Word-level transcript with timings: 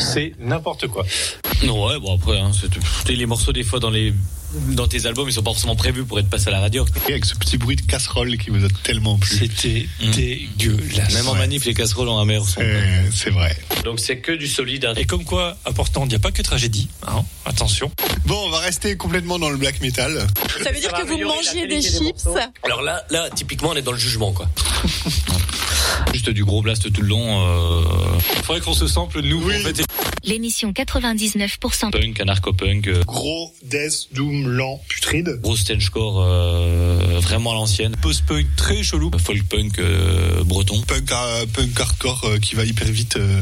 c'est 0.00 0.32
n'importe 0.40 0.86
quoi. 0.88 1.04
Non, 1.64 1.86
ouais, 1.86 1.98
bon 2.00 2.16
après, 2.16 2.38
hein, 2.38 2.50
c'est- 2.58 3.12
les 3.12 3.26
morceaux 3.26 3.52
des 3.52 3.62
fois 3.64 3.80
dans 3.80 3.90
les 3.90 4.14
dans 4.70 4.88
tes 4.88 5.06
albums, 5.06 5.28
ils 5.28 5.32
sont 5.32 5.44
pas 5.44 5.52
forcément 5.52 5.76
prévus 5.76 6.02
pour 6.02 6.18
être 6.18 6.28
passés 6.28 6.48
à 6.48 6.50
la 6.50 6.58
radio. 6.58 6.84
Et 7.08 7.12
avec 7.12 7.24
ce 7.24 7.36
petit 7.36 7.56
bruit 7.56 7.76
de 7.76 7.82
casserole 7.82 8.36
qui 8.36 8.50
vous 8.50 8.64
a 8.64 8.68
tellement 8.82 9.16
plu. 9.16 9.36
C'était 9.38 9.86
Mm. 10.02 10.10
dégueulasse. 10.10 11.14
Même 11.14 11.28
en 11.28 11.32
Ouais. 11.34 11.38
manif, 11.38 11.64
les 11.66 11.72
casseroles 11.74 12.08
ont 12.08 12.18
un 12.18 12.24
meilleur 12.24 12.48
son. 12.48 12.60
Euh, 12.60 13.02
c'est 13.14 13.30
vrai. 13.30 13.56
Donc 13.84 14.00
c'est 14.00 14.18
que 14.18 14.32
du 14.32 14.48
solide. 14.48 14.86
hein. 14.86 14.94
Et 14.96 15.04
comme 15.04 15.22
quoi, 15.24 15.56
important, 15.66 16.02
il 16.04 16.08
n'y 16.08 16.16
a 16.16 16.18
pas 16.18 16.32
que 16.32 16.42
tragédie. 16.42 16.88
Hein 17.06 17.24
Attention. 17.44 17.92
Bon, 18.26 18.42
on 18.46 18.50
va 18.50 18.58
rester 18.58 18.96
complètement 18.96 19.38
dans 19.38 19.50
le 19.50 19.56
black 19.56 19.80
metal. 19.82 20.26
Ça 20.64 20.72
veut 20.72 20.80
dire 20.80 20.92
que 20.94 21.06
vous 21.06 21.18
mangiez 21.24 21.68
des 21.68 21.80
chips. 21.80 22.26
Alors 22.64 22.82
là, 22.82 23.04
là, 23.10 23.28
typiquement, 23.32 23.68
on 23.68 23.76
est 23.76 23.82
dans 23.82 23.92
le 23.92 23.98
jugement, 23.98 24.32
quoi. 24.32 24.48
Juste 26.12 26.30
du 26.30 26.44
gros 26.44 26.62
blast 26.62 26.92
tout 26.92 27.02
le 27.02 27.08
long. 27.08 27.46
Euh... 27.46 28.18
Faudrait 28.44 28.60
qu'on 28.60 28.74
se 28.74 28.86
sample 28.86 29.20
nous. 29.22 29.42
Oui. 29.44 29.54
En 29.56 29.60
fait, 29.60 29.82
L'émission 30.22 30.70
99%. 30.72 31.90
Punk, 31.92 32.20
anarcho-punk, 32.20 32.88
euh, 32.88 33.02
Gros 33.06 33.54
death 33.62 34.08
doom 34.12 34.48
lent 34.48 34.78
putride. 34.88 35.38
gros 35.40 35.56
stangecore 35.56 36.20
euh, 36.22 37.18
vraiment 37.20 37.52
à 37.52 37.54
l'ancienne. 37.54 37.96
post-punk 37.96 38.44
très 38.56 38.82
chelou. 38.82 39.10
Folk 39.18 39.42
punk 39.48 39.78
euh, 39.78 40.44
breton. 40.44 40.82
Punk, 40.82 41.10
euh, 41.10 41.46
punk 41.46 41.80
hardcore 41.80 42.20
euh, 42.24 42.38
qui 42.38 42.54
va 42.54 42.64
hyper 42.64 42.88
vite. 42.88 43.16
euh. 43.16 43.40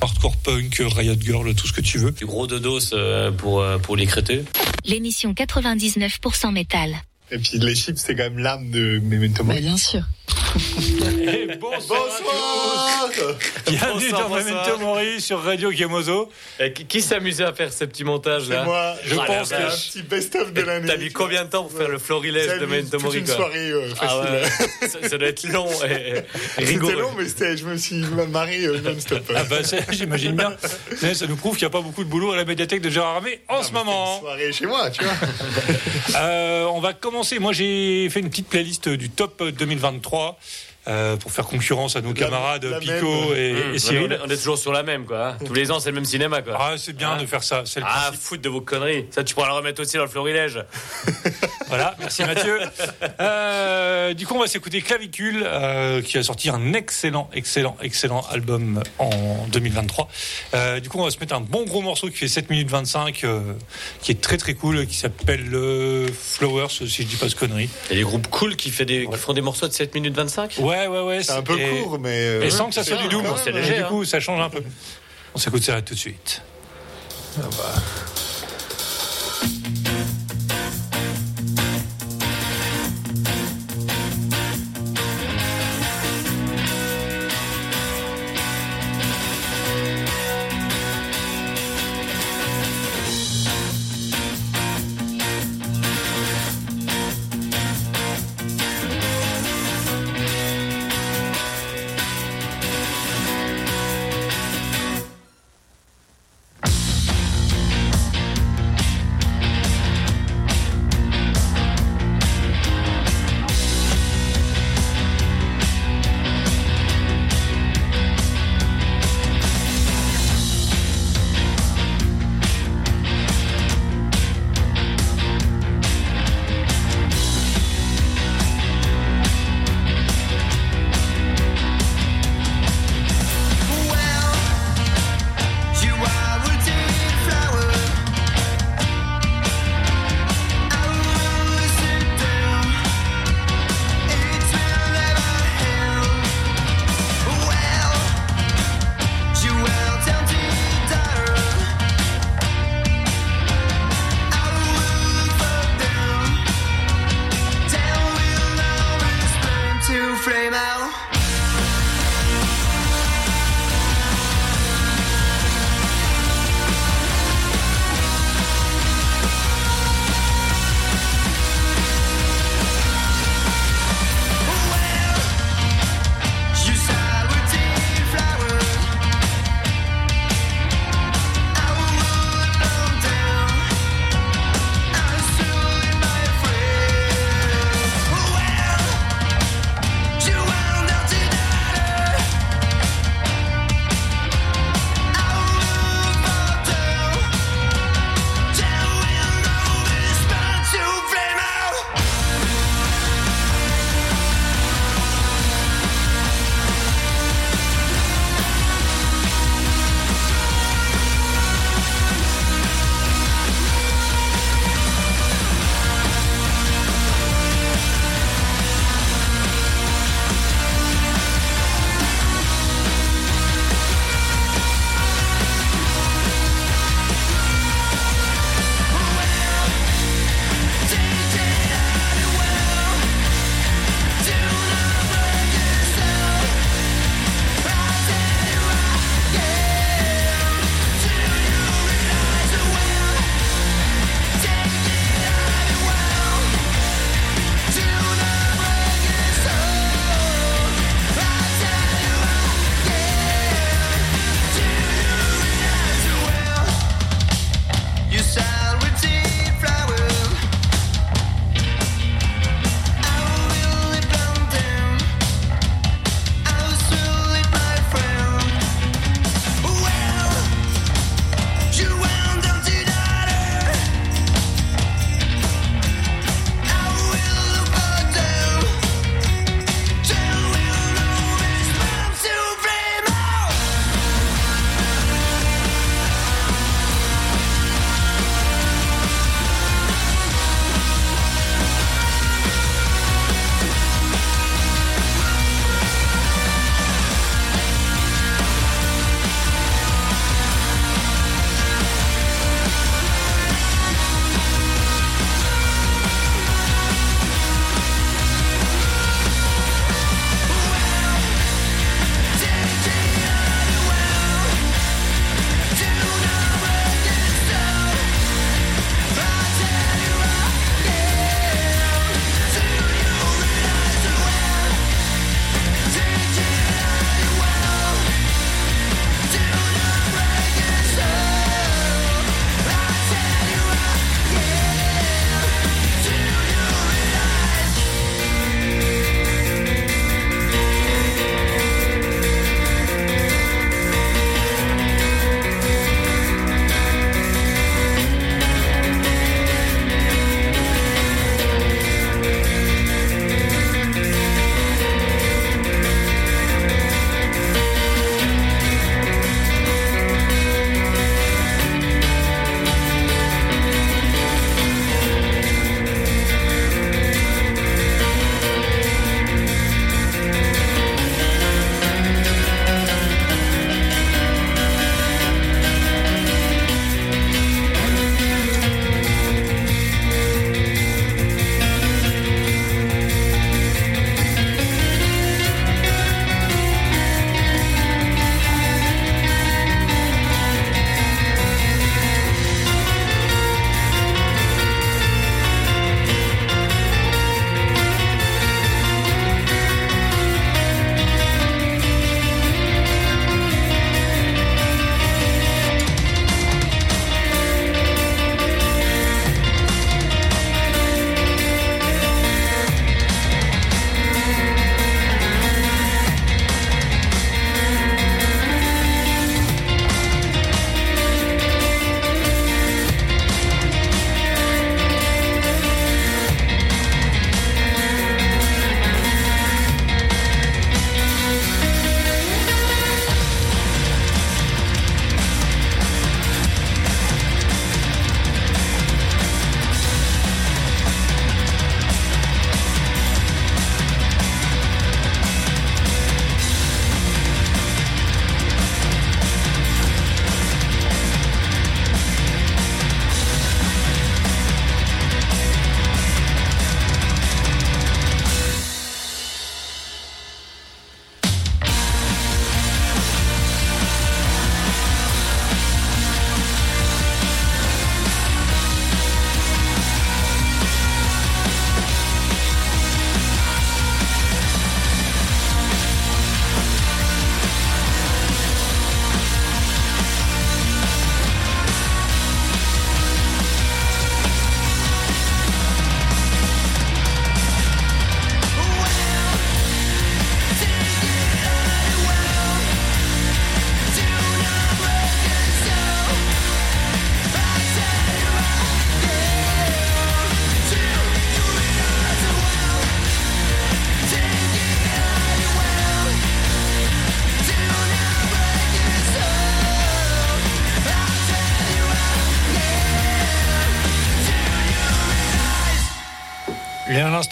Hardcore 0.00 0.36
punk, 0.38 0.80
Riot 0.96 1.16
Girl, 1.20 1.54
tout 1.54 1.66
ce 1.66 1.72
que 1.74 1.82
tu 1.82 1.98
veux. 1.98 2.12
Du 2.12 2.24
gros 2.24 2.46
dodos 2.46 2.94
euh, 2.94 3.30
pour, 3.30 3.60
euh, 3.60 3.76
pour 3.78 3.96
les 3.96 4.06
crétés. 4.06 4.44
L'émission 4.86 5.32
99% 5.34 6.52
métal. 6.52 6.96
Et 7.30 7.38
puis 7.38 7.58
les 7.58 7.74
chips, 7.74 7.98
c'est 7.98 8.14
quand 8.14 8.24
même 8.24 8.38
l'âme 8.38 8.70
de 8.70 8.98
Memento 9.02 9.44
Mori. 9.44 9.60
bien 9.60 9.76
sûr. 9.76 10.02
Et 11.20 11.48
bonsoir, 11.60 12.06
Bienvenue 13.66 14.10
Bonsoir, 14.10 14.28
dans. 14.28 14.36
Memento 14.36 14.78
Mori 14.78 15.20
sur 15.20 15.42
Radio 15.42 15.70
Gamozo. 15.72 16.30
Eh, 16.60 16.72
qui 16.72 17.04
amusé 17.14 17.42
à 17.44 17.52
faire 17.52 17.72
ces 17.72 17.86
petits 17.88 18.04
montages 18.04 18.44
C'est 18.46 18.54
là 18.54 18.64
moi, 18.64 18.94
Je 19.04 19.14
Ah, 19.18 19.24
pense 19.26 19.50
la 19.50 19.56
c'est 19.58 19.64
un 19.64 19.68
petit 20.00 20.02
best-of 20.02 20.52
de 20.52 20.60
l'année. 20.62 20.86
T'as 20.86 20.96
mis 20.96 21.10
combien 21.10 21.44
de 21.44 21.50
temps 21.50 21.64
pour 21.64 21.76
faire 21.76 21.88
le 21.88 21.98
florilège 21.98 22.60
de 22.60 22.66
Memento 22.66 23.00
Mori 23.00 23.18
une 23.18 23.24
quoi 23.24 23.34
soirée 23.34 23.70
euh, 23.70 23.88
Ah 24.00 24.06
facile. 24.06 24.32
ouais, 24.82 24.88
ça, 24.88 25.08
ça 25.08 25.18
doit 25.18 25.28
être 25.28 25.42
long 25.48 25.68
et, 25.84 26.18
et 26.18 26.22
C'était 26.58 26.64
rigoureux. 26.70 27.00
long, 27.00 27.10
mais 27.18 27.26
c'était- 27.28 27.56
je 27.56 27.64
me 27.64 27.76
suis 27.76 27.96
marré 28.30 28.64
euh, 28.64 28.80
non-stop. 28.80 29.30
Ah 29.34 29.42
bah 29.44 29.56
j'imagine 29.90 30.36
bien. 30.36 30.54
Mais 31.02 31.14
Ça 31.14 31.26
nous 31.26 31.36
prouve 31.36 31.56
qu'il 31.56 31.64
n'y 31.66 31.70
a 31.72 31.76
pas 31.76 31.80
beaucoup 31.82 32.04
de 32.04 32.08
boulot 32.08 32.32
à 32.32 32.36
la 32.36 32.44
médiathèque 32.44 32.80
de 32.80 32.90
Gérard 32.90 33.16
Armé 33.16 33.40
en 33.48 33.62
ce 33.62 33.68
Une 33.68 33.74
moment. 33.74 34.20
soirée 34.20 34.52
chez 34.52 34.66
moi, 34.66 34.88
tu 34.90 35.02
vois. 35.02 35.12
Euh, 36.16 36.64
on 36.66 36.80
va 36.80 36.92
commencer. 36.92 37.13
Moi, 37.40 37.52
j'ai 37.52 38.08
fait 38.10 38.20
une 38.20 38.28
petite 38.28 38.48
playlist 38.48 38.88
du 38.88 39.08
top 39.08 39.42
2023 39.42 40.36
euh, 40.88 41.16
pour 41.16 41.32
faire 41.32 41.46
concurrence 41.46 41.96
à 41.96 42.00
nos 42.00 42.08
La- 42.08 42.14
camarades 42.14 42.64
la 42.64 42.78
Pico 42.78 42.92
même. 43.30 43.36
et, 43.38 43.52
Mmh, 43.52 43.56
et 43.56 43.62
on, 43.70 43.74
est, 43.74 43.78
Cyril. 43.78 44.18
on 44.24 44.28
est 44.30 44.36
toujours 44.36 44.58
sur 44.58 44.72
la 44.72 44.82
même 44.82 45.04
quoi. 45.06 45.36
Tous 45.44 45.54
les 45.54 45.70
ans 45.70 45.80
c'est 45.80 45.90
le 45.90 45.94
même 45.96 46.04
cinéma 46.04 46.42
quoi. 46.42 46.56
Ah, 46.60 46.74
c'est 46.76 46.92
bien 46.94 47.16
de 47.16 47.26
faire 47.26 47.42
ça. 47.42 47.62
C'est 47.64 47.80
le 47.80 47.86
Ah, 47.88 48.04
principe. 48.06 48.20
foutre 48.22 48.42
de 48.42 48.48
vos 48.48 48.60
conneries. 48.60 49.06
Ça, 49.10 49.24
tu 49.24 49.34
pourras 49.34 49.48
le 49.48 49.54
remettre 49.54 49.80
aussi 49.82 49.96
dans 49.96 50.02
le 50.04 50.08
florilège. 50.08 50.62
Voilà, 51.68 51.96
merci 51.98 52.22
Mathieu. 52.22 52.60
Euh, 53.20 54.14
du 54.14 54.26
coup, 54.26 54.34
on 54.34 54.40
va 54.40 54.46
s'écouter 54.46 54.80
Clavicule, 54.82 55.42
euh, 55.44 56.02
qui 56.02 56.18
a 56.18 56.22
sorti 56.22 56.48
un 56.50 56.72
excellent, 56.72 57.28
excellent, 57.32 57.76
excellent 57.82 58.20
album 58.30 58.82
en 58.98 59.10
2023. 59.50 60.08
Euh, 60.54 60.80
du 60.80 60.88
coup, 60.88 60.98
on 61.00 61.04
va 61.04 61.10
se 61.10 61.18
mettre 61.18 61.34
un 61.34 61.40
bon 61.40 61.64
gros 61.64 61.80
morceau 61.80 62.08
qui 62.08 62.16
fait 62.16 62.28
7 62.28 62.50
minutes 62.50 62.70
25, 62.70 63.24
euh, 63.24 63.40
qui 64.02 64.12
est 64.12 64.20
très 64.20 64.36
très 64.36 64.54
cool, 64.54 64.86
qui 64.86 64.96
s'appelle 64.96 65.48
euh, 65.54 66.06
Flowers, 66.16 66.68
si 66.70 66.86
je 66.86 67.02
dis 67.02 67.16
pas 67.16 67.26
de 67.28 67.34
conneries. 67.34 67.70
Il 67.90 67.96
y 67.96 67.96
a 67.96 68.04
des 68.04 68.08
groupes 68.08 68.28
cool 68.28 68.56
qui, 68.56 68.70
fait 68.70 68.84
des, 68.84 69.06
qui 69.10 69.16
font 69.16 69.32
des 69.32 69.40
morceaux 69.40 69.66
de 69.66 69.72
7 69.72 69.94
minutes 69.94 70.14
25. 70.14 70.56
Ouais, 70.60 70.73
ouais, 70.88 71.00
ouais. 71.02 71.22
C'est 71.22 71.32
un 71.32 71.42
peu 71.42 71.58
et- 71.58 71.82
court, 71.82 71.98
mais. 71.98 72.10
euh, 72.26 72.42
Et 72.42 72.50
sans 72.50 72.68
que 72.68 72.74
ça 72.74 72.84
soit 72.84 72.96
du 72.96 73.08
quand 73.08 73.36
c'est 73.42 73.52
léger, 73.52 73.72
Et 73.72 73.76
du 73.78 73.82
hein. 73.82 73.86
coup, 73.88 74.04
ça 74.04 74.20
change 74.20 74.40
un 74.40 74.50
peu. 74.50 74.62
On 75.34 75.38
s'écoute 75.38 75.62
ça 75.62 75.80
tout 75.82 75.94
de 75.94 75.98
suite. 75.98 76.42
L'émission 77.36 77.60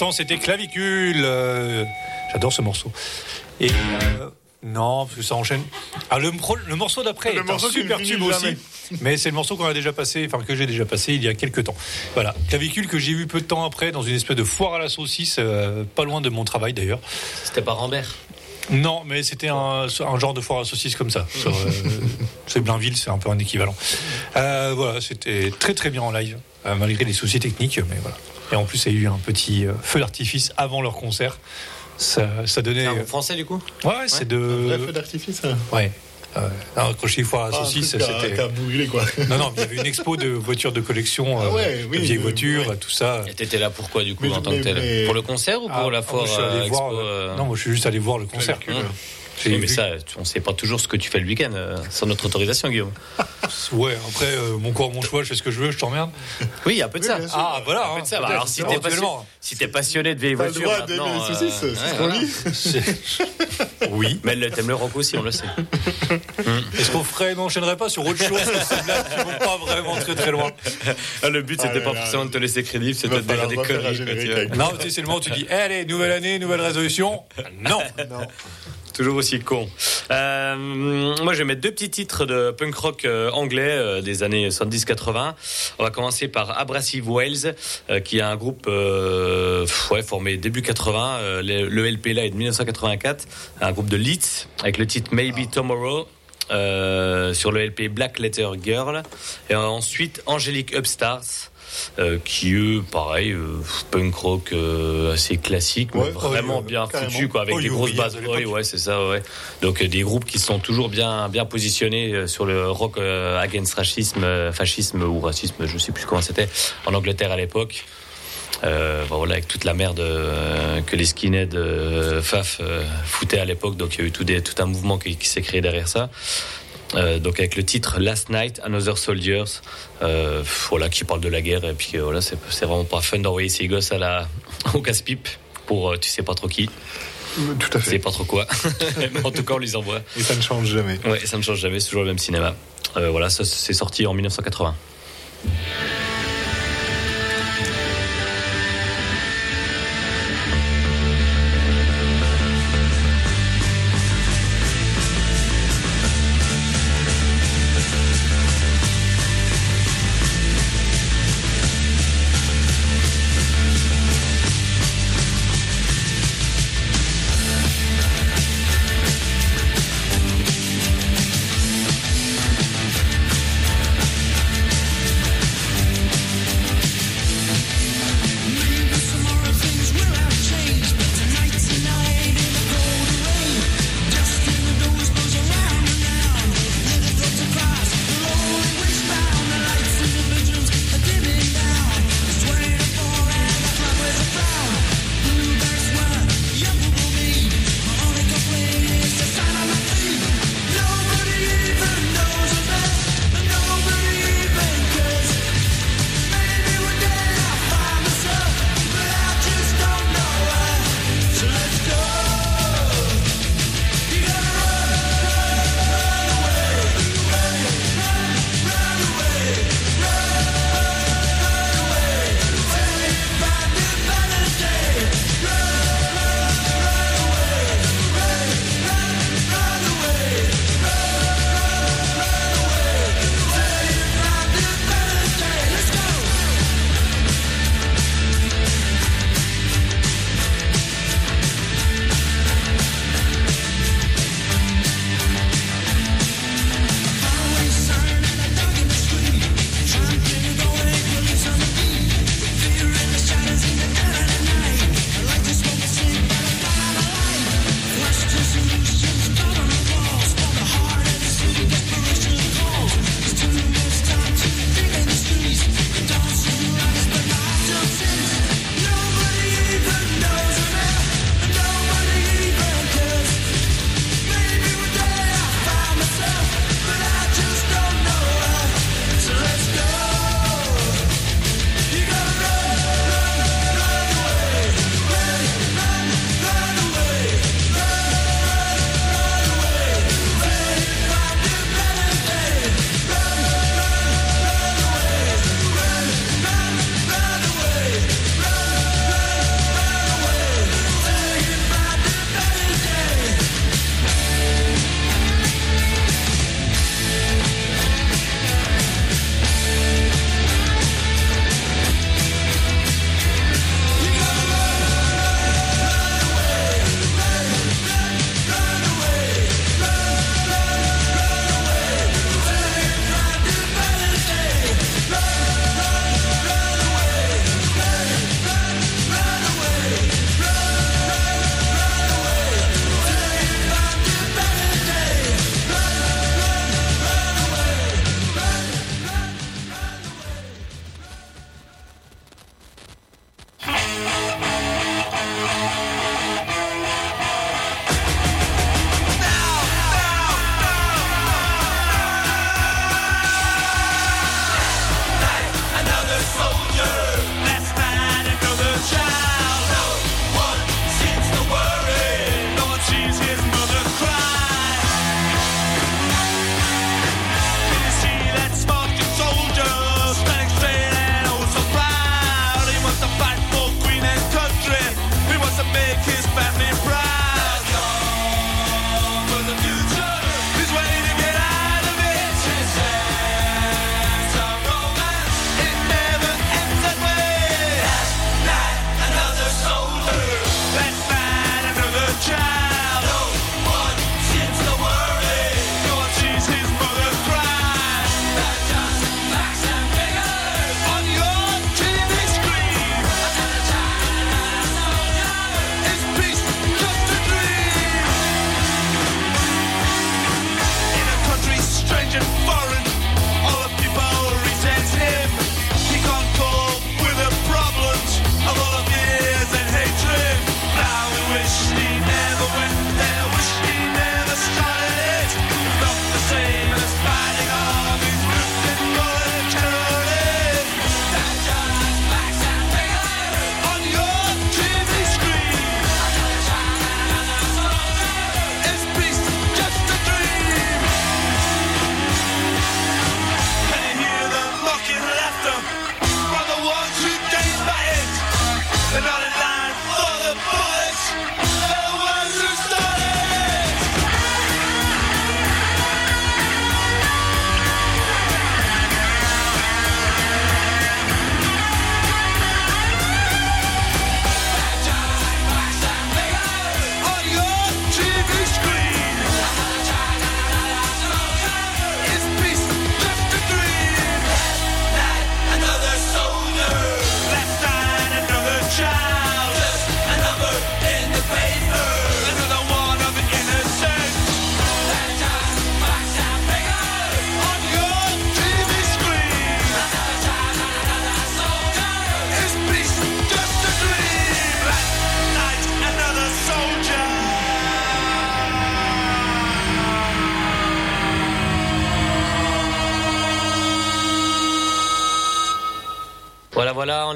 l'instant, 0.03 0.17
c'était 0.17 0.39
Clavicule. 0.39 1.23
Euh, 1.25 1.85
J'adore 2.33 2.53
ce 2.53 2.63
morceau. 2.63 2.91
Et 3.61 3.71
euh, 3.71 4.29
non, 4.63 5.05
parce 5.05 5.17
que 5.17 5.23
ça 5.23 5.35
enchaîne. 5.35 5.63
Ah, 6.11 6.19
le, 6.19 6.31
morceau 6.75 7.03
d'après 7.03 7.37
est 7.37 7.43
morceau 7.43 7.69
un 7.69 7.73
super 7.73 7.99
tube 7.99 8.23
aussi. 8.23 8.57
Mais 9.01 9.17
c'est 9.17 9.31
le 9.31 9.35
morceau 9.35 9.57
qu'on 9.57 9.67
a 9.67 9.75
déjà 9.75 9.93
passé, 9.93 10.27
enfin 10.27 10.43
que 10.45 10.55
j'ai 10.55 10.67
déjà 10.67 10.85
passé 10.85 11.15
il 11.15 11.23
y 11.23 11.29
a 11.29 11.35
quelques 11.35 11.65
temps. 11.65 11.77
Voilà, 12.15 12.35
Clavicule 12.49 12.89
que 12.89 12.99
j'ai 12.99 13.15
vu 13.15 13.27
peu 13.27 13.41
de 13.41 13.47
temps 13.47 13.65
après 13.65 13.93
dans 13.93 14.03
une 14.03 14.15
espèce 14.15 14.37
de 14.37 14.45
foire 14.45 14.75
à 14.75 14.79
la 14.79 14.89
saucisse, 14.89 15.37
euh, 15.39 15.85
pas 15.95 16.05
loin 16.05 16.21
de 16.21 16.29
mon 16.29 16.45
travail 16.45 16.73
d'ailleurs. 16.73 17.01
C'était 17.45 17.63
pas 17.63 17.73
Rambert. 17.73 18.09
Non, 18.71 19.03
mais 19.07 19.23
c'était 19.23 19.49
un, 19.49 19.87
un 19.87 20.19
genre 20.19 20.35
de 20.35 20.41
foire 20.41 20.61
à 20.61 20.65
saucisse 20.65 20.97
comme 20.97 21.11
ça. 21.11 21.27
Euh, 21.47 21.51
c'est 22.47 22.61
Blainville, 22.61 22.97
c'est 22.97 23.11
un 23.11 23.19
peu 23.19 23.31
un 23.31 23.39
équivalent. 23.39 23.75
Euh, 24.37 24.73
voilà, 24.75 25.01
c'était 25.01 25.53
très 25.59 25.75
très 25.75 25.91
bien 25.91 26.03
en 26.03 26.13
live, 26.13 26.39
euh, 26.67 26.75
malgré 26.77 27.05
les 27.05 27.13
soucis 27.13 27.41
techniques, 27.41 27.79
mais 27.89 27.97
voilà. 28.01 28.17
Et 28.53 28.57
en 28.57 28.65
plus, 28.65 28.85
il 28.87 28.93
y 28.93 28.97
a 28.97 29.01
eu 29.01 29.07
un 29.09 29.19
petit 29.25 29.67
euh, 29.67 29.73
feu 29.83 30.01
d'artifice 30.01 30.53
avant 30.57 30.83
leur 30.83 30.93
concert. 30.95 31.39
Ça, 31.97 32.29
ça 32.47 32.63
donnait. 32.63 32.83
C'est 32.83 32.87
un 32.89 32.95
groupe 32.95 33.07
français 33.07 33.35
du 33.35 33.45
coup 33.45 33.63
Ouais, 33.85 33.91
ouais, 33.91 34.09
c'est 34.09 34.27
de. 34.29 34.37
Vrai 34.37 34.79
feu 34.79 34.93
d'artifice. 34.93 35.41
hein. 35.45 35.57
Ouais. 35.73 35.91
Euh, 36.35 36.49
je 37.05 37.15
dis 37.17 37.23
foire 37.25 37.45
à 37.47 37.51
la 37.51 37.57
Ah, 37.59 37.61
un 37.61 37.65
saucisse, 37.67 37.91
c'était. 37.91 38.41
a 38.41 38.49
brûlé, 38.49 38.87
quoi. 38.87 39.03
Non, 39.29 39.37
non, 39.37 39.53
il 39.55 39.61
y 39.61 39.65
avait 39.65 39.77
une 39.77 39.85
expo 39.87 40.17
de 40.17 40.29
voitures 40.29 40.73
de 40.73 40.81
collection, 40.81 41.39
euh, 41.39 41.45
Ah 41.51 41.55
ouais, 41.55 41.85
oui, 41.91 41.99
de 41.99 42.03
vieilles 42.05 42.17
euh, 42.17 42.23
voitures, 42.23 42.69
ouais. 42.69 42.77
tout 42.77 42.89
ça. 42.89 43.23
Et 43.29 43.35
t'étais 43.35 43.59
là 43.59 43.69
pourquoi 43.69 44.03
du 44.03 44.15
coup 44.15 44.25
Mais- 44.25 44.33
en 44.33 44.41
tant 44.41 44.51
que 44.51 44.63
tel 44.63 44.77
mais- 44.77 45.05
Pour 45.05 45.13
le 45.13 45.21
concert 45.21 45.63
ou 45.63 45.69
pour 45.69 45.77
Ah, 45.89 45.91
la 45.91 46.01
foire 46.01 46.23
moi, 46.23 46.27
je 46.27 46.33
suis 46.33 46.43
allé 46.43 46.61
euh, 46.65 46.69
voir, 46.69 46.87
expo, 46.89 46.99
euh, 47.01 47.29
euh, 47.33 47.37
Non, 47.37 47.45
moi 47.45 47.57
je 47.57 47.61
suis 47.61 47.71
juste 47.73 47.85
allé 47.85 47.99
voir 47.99 48.17
le 48.19 48.25
concert. 48.25 48.59
Oui, 49.47 49.59
mais 49.59 49.67
vu- 49.67 49.75
ça, 49.75 49.89
on 50.19 50.25
sait 50.25 50.41
pas 50.41 50.53
toujours 50.53 50.81
ce 50.81 50.89
que 50.89 50.97
tu 50.97 51.11
fais 51.11 51.19
le 51.19 51.27
week-end 51.27 51.51
euh, 51.55 51.77
sans 51.91 52.07
notre 52.07 52.27
autorisation, 52.27 52.69
Guillaume. 52.69 52.93
Ouais, 53.73 53.97
après, 54.09 54.27
euh, 54.27 54.57
mon 54.59 54.73
corps, 54.73 54.93
mon 54.93 55.03
choix, 55.03 55.23
je 55.23 55.29
fais 55.29 55.35
ce 55.35 55.43
que 55.43 55.51
je 55.51 55.61
veux, 55.61 55.71
je 55.71 55.79
t'emmerde. 55.79 56.11
Oui, 56.67 56.75
il 56.75 56.79
y 56.79 56.83
a 56.83 56.87
un 56.87 56.89
peu 56.89 56.99
de 57.01 57.05
ça. 57.05 57.19
Ah, 57.35 57.61
voilà. 57.65 57.87
Un 57.91 57.95
peu 57.95 58.01
hein, 58.01 58.03
de 58.03 58.07
ça. 58.07 58.21
Bah, 58.21 58.29
alors, 58.29 58.49
si 58.49 58.63
t'es 58.63 58.79
passionné, 58.79 59.07
si 59.41 59.57
t'es 59.57 59.69
passionné 59.69 60.15
de 60.15 60.21
vieilles 60.21 60.37
T'as 60.37 60.45
le 60.45 60.51
voitures, 60.51 60.71
droit 60.71 60.87
d'aimer 60.87 60.99
maintenant, 61.01 61.29
les 61.29 61.35
saucisses, 61.35 61.65
euh, 61.65 61.75
c'est 61.75 61.83
ouais, 61.83 61.89
ce 61.89 61.95
qu'on 61.95 62.07
voilà. 62.07 62.19
dit. 62.21 63.53
Oui. 63.91 64.21
Mais 64.25 64.51
t'aimes 64.51 64.69
le 64.69 64.75
rock 64.75 64.95
aussi, 64.97 65.17
on 65.17 65.23
le 65.23 65.33
sait. 65.33 65.45
Est-ce 66.79 66.91
qu'on 66.91 67.03
ferait, 67.05 67.35
n'enchaînerait 67.35 67.77
pas 67.77 67.89
sur 67.89 68.07
autre 68.07 68.23
chose 68.23 68.41
que 68.41 68.85
blagues 68.85 69.05
qui 69.09 69.17
vont 69.25 69.39
pas 69.39 69.57
vraiment 69.59 69.97
très 69.97 70.15
très 70.15 70.31
loin 70.31 70.51
Ah, 71.23 71.29
le 71.29 71.43
but, 71.43 71.59
Ah 71.63 71.67
c'était 71.67 71.81
là 71.81 71.85
pas 71.87 71.93
là. 71.93 72.01
forcément 72.03 72.25
de 72.27 72.31
te 72.31 72.39
laisser 72.39 72.63
crédible, 72.63 72.95
c'était 72.95 73.17
de 73.17 73.23
falloir 73.23 73.49
des 73.49 73.57
conneries. 73.57 74.49
Non, 74.57 74.71
c'est 74.79 74.97
le 75.01 75.07
moment 75.07 75.19
où 75.19 75.21
tu 75.21 75.31
dis, 75.31 75.47
eh, 75.51 75.53
allez, 75.53 75.85
nouvelle 75.85 76.13
année, 76.13 76.39
nouvelle 76.39 76.61
résolution. 76.61 77.23
Non. 77.61 77.81
Non. 78.09 78.27
Toujours 78.95 79.17
aussi 79.17 79.41
con. 79.41 79.69
Euh, 80.11 80.57
moi, 80.57 81.33
je 81.33 81.39
vais 81.39 81.45
mettre 81.45 81.61
deux 81.63 81.71
petits 81.71 81.91
titres 81.91 82.27
de 82.27 82.51
punk 82.51 82.75
rock 82.75 83.05
euh, 83.05 83.31
anglais 83.31 83.71
euh, 83.71 84.01
des 84.03 84.23
années 84.23 84.49
70-80. 84.49 85.35
On 85.79 85.85
va 85.85 85.91
commencer 85.91 86.29
par 86.29 86.59
Abrasive 86.59 87.09
Wales, 87.11 87.55
euh, 87.91 88.01
qui 88.01 88.19
est 88.19 88.23
un 88.23 88.37
groupe 88.37 88.67
euh, 88.69 89.67
ouais, 89.91 90.03
formé 90.03 90.37
début 90.37 90.63
80. 90.63 91.17
euh, 91.21 91.43
le, 91.43 91.69
le 91.69 91.91
LP 91.91 92.09
là 92.15 92.25
est 92.25 92.31
de 92.31 92.37
1984. 92.37 93.27
Un 93.61 93.73
groupe 93.73 93.89
de 93.89 93.97
Leeds 93.97 94.47
avec 94.63 94.79
le 94.79 94.87
titre 94.87 95.15
Maybe 95.15 95.51
Tomorrow. 95.51 96.07
euh, 96.51 97.33
sur 97.33 97.51
le 97.53 97.65
LP 97.65 97.89
Black 97.89 98.19
Letter 98.19 98.49
Girl 98.63 99.03
et 99.49 99.55
ensuite 99.55 100.23
Angelic 100.27 100.75
Upstarts 100.77 101.21
euh, 101.23 101.52
qui 102.25 102.52
eux 102.55 102.83
pareil 102.91 103.33
euh, 103.33 103.61
punk 103.91 104.14
rock 104.14 104.50
euh, 104.52 105.14
assez 105.14 105.37
classique 105.37 105.91
mais 105.95 106.11
vraiment 106.11 106.61
bien 106.62 106.87
foutu 106.87 107.29
quoi 107.29 107.43
avec 107.43 107.55
Oh, 107.57 107.61
des 107.61 107.69
grosses 107.69 107.95
basses 107.95 108.14
de 108.14 108.21
l'époque. 108.21 108.55
ouais, 108.55 108.64
c'est 108.64 108.79
ça 108.79 109.07
ouais 109.09 109.23
donc 109.61 109.83
euh, 109.83 109.88
des 109.88 110.02
groupes 110.02 110.25
qui 110.25 110.38
sont 110.38 110.59
toujours 110.59 110.88
bien 110.88 111.29
bien 111.29 111.45
positionnés 111.45 112.12
euh, 112.12 112.26
sur 112.26 112.45
le 112.47 112.71
rock 112.71 112.99
euh, 112.99 113.38
against 113.41 113.75
racisme 113.75 114.25
euh, 114.25 114.52
fascisme 114.52 115.02
ou 115.02 115.21
racisme 115.21 115.67
je 115.67 115.79
sais 115.79 115.93
plus 115.93 116.05
comment 116.07 116.23
c'était 116.23 116.49
en 116.87 116.95
Angleterre 116.95 117.33
à 117.33 117.37
l'époque 117.37 117.85
euh, 118.64 119.05
bon, 119.09 119.17
voilà, 119.17 119.33
avec 119.35 119.49
toute 119.49 119.64
la 119.64 119.75
merde 119.75 119.99
euh, 119.99 120.83
que 120.83 120.95
les 120.95 121.07
skinheads 121.07 121.55
euh, 121.57 122.23
Faf 122.23 122.59
euh, 122.61 122.85
foutaient 123.05 123.41
à 123.41 123.45
l'époque, 123.45 123.76
donc 123.76 123.95
il 123.97 124.00
y 124.02 124.05
a 124.05 124.07
eu 124.07 124.12
tout, 124.12 124.23
des, 124.23 124.41
tout 124.41 124.55
un 124.62 124.67
mouvement 124.67 124.99
qui, 124.99 125.17
qui 125.17 125.26
s'est 125.26 125.43
créé 125.43 125.61
derrière 125.61 125.88
ça. 125.88 126.11
Euh, 126.95 127.19
donc 127.19 127.39
avec 127.39 127.57
le 127.57 127.65
titre 127.65 127.99
Last 128.01 128.29
Night, 128.29 128.61
Another 128.65 128.99
Soldiers, 128.99 129.45
euh, 130.03 130.43
voilà, 130.69 130.89
qui 130.89 131.05
parle 131.05 131.21
de 131.21 131.29
la 131.29 131.41
guerre, 131.41 131.65
et 131.65 131.73
puis 131.73 131.93
euh, 131.95 132.03
voilà, 132.03 132.21
c'est 132.21 132.37
c'est 132.51 132.67
vraiment 132.67 132.85
pas 132.85 133.01
fun 133.01 133.19
d'envoyer 133.19 133.49
ces 133.49 133.67
gosses 133.67 133.93
à 133.93 133.99
la, 133.99 134.29
au 134.75 134.81
casse-pipe 134.81 135.29
pour 135.67 135.99
tu 135.99 136.11
sais 136.11 136.23
pas 136.23 136.35
trop 136.35 136.49
qui, 136.49 136.69
Tout 137.37 137.67
à 137.73 137.79
tu 137.79 137.85
sais 137.85 137.91
fait. 137.93 137.99
pas 137.99 138.11
trop 138.11 138.25
quoi. 138.25 138.47
Mais 138.99 139.11
en 139.25 139.31
tout 139.31 139.45
cas, 139.45 139.55
on 139.55 139.59
les 139.59 139.77
envoie. 139.77 140.01
Et 140.19 140.23
ça 140.23 140.35
ne 140.35 140.43
change 140.43 140.67
jamais. 140.69 140.99
Ouais, 141.07 141.25
ça 141.25 141.37
ne 141.37 141.43
change 141.43 141.61
jamais, 141.61 141.81
c'est 141.81 141.89
toujours 141.89 142.03
le 142.03 142.09
même 142.09 142.19
cinéma. 142.19 142.55
Voilà, 142.95 143.31
ça 143.31 143.45
c'est 143.45 143.73
sorti 143.73 144.07
en 144.07 144.13
1980. 144.13 144.75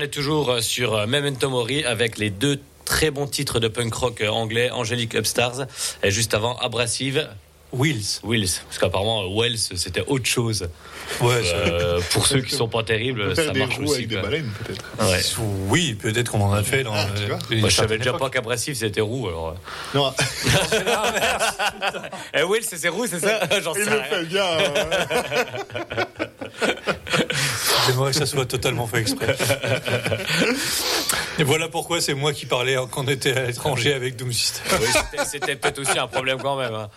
Est 0.07 0.11
toujours 0.11 0.51
euh, 0.51 0.61
sur 0.61 0.95
euh, 0.95 1.07
Memento 1.07 1.49
Mori 1.51 1.85
avec 1.85 2.17
les 2.19 2.31
deux 2.31 2.61
très 2.85 3.11
bons 3.11 3.27
titres 3.27 3.59
de 3.59 3.67
punk 3.69 3.93
rock 3.95 4.21
euh, 4.21 4.29
anglais, 4.29 4.71
Angelic 4.71 5.15
Upstars 5.17 5.67
et 6.03 6.11
juste 6.13 6.33
avant 6.35 6.57
Abrasive, 6.59 7.29
Wills. 7.73 8.21
Wills. 8.23 8.49
Parce 8.69 8.79
qu'apparemment, 8.79 9.25
Wells, 9.37 9.59
c'était 9.59 10.05
autre 10.07 10.25
chose. 10.27 10.69
Ouais, 11.21 11.43
Euh, 11.45 12.01
pour 12.13 12.27
ceux 12.27 12.41
qui 12.41 12.55
sont 12.55 12.69
pas 12.69 12.83
terribles, 12.85 13.35
ça 13.37 13.49
des 13.51 13.59
marche 13.59 13.77
roues 13.77 13.85
aussi. 13.85 13.95
avec 13.95 14.09
des 14.09 14.17
baleines, 14.17 14.51
peut-être. 14.65 14.85
Ouais. 15.11 15.21
Oui, 15.69 15.95
peut-être 15.95 16.31
qu'on 16.31 16.41
en 16.43 16.53
a 16.53 16.63
fait 16.63 16.85
dans. 16.85 16.95
Ah, 16.95 17.07
tu 17.17 17.23
euh, 17.25 17.27
vois. 17.27 17.39
une 17.51 17.61
Moi, 17.61 17.69
je 17.69 17.75
savais 17.77 17.99
déjà 17.99 18.13
pas 18.15 18.31
qu'Abrasive 18.31 18.75
c'était 18.77 19.01
roux. 19.01 19.27
Alors... 19.29 19.49
euh. 19.95 19.99
Non, 19.99 20.13
Eh, 22.35 22.43
Wills, 22.45 22.65
c'est 22.65 22.89
roux, 22.89 23.07
c'est 23.07 23.21
ça? 23.21 23.41
J'en 23.63 23.75
sais 23.75 23.81
il 23.85 23.91
le 23.91 23.97
rien. 23.97 24.05
fait 24.05 24.25
bien. 24.25 24.45
hein. 24.45 26.05
J'aimerais 27.97 28.13
que 28.13 28.19
ça 28.19 28.27
soit 28.27 28.45
totalement 28.45 28.87
fait 28.87 28.99
exprès. 29.01 29.35
Et 31.39 31.45
voilà 31.45 31.69
pourquoi 31.69 32.03
c'est 32.03 32.13
moi 32.13 32.35
qui 32.35 32.45
parlais 32.45 32.77
quand 32.91 33.05
on 33.05 33.09
était 33.09 33.33
à 33.33 33.47
l'étranger 33.47 33.95
avec 33.95 34.17
Doom 34.17 34.33
System. 34.33 34.63
Oui, 34.81 34.87
c'était- 35.27 35.57
peut-être 35.57 35.79
aussi 35.79 35.99
un 35.99 36.07
problème 36.07 36.39
quand 36.43 36.57
même. 36.57 36.75
hein. 36.75 36.89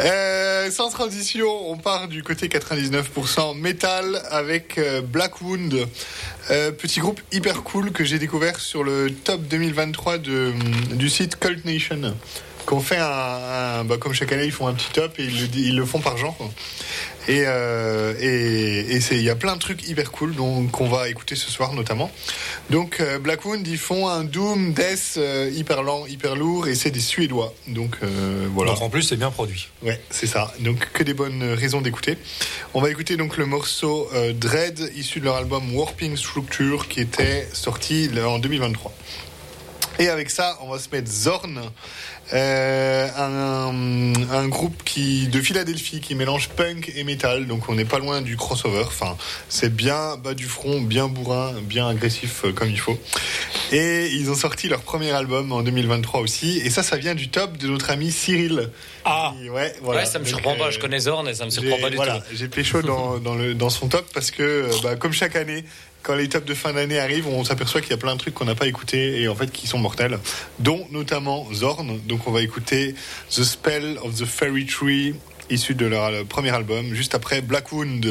Euh, 0.00 0.70
sans 0.70 0.90
transition, 0.90 1.70
on 1.70 1.78
part 1.78 2.08
du 2.08 2.22
côté 2.22 2.48
99% 2.48 3.54
métal 3.58 4.20
avec 4.30 4.76
euh, 4.76 5.00
Black 5.00 5.40
Wound, 5.40 5.86
euh, 6.50 6.70
petit 6.72 7.00
groupe 7.00 7.20
hyper 7.32 7.62
cool 7.62 7.92
que 7.92 8.04
j'ai 8.04 8.18
découvert 8.18 8.60
sur 8.60 8.84
le 8.84 9.10
top 9.10 9.40
2023 9.42 10.18
de, 10.18 10.52
du 10.92 11.08
site 11.08 11.38
Cult 11.38 11.64
Nation. 11.64 12.14
Qu'on 12.66 12.80
fait 12.80 12.98
un, 12.98 13.06
un- 13.06 13.84
bah, 13.84 13.96
comme 13.96 14.12
chaque 14.12 14.32
année, 14.32 14.44
ils 14.44 14.52
font 14.52 14.66
un 14.66 14.74
petit 14.74 14.90
top 14.92 15.18
et 15.18 15.24
ils 15.24 15.40
le, 15.40 15.48
ils 15.54 15.76
le 15.76 15.86
font 15.86 16.00
par 16.00 16.18
genre. 16.18 16.36
Et 17.28 17.44
euh, 17.46 18.14
et 18.20 18.96
et 18.96 19.00
il 19.12 19.22
y 19.22 19.30
a 19.30 19.36
plein 19.36 19.54
de 19.54 19.60
trucs 19.60 19.88
hyper 19.88 20.10
cool 20.10 20.34
qu'on 20.72 20.88
va 20.88 21.08
écouter 21.08 21.34
ce 21.36 21.50
soir 21.50 21.72
notamment. 21.72 22.10
Donc 22.70 23.00
euh, 23.00 23.18
Blackwood 23.18 23.66
ils 23.66 23.78
font 23.78 24.08
un 24.08 24.24
doom 24.24 24.72
death 24.72 25.14
euh, 25.16 25.50
hyper 25.52 25.82
lent, 25.82 26.06
hyper 26.06 26.36
lourd 26.36 26.68
et 26.68 26.74
c'est 26.74 26.90
des 26.90 27.00
Suédois. 27.00 27.52
Donc 27.68 27.96
euh, 28.02 28.46
voilà. 28.52 28.72
Donc 28.72 28.82
en 28.82 28.90
plus, 28.90 29.02
c'est 29.02 29.16
bien 29.16 29.30
produit. 29.30 29.68
Ouais, 29.82 30.00
c'est 30.10 30.26
ça. 30.26 30.52
Donc 30.60 30.90
que 30.92 31.02
des 31.02 31.14
bonnes 31.14 31.42
raisons 31.42 31.80
d'écouter. 31.80 32.18
On 32.74 32.80
va 32.80 32.90
écouter 32.90 33.16
donc 33.16 33.36
le 33.36 33.46
morceau 33.46 34.08
euh, 34.14 34.32
Dread 34.32 34.90
issu 34.96 35.20
de 35.20 35.24
leur 35.24 35.36
album 35.36 35.74
Warping 35.74 36.16
Structure 36.16 36.88
qui 36.88 37.00
était 37.00 37.48
sorti 37.52 38.10
en 38.24 38.38
2023. 38.38 38.92
Et 39.98 40.08
avec 40.08 40.30
ça, 40.30 40.58
on 40.62 40.68
va 40.68 40.78
se 40.78 40.88
mettre 40.92 41.10
Zorn, 41.10 41.60
euh, 42.34 43.08
un, 43.16 44.12
un 44.30 44.48
groupe 44.48 44.82
qui 44.84 45.28
de 45.28 45.40
Philadelphie 45.40 46.00
qui 46.00 46.14
mélange 46.14 46.48
punk 46.50 46.92
et 46.96 47.04
metal. 47.04 47.46
Donc 47.46 47.68
on 47.68 47.74
n'est 47.74 47.84
pas 47.84 47.98
loin 47.98 48.20
du 48.20 48.36
crossover. 48.36 48.84
Enfin, 48.86 49.16
c'est 49.48 49.74
bien 49.74 50.16
bas 50.16 50.34
du 50.34 50.46
front, 50.46 50.80
bien 50.80 51.08
bourrin, 51.08 51.54
bien 51.62 51.88
agressif 51.88 52.42
euh, 52.44 52.52
comme 52.52 52.68
il 52.70 52.78
faut. 52.80 52.98
Et 53.72 54.08
ils 54.12 54.28
ont 54.30 54.34
sorti 54.34 54.68
leur 54.68 54.80
premier 54.82 55.12
album 55.12 55.52
en 55.52 55.62
2023 55.62 56.20
aussi. 56.20 56.58
Et 56.58 56.70
ça, 56.70 56.82
ça 56.82 56.96
vient 56.96 57.14
du 57.14 57.28
top 57.28 57.56
de 57.56 57.68
notre 57.68 57.90
ami 57.90 58.10
Cyril. 58.12 58.70
Ah 59.04 59.32
Qui- 59.40 59.48
ouais, 59.50 59.72
voilà. 59.82 60.00
ouais, 60.00 60.06
ça 60.06 60.18
me 60.18 60.24
Donc, 60.24 60.28
surprend 60.34 60.56
pas. 60.56 60.66
euh, 60.66 60.70
Je 60.72 60.80
connais 60.80 60.98
Zorn 61.00 61.26
et 61.28 61.34
ça 61.34 61.44
me 61.44 61.50
surprend 61.50 61.78
pas 61.80 61.90
du 61.90 61.96
voilà, 61.96 62.18
tout. 62.18 62.24
J'ai 62.34 62.48
pécho 62.48 62.82
dans, 62.82 63.18
dans, 63.18 63.34
le, 63.36 63.54
dans 63.54 63.70
son 63.70 63.86
top 63.88 64.06
parce 64.12 64.30
que, 64.30 64.68
bah, 64.82 64.96
comme 64.96 65.12
chaque 65.12 65.36
année, 65.36 65.64
quand 66.06 66.14
les 66.14 66.28
tops 66.28 66.46
de 66.46 66.54
fin 66.54 66.72
d'année 66.72 67.00
arrivent, 67.00 67.26
on 67.26 67.42
s'aperçoit 67.42 67.80
qu'il 67.80 67.90
y 67.90 67.94
a 67.94 67.96
plein 67.96 68.14
de 68.14 68.20
trucs 68.20 68.32
qu'on 68.32 68.44
n'a 68.44 68.54
pas 68.54 68.68
écoutés 68.68 69.20
et 69.22 69.28
en 69.28 69.34
fait 69.34 69.50
qui 69.50 69.66
sont 69.66 69.78
mortels, 69.78 70.20
dont 70.60 70.86
notamment 70.92 71.48
Zorn. 71.52 71.98
Donc 72.06 72.28
on 72.28 72.30
va 72.30 72.42
écouter 72.42 72.94
The 73.30 73.42
Spell 73.42 73.98
of 74.04 74.14
the 74.14 74.24
Fairy 74.24 74.66
Tree, 74.66 75.16
issu 75.50 75.74
de 75.74 75.84
leur 75.84 76.24
premier 76.26 76.50
album, 76.50 76.94
juste 76.94 77.16
après 77.16 77.40
Black 77.40 77.72
Wound. 77.72 78.06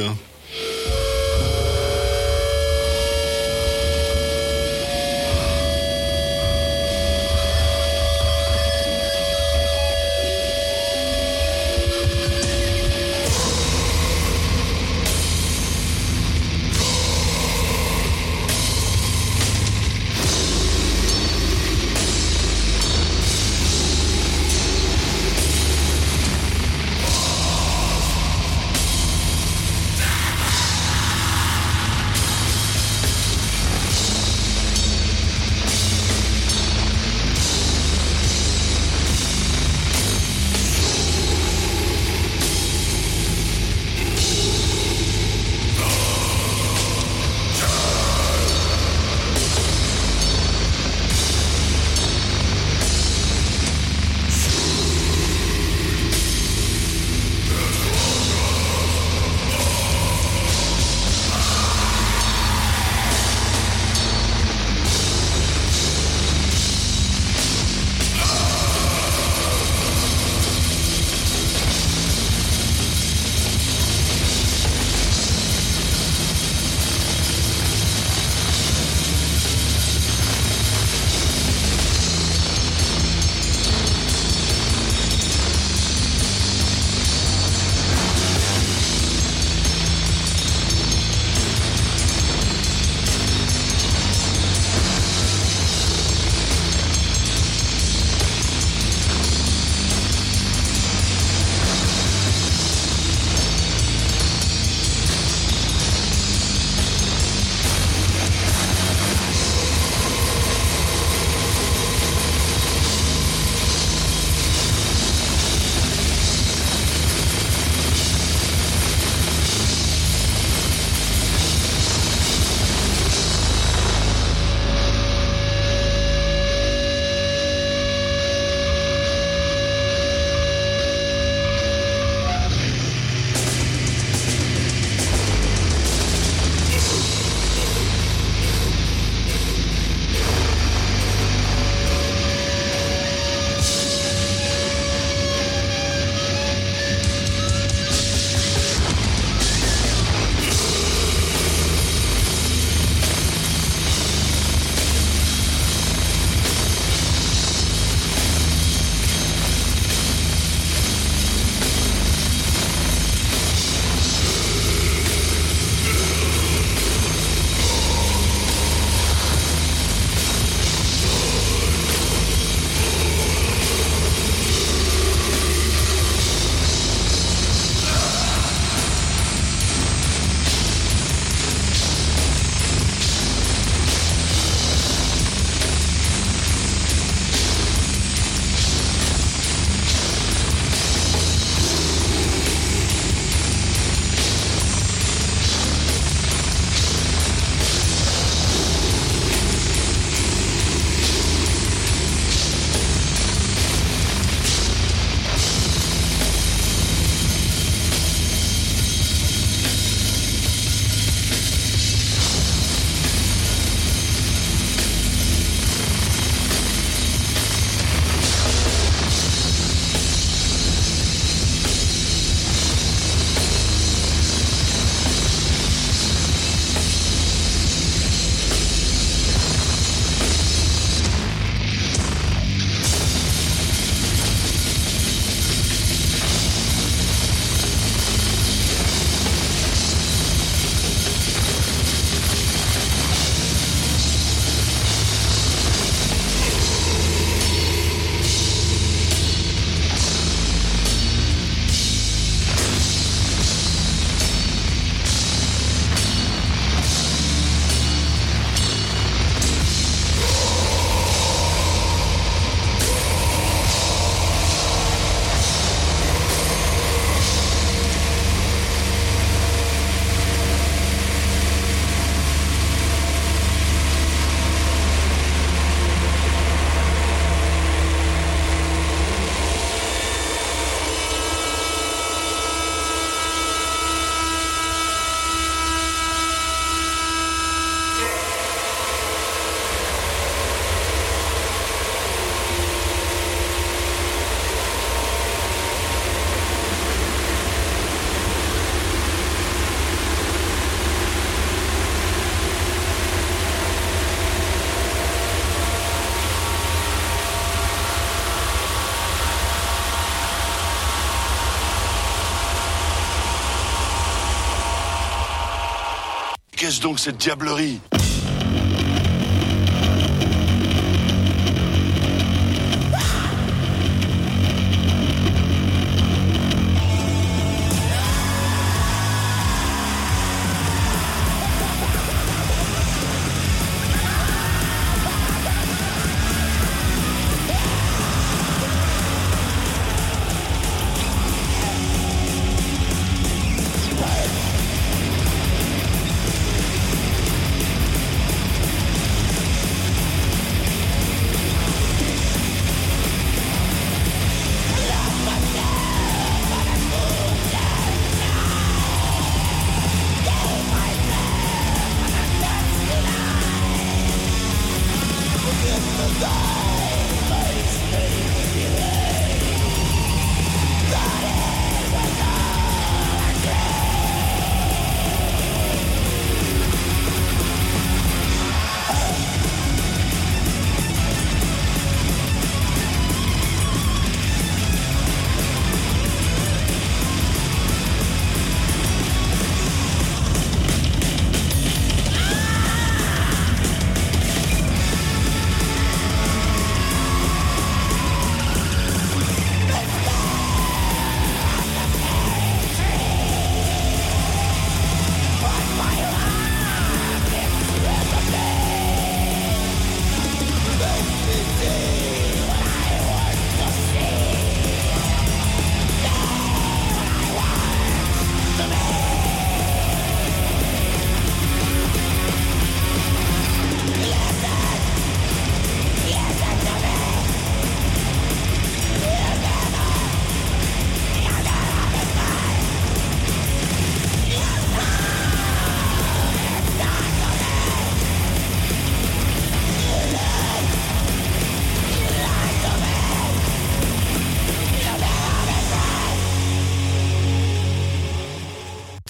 Donc 316.79 316.99
cette 316.99 317.17
diablerie? 317.17 317.79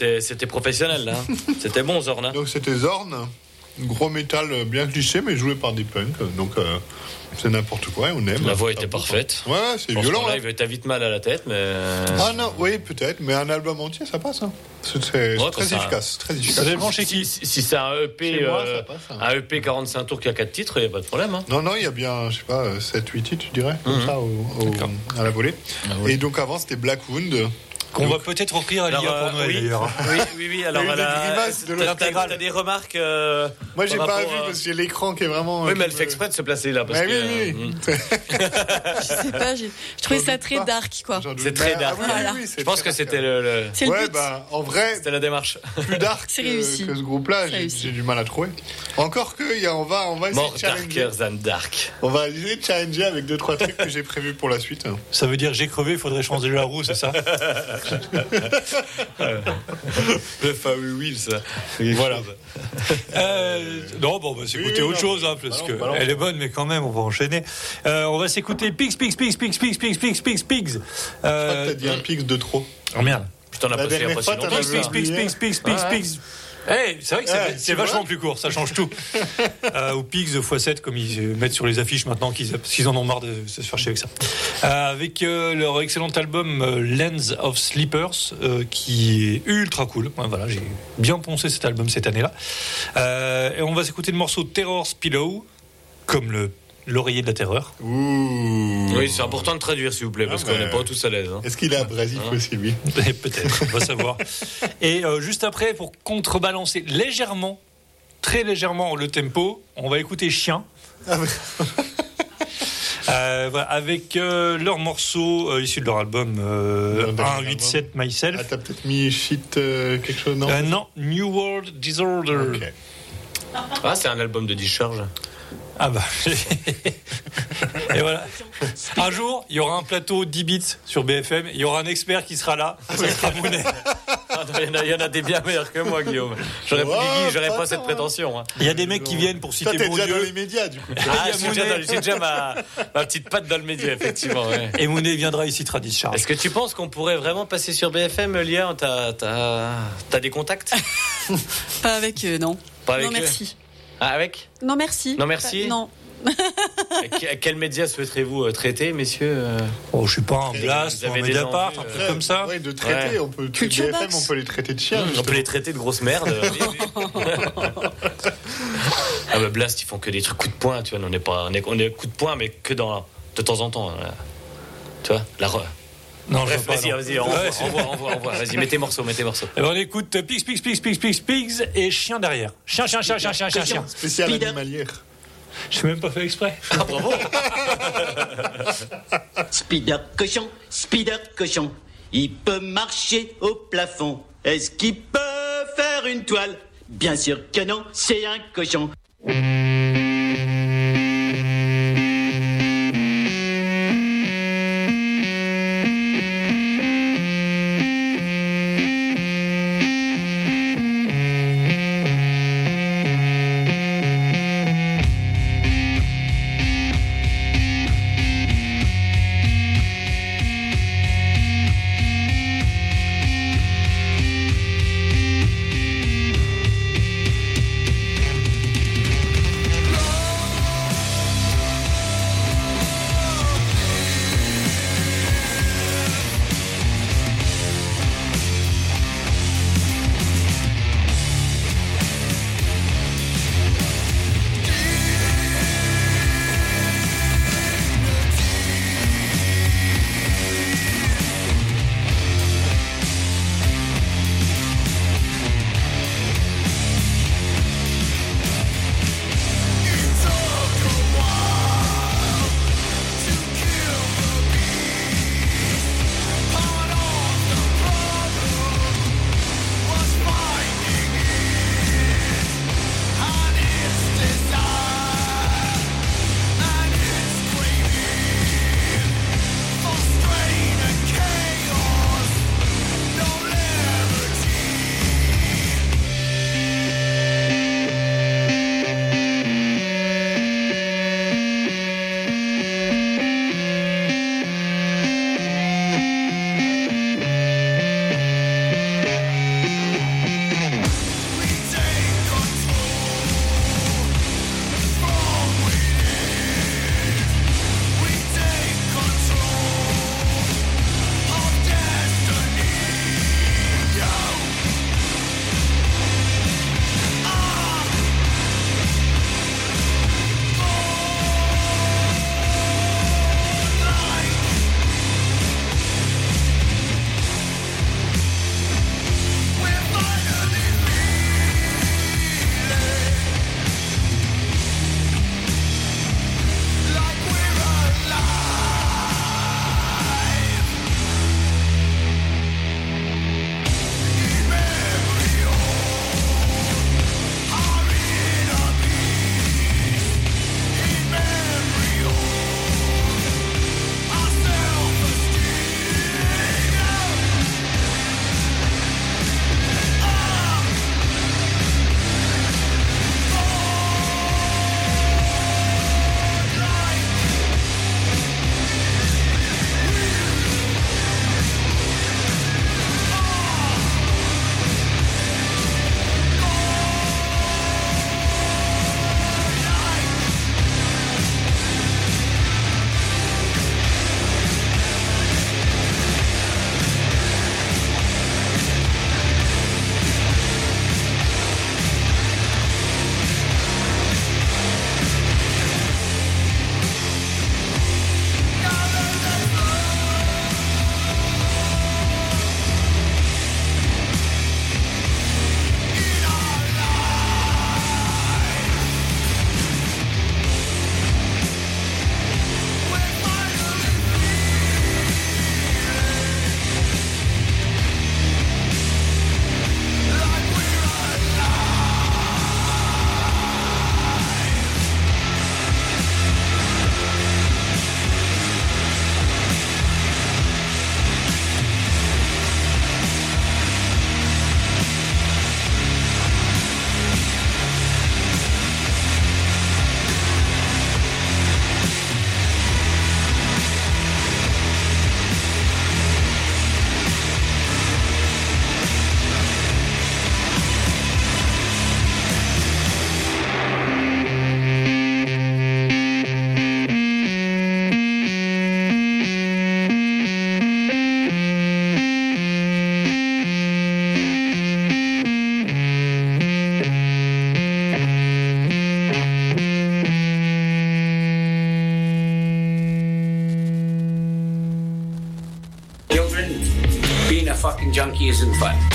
C'était- 0.05 0.21
C'était 0.21 0.45
professionnel, 0.47 1.05
là. 1.05 1.13
hein. 1.17 1.33
C'était 1.59 1.83
bon, 1.83 1.99
Zorn. 2.01 2.25
hein. 2.25 2.31
Donc 2.33 2.47
c'était 2.47 2.73
Zorn, 2.75 3.27
gros 3.79 4.09
métal 4.09 4.65
bien 4.65 4.85
cliché, 4.87 5.21
mais 5.21 5.35
joué 5.35 5.55
par 5.55 5.73
des 5.73 5.83
punks. 5.83 6.17
Donc 6.37 6.51
euh, 6.57 6.77
c'est 7.37 7.49
n'importe 7.49 7.87
quoi 7.87 8.09
et 8.09 8.11
on 8.13 8.25
aime. 8.27 8.45
La 8.45 8.53
voix 8.53 8.71
était 8.71 8.87
parfaite. 8.87 9.43
Ouais, 9.47 9.57
c'est 9.77 9.89
Je 9.89 9.93
pense 9.95 10.03
violent. 10.05 10.27
là. 10.27 10.37
live, 10.37 10.53
t'as 10.53 10.65
vite 10.65 10.85
mal 10.85 11.01
à 11.03 11.09
la 11.09 11.19
tête, 11.19 11.43
mais. 11.47 11.53
euh, 11.55 12.05
Ah 12.19 12.33
non, 12.33 12.53
oui, 12.59 12.77
peut-être, 12.77 13.19
mais 13.19 13.33
un 13.33 13.49
album 13.49 13.79
entier, 13.81 14.05
ça 14.05 14.19
passe. 14.19 14.41
Hein. 14.43 14.51
C'est 14.83 15.03
c'est 15.03 15.37
Ouais, 15.37 15.49
très 15.51 15.63
ça- 15.65 15.77
efficace, 15.77 16.17
très 16.19 16.35
efficace. 16.35 16.65
chez 16.91 17.05
Si, 17.05 17.15
qui. 17.15 17.25
si- 17.25 17.45
si 17.45 17.61
c'est 17.61 17.75
un 17.75 17.93
EP, 18.03 18.41
moi, 18.45 18.59
euh, 18.65 18.77
ça 18.77 18.83
passe, 18.83 18.97
hein. 19.09 19.17
un 19.19 19.31
EP 19.35 19.59
45 19.61 20.03
tours 20.05 20.19
qui 20.19 20.29
a 20.29 20.33
4 20.33 20.51
titres, 20.51 20.77
il 20.77 20.81
n'y 20.81 20.87
a 20.87 20.91
pas 20.91 21.01
de 21.01 21.05
problème. 21.05 21.33
hein. 21.35 21.43
Non, 21.49 21.61
non, 21.61 21.71
il 21.75 21.83
y 21.83 21.87
a 21.87 21.91
bien, 21.91 22.29
je 22.29 22.37
sais 22.37 22.43
pas, 22.47 22.79
7-8 22.79 23.23
titres, 23.23 23.45
tu 23.45 23.59
dirais, 23.59 23.75
comme 23.83 23.99
Mhm. 23.99 24.05
ça, 24.05 24.19
au- 24.19 24.45
au- 24.61 25.19
à 25.19 25.23
la 25.23 25.31
volée. 25.31 25.53
Et 26.07 26.17
donc 26.17 26.37
avant, 26.39 26.57
c'était 26.59 26.75
Blackwood. 26.77 27.49
Qu'on 27.95 28.07
va 28.07 28.19
peut-être 28.19 28.53
offrir 28.55 28.83
à 28.83 28.89
l'IA 28.89 28.99
pour 28.99 29.09
euh, 29.09 29.31
Noël 29.31 29.47
oui. 29.47 29.53
d'ailleurs. 29.55 29.89
Oui, 30.09 30.17
oui, 30.37 30.47
oui. 30.49 30.65
Alors, 30.65 30.83
t'as- 31.97 32.37
des 32.37 32.49
remarques. 32.49 32.95
euh, 32.95 33.47
Moi, 33.75 33.85
j'ai 33.85 33.97
pas 33.97 34.19
vu 34.21 34.25
parce 34.45 34.57
que 34.59 34.63
j'ai 34.65 34.73
l'écran 34.73 35.15
qui 35.15 35.23
est 35.23 35.27
vraiment. 35.27 35.63
Oui, 35.63 35.71
euh, 35.71 35.75
mais 35.77 35.85
elle 35.85 35.91
fait 35.91 35.99
me- 35.99 36.03
exprès 36.03 36.27
de 36.27 36.33
se 36.33 36.41
placer 36.41 36.71
là. 36.71 36.83
Parce 36.85 36.99
Ouais, 36.99 37.07
que, 37.07 37.11
oui, 37.25 37.55
oui. 37.57 37.73
euh, 37.87 37.95
Je 38.99 39.03
sais 39.05 39.31
pas, 39.31 39.55
je 39.55 39.65
trouvais 40.01 40.19
ça 40.19 40.37
très 40.37 40.57
pas. 40.57 40.63
dark, 40.65 41.03
quoi. 41.05 41.21
C'est 41.37 41.53
très 41.53 41.75
dark. 41.75 41.95
ah 41.97 42.01
oui, 42.01 42.05
oui, 42.05 42.11
Voilà. 42.13 42.33
oui, 42.35 42.41
c'est 42.45 42.59
Je 42.59 42.65
pense 42.65 42.81
que 42.81 42.85
dark. 42.89 42.97
c'était 42.97 43.21
le, 43.21 43.41
le- 43.41 43.63
C'est 43.73 43.85
le 43.85 43.91
Ouais, 43.91 44.03
but. 44.03 44.11
bah, 44.13 44.45
en 44.51 44.61
vrai, 44.61 44.95
c'était 44.95 45.11
la 45.11 45.19
démarche. 45.19 45.57
plus 45.87 45.97
dark 45.97 46.25
C'est 46.27 46.43
que, 46.43 46.47
réussi. 46.49 46.85
que 46.85 46.95
ce 46.95 47.01
groupe-là, 47.01 47.45
C'est 47.49 47.69
j'ai 47.69 47.91
du 47.91 48.03
mal 48.03 48.19
à 48.19 48.23
trouver. 48.25 48.49
Encore 48.97 49.35
que, 49.35 49.55
il 49.55 49.61
y 49.63 49.67
a- 49.67 49.75
on 49.75 49.83
va, 49.83 50.07
on 50.09 50.17
va 50.17 50.29
essayer 50.31 50.41
More 50.43 50.53
de 50.53 50.59
challenger. 50.59 51.01
darker 51.03 51.17
than 51.17 51.31
dark. 51.41 51.93
On 52.01 52.09
va 52.09 52.27
essayer 52.27 52.57
de 52.57 52.63
challenger 52.65 53.05
avec 53.05 53.25
deux 53.25 53.37
trois 53.37 53.55
trucs 53.57 53.77
que 53.77 53.87
j'ai 53.89 54.03
prévus 54.03 54.33
pour 54.33 54.49
la 54.49 54.59
suite. 54.59 54.85
Ça 55.11 55.27
veut 55.27 55.37
dire 55.37 55.53
j'ai 55.53 55.67
crevé, 55.67 55.93
il 55.93 55.97
faudrait 55.97 56.23
changer 56.23 56.49
la 56.49 56.63
roue, 56.63 56.83
c'est 56.83 56.93
ça? 56.95 57.11
Le 60.43 60.53
fameux 60.53 60.93
Will, 60.95 61.17
ça. 61.17 61.41
Voilà. 61.79 62.19
Euh, 63.15 63.79
non, 64.01 64.19
bon, 64.19 64.31
on 64.31 64.33
va 64.41 64.47
s'écouter 64.47 64.81
autre 64.81 64.99
chose, 64.99 65.23
hein, 65.25 65.35
parce 65.41 65.61
Bah 65.61 65.67
que 65.67 65.71
non, 65.73 65.79
bah 65.79 65.87
non. 65.87 65.95
elle 65.95 66.09
est 66.09 66.15
bonne, 66.15 66.37
mais 66.37 66.49
quand 66.49 66.65
même, 66.65 66.83
on 66.83 66.91
va 66.91 67.01
enchaîner. 67.01 67.43
Euh, 67.85 68.05
on 68.05 68.17
va 68.17 68.27
s'écouter 68.27 68.71
Pigs, 68.71 68.97
Pigs, 68.97 69.15
Pigs, 69.15 69.37
Pigs, 69.37 69.57
Pigs, 69.57 69.77
Pigs, 69.79 69.97
Pigs, 69.99 70.21
Pigs, 70.23 70.43
Pigs. 70.47 70.69
Je 70.73 70.77
crois 70.79 71.29
Euh, 71.31 71.65
que 71.65 71.71
t'as 71.71 71.75
dit 71.77 71.89
un 71.89 71.97
pix 71.99 72.23
de 72.25 72.35
trop. 72.37 72.65
oh 72.97 73.01
merde. 73.01 73.25
Putain, 73.51 73.67
on 73.69 73.71
a 73.71 73.77
La 73.77 73.83
passé 73.83 73.99
dernière 73.99 74.21
fois, 74.21 74.35
t'en 74.35 74.47
as 74.47 74.49
Pigs. 74.59 74.89
Pigs, 74.91 75.11
Pigs, 75.15 75.35
Pigs, 75.39 75.59
Pigs, 75.63 75.89
Pigs, 75.89 76.19
C'est 76.67 77.15
vrai 77.15 77.23
que 77.23 77.29
c'est 77.29 77.35
Ouais, 77.35 77.55
c'est 77.57 77.71
tu 77.71 77.77
vachement 77.77 78.03
plus 78.03 78.17
court, 78.17 78.37
ça 78.37 78.49
change 78.49 78.73
tout. 78.73 78.89
euh, 79.75 79.93
ou 79.93 80.03
Pigs 80.03 80.35
x7, 80.35 80.81
comme 80.81 80.97
ils 80.97 81.21
mettent 81.35 81.53
sur 81.53 81.67
les 81.67 81.79
affiches 81.79 82.05
maintenant, 82.05 82.31
qu'ils, 82.31 82.51
parce 82.51 82.73
qu'ils 82.73 82.87
en 82.87 82.95
ont 82.95 83.03
marre 83.03 83.19
de 83.19 83.33
se 83.47 83.61
faire 83.61 83.77
chier 83.79 83.89
avec 83.89 83.97
ça. 83.97 84.07
Euh, 84.63 84.91
avec 84.91 85.21
euh, 85.21 85.53
leur 85.53 85.81
excellent 85.81 86.09
album 86.09 86.61
euh, 86.61 86.79
Lens 86.81 87.35
of 87.39 87.57
Sleepers, 87.57 88.33
qui 88.69 89.35
est 89.35 89.41
ultra 89.45 89.85
cool. 89.85 90.05
Ouais, 90.17 90.27
voilà, 90.27 90.47
j'ai 90.47 90.61
bien 90.97 91.19
poncé 91.19 91.49
cet 91.49 91.65
album 91.65 91.89
cette 91.89 92.07
année-là. 92.07 92.31
Et 93.57 93.61
on 93.61 93.73
va 93.73 93.83
s'écouter 93.83 94.11
le 94.11 94.17
morceau 94.17 94.43
Terror's 94.43 94.93
Pillow, 94.93 95.45
comme 96.05 96.31
le, 96.31 96.51
l'oreiller 96.87 97.21
de 97.21 97.27
la 97.27 97.33
terreur. 97.33 97.73
Ouh. 97.81 98.87
Oui, 98.95 99.09
c'est 99.09 99.21
important 99.23 99.53
de 99.53 99.59
traduire, 99.59 99.91
s'il 99.93 100.05
vous 100.05 100.11
plaît, 100.11 100.27
parce 100.27 100.43
Ah, 100.45 100.51
qu'on 100.51 100.57
mais- 100.57 100.65
n'est 100.65 100.71
pas 100.71 100.83
tous 100.83 101.03
à 101.05 101.09
l'aise. 101.09 101.29
hein. 101.33 101.41
Est-ce 101.43 101.57
qu'il 101.57 101.73
est 101.73 101.77
abrasif 101.77 102.19
aussi, 102.31 102.55
lui 102.55 102.73
Et 103.07 103.13
Peut-être, 103.13 103.63
on 103.63 103.77
va 103.77 103.79
savoir. 103.85 104.17
Et 104.81 105.03
euh, 105.05 105.19
juste 105.21 105.43
après, 105.43 105.73
pour 105.73 105.91
contrebalancer 106.03 106.83
légèrement, 106.87 107.59
très 108.21 108.43
légèrement 108.43 108.95
le 108.95 109.07
tempo, 109.07 109.63
on 109.75 109.89
va 109.89 109.99
écouter 109.99 110.29
Chien. 110.29 110.63
Ah, 111.07 111.17
Euh, 113.07 113.49
voilà, 113.51 113.67
avec 113.69 114.15
euh, 114.15 114.57
leur 114.57 114.79
morceau 114.79 115.51
euh, 115.51 115.61
issu 115.61 115.79
de 115.79 115.85
leur 115.85 115.99
album 115.99 116.37
euh, 116.39 117.03
Leur 117.03 117.13
dernier 117.13 117.51
187 117.51 117.93
Myself. 117.95 118.37
Ah, 118.39 118.43
t'as 118.49 118.57
peut-être 118.57 118.83
mis 118.83 119.11
shit 119.11 119.57
euh, 119.57 119.99
quelque 119.99 120.19
chose, 120.19 120.35
non 120.35 120.49
Euh, 120.49 120.63
non, 120.63 120.87
New 120.97 121.27
World 121.29 121.79
Disorder. 121.79 122.59
Ah, 123.83 123.93
c'est 123.95 124.07
un 124.07 124.19
album 124.19 124.47
de 124.47 124.55
discharge. 124.55 125.03
Ah 125.79 125.89
bah. 125.89 126.03
Et 127.93 127.99
voilà. 128.01 128.25
Un 128.97 129.11
jour, 129.11 129.45
il 129.49 129.57
y 129.57 129.59
aura 129.59 129.75
un 129.77 129.83
plateau 129.83 130.25
10 130.25 130.43
bits 130.43 130.63
sur 130.85 131.03
BFM. 131.03 131.47
Il 131.53 131.57
y 131.59 131.63
aura 131.63 131.79
un 131.79 131.85
expert 131.85 132.25
qui 132.25 132.37
sera 132.37 132.55
là. 132.55 132.77
Ce 132.97 133.07
sera 133.07 133.31
Mounet. 133.31 133.63
Ah, 134.29 134.43
Il 134.59 134.65
y, 134.65 134.69
en 134.69 134.73
a- 134.79 134.83
il 134.85 134.91
y 134.91 134.93
en 134.93 134.99
a 134.99 135.07
des 135.07 135.21
bien 135.21 135.41
meilleurs 135.45 135.71
que 135.71 135.79
moi, 135.79 136.03
Guillaume. 136.03 136.35
J'aurais 136.67 136.83
j'aurais 137.31 137.47
pas 137.49 137.57
pas 137.57 137.65
cette 137.65 137.79
hein. 137.79 137.83
prétention. 137.83 138.39
hein. 138.39 138.43
Il 138.59 138.65
y 138.65 138.69
a 138.69 138.73
des 138.73 138.85
mecs 138.85 139.03
qui 139.03 139.15
viennent 139.15 139.39
pour 139.39 139.53
citer 139.53 139.71
t'es 139.71 139.77
déjà 139.89 140.05
dans 140.07 140.13
Bourdieu. 140.13 140.23
les 140.25 140.31
médias, 140.31 140.67
du 140.67 140.79
coup. 140.79 140.93
Ah, 140.97 141.27
c'est 141.33 141.49
déjà, 141.49 141.65
dans- 141.65 141.85
déjà 142.01 142.17
ma, 142.17 142.55
ma 142.93 143.05
petite 143.05 143.29
patte 143.29 143.47
dans 143.47 143.57
le 143.57 143.63
média, 143.63 143.91
effectivement. 143.93 144.47
ouais. 144.47 144.71
Et 144.77 144.87
Mounet 144.87 145.15
viendra 145.15 145.45
ici 145.45 145.63
tradis 145.63 145.91
charge. 145.93 146.15
Est-ce 146.15 146.27
que 146.27 146.33
tu 146.33 146.49
penses 146.49 146.73
qu'on 146.73 146.89
pourrait 146.89 147.17
vraiment 147.17 147.45
passer 147.45 147.73
sur 147.73 147.91
BFM, 147.91 148.37
Lia? 148.41 148.73
T'as 148.77 149.13
t'as- 149.13 149.73
t'as 150.09 150.19
des 150.19 150.29
contacts? 150.29 150.73
Pas 151.81 151.95
avec 151.95 152.23
eux, 152.25 152.37
non. 152.37 152.57
Pas 152.85 152.95
avec 152.95 153.07
non, 153.07 153.11
eux 153.17 153.21
merci. 153.21 153.55
Ah, 153.99 154.09
avec 154.09 154.49
Non, 154.61 154.75
merci. 154.75 155.15
Non, 155.17 155.25
merci. 155.25 155.67
Non. 155.67 155.89
À 156.25 157.35
quel 157.35 157.55
média 157.55 157.87
souhaiterez-vous 157.87 158.45
euh, 158.45 158.51
traiter, 158.51 158.93
messieurs 158.93 159.35
euh 159.37 159.59
Oh, 159.93 160.07
je 160.07 160.13
suis 160.13 160.21
pas 160.21 160.45
un 160.45 160.59
blast 160.59 161.03
un 161.03 161.13
Mediapart, 161.13 161.73
un 161.77 161.81
euh, 161.81 161.93
truc 161.93 162.07
comme 162.07 162.21
ça. 162.21 162.47
Ouais, 162.47 162.59
de 162.59 162.71
traiter, 162.71 163.17
Ouais. 163.17 163.19
on 163.19 163.27
peut 163.27 163.47
Culture 163.49 163.85
BFM, 163.85 164.09
on 164.13 164.25
peut 164.25 164.33
les 164.33 164.43
traiter 164.43 164.73
de 164.73 164.79
chiens. 164.79 165.05
On 165.17 165.21
peut 165.21 165.33
les 165.33 165.43
traiter 165.43 165.71
de 165.71 165.77
grosses 165.77 166.01
merdes. 166.01 166.33
ah 166.95 169.39
bah 169.39 169.49
Blast, 169.49 169.81
ils 169.81 169.85
font 169.85 169.99
que 169.99 170.09
des 170.09 170.21
trucs 170.21 170.37
coup 170.37 170.47
de 170.47 170.53
poing, 170.53 170.81
tu 170.81 170.95
vois. 170.95 171.05
On 171.07 171.11
est 171.11 171.19
pas, 171.19 171.47
on 171.49 171.53
est, 171.53 171.63
on 171.67 171.77
est 171.77 171.91
coup 171.91 172.07
de 172.07 172.13
poing, 172.13 172.35
mais 172.35 172.49
que 172.49 172.73
dans, 172.73 173.05
de 173.35 173.41
temps 173.41 173.61
en 173.61 173.69
temps. 173.69 173.91
voilà. 173.91 174.13
Tu 175.03 175.11
vois, 175.11 175.21
la 175.39 175.47
Non, 176.29 176.45
je 176.45 176.57
Bref, 176.57 176.65
vas-y, 176.65 176.91
vas-y, 176.91 177.19
envoie, 177.19 177.39
envoie, 177.83 178.15
envoie. 178.15 178.31
Vas-y, 178.33 178.57
mettez 178.57 178.77
morceau, 178.77 179.03
mettez 179.03 179.23
morceau. 179.23 179.47
Eh 179.55 179.61
ben, 179.61 179.67
on 179.67 179.75
écoute 179.75 180.09
Pigs, 180.25 180.43
Pigs, 180.43 180.61
Pigs, 180.61 180.81
Pigs, 180.81 180.99
Pigs, 180.99 181.21
Pigs 181.21 181.69
et 181.75 181.91
chien 181.91 182.19
derrière. 182.19 182.51
Chien, 182.65 182.87
chien, 182.87 183.01
chien, 183.01 183.17
chien, 183.17 183.31
chien, 183.31 183.49
chien, 183.49 183.65
chien. 183.65 183.83
Spécial 183.87 184.29
Speed 184.29 184.43
up. 184.43 184.49
animalière. 184.49 184.87
Je 185.69 185.77
suis 185.77 185.87
même 185.87 185.99
pas 185.99 186.09
fait 186.09 186.23
exprès. 186.25 186.57
Ah, 186.71 186.83
bravo 186.83 187.11
Spider 189.51 189.97
cochon, 190.17 190.49
Spider 190.69 191.17
cochon. 191.37 191.71
Il 192.11 192.33
peut 192.33 192.59
marcher 192.59 193.35
au 193.41 193.55
plafond. 193.55 194.21
Est-ce 194.43 194.71
qu'il 194.71 195.01
peut 195.01 195.19
faire 195.75 196.05
une 196.05 196.23
toile? 196.25 196.57
Bien 196.89 197.15
sûr 197.15 197.39
que 197.51 197.61
non, 197.61 197.83
c'est 197.93 198.25
un 198.25 198.37
cochon. 198.53 198.89
then 199.25 199.64
News 478.35 478.41
and 478.49 478.57
Fun. 478.57 478.94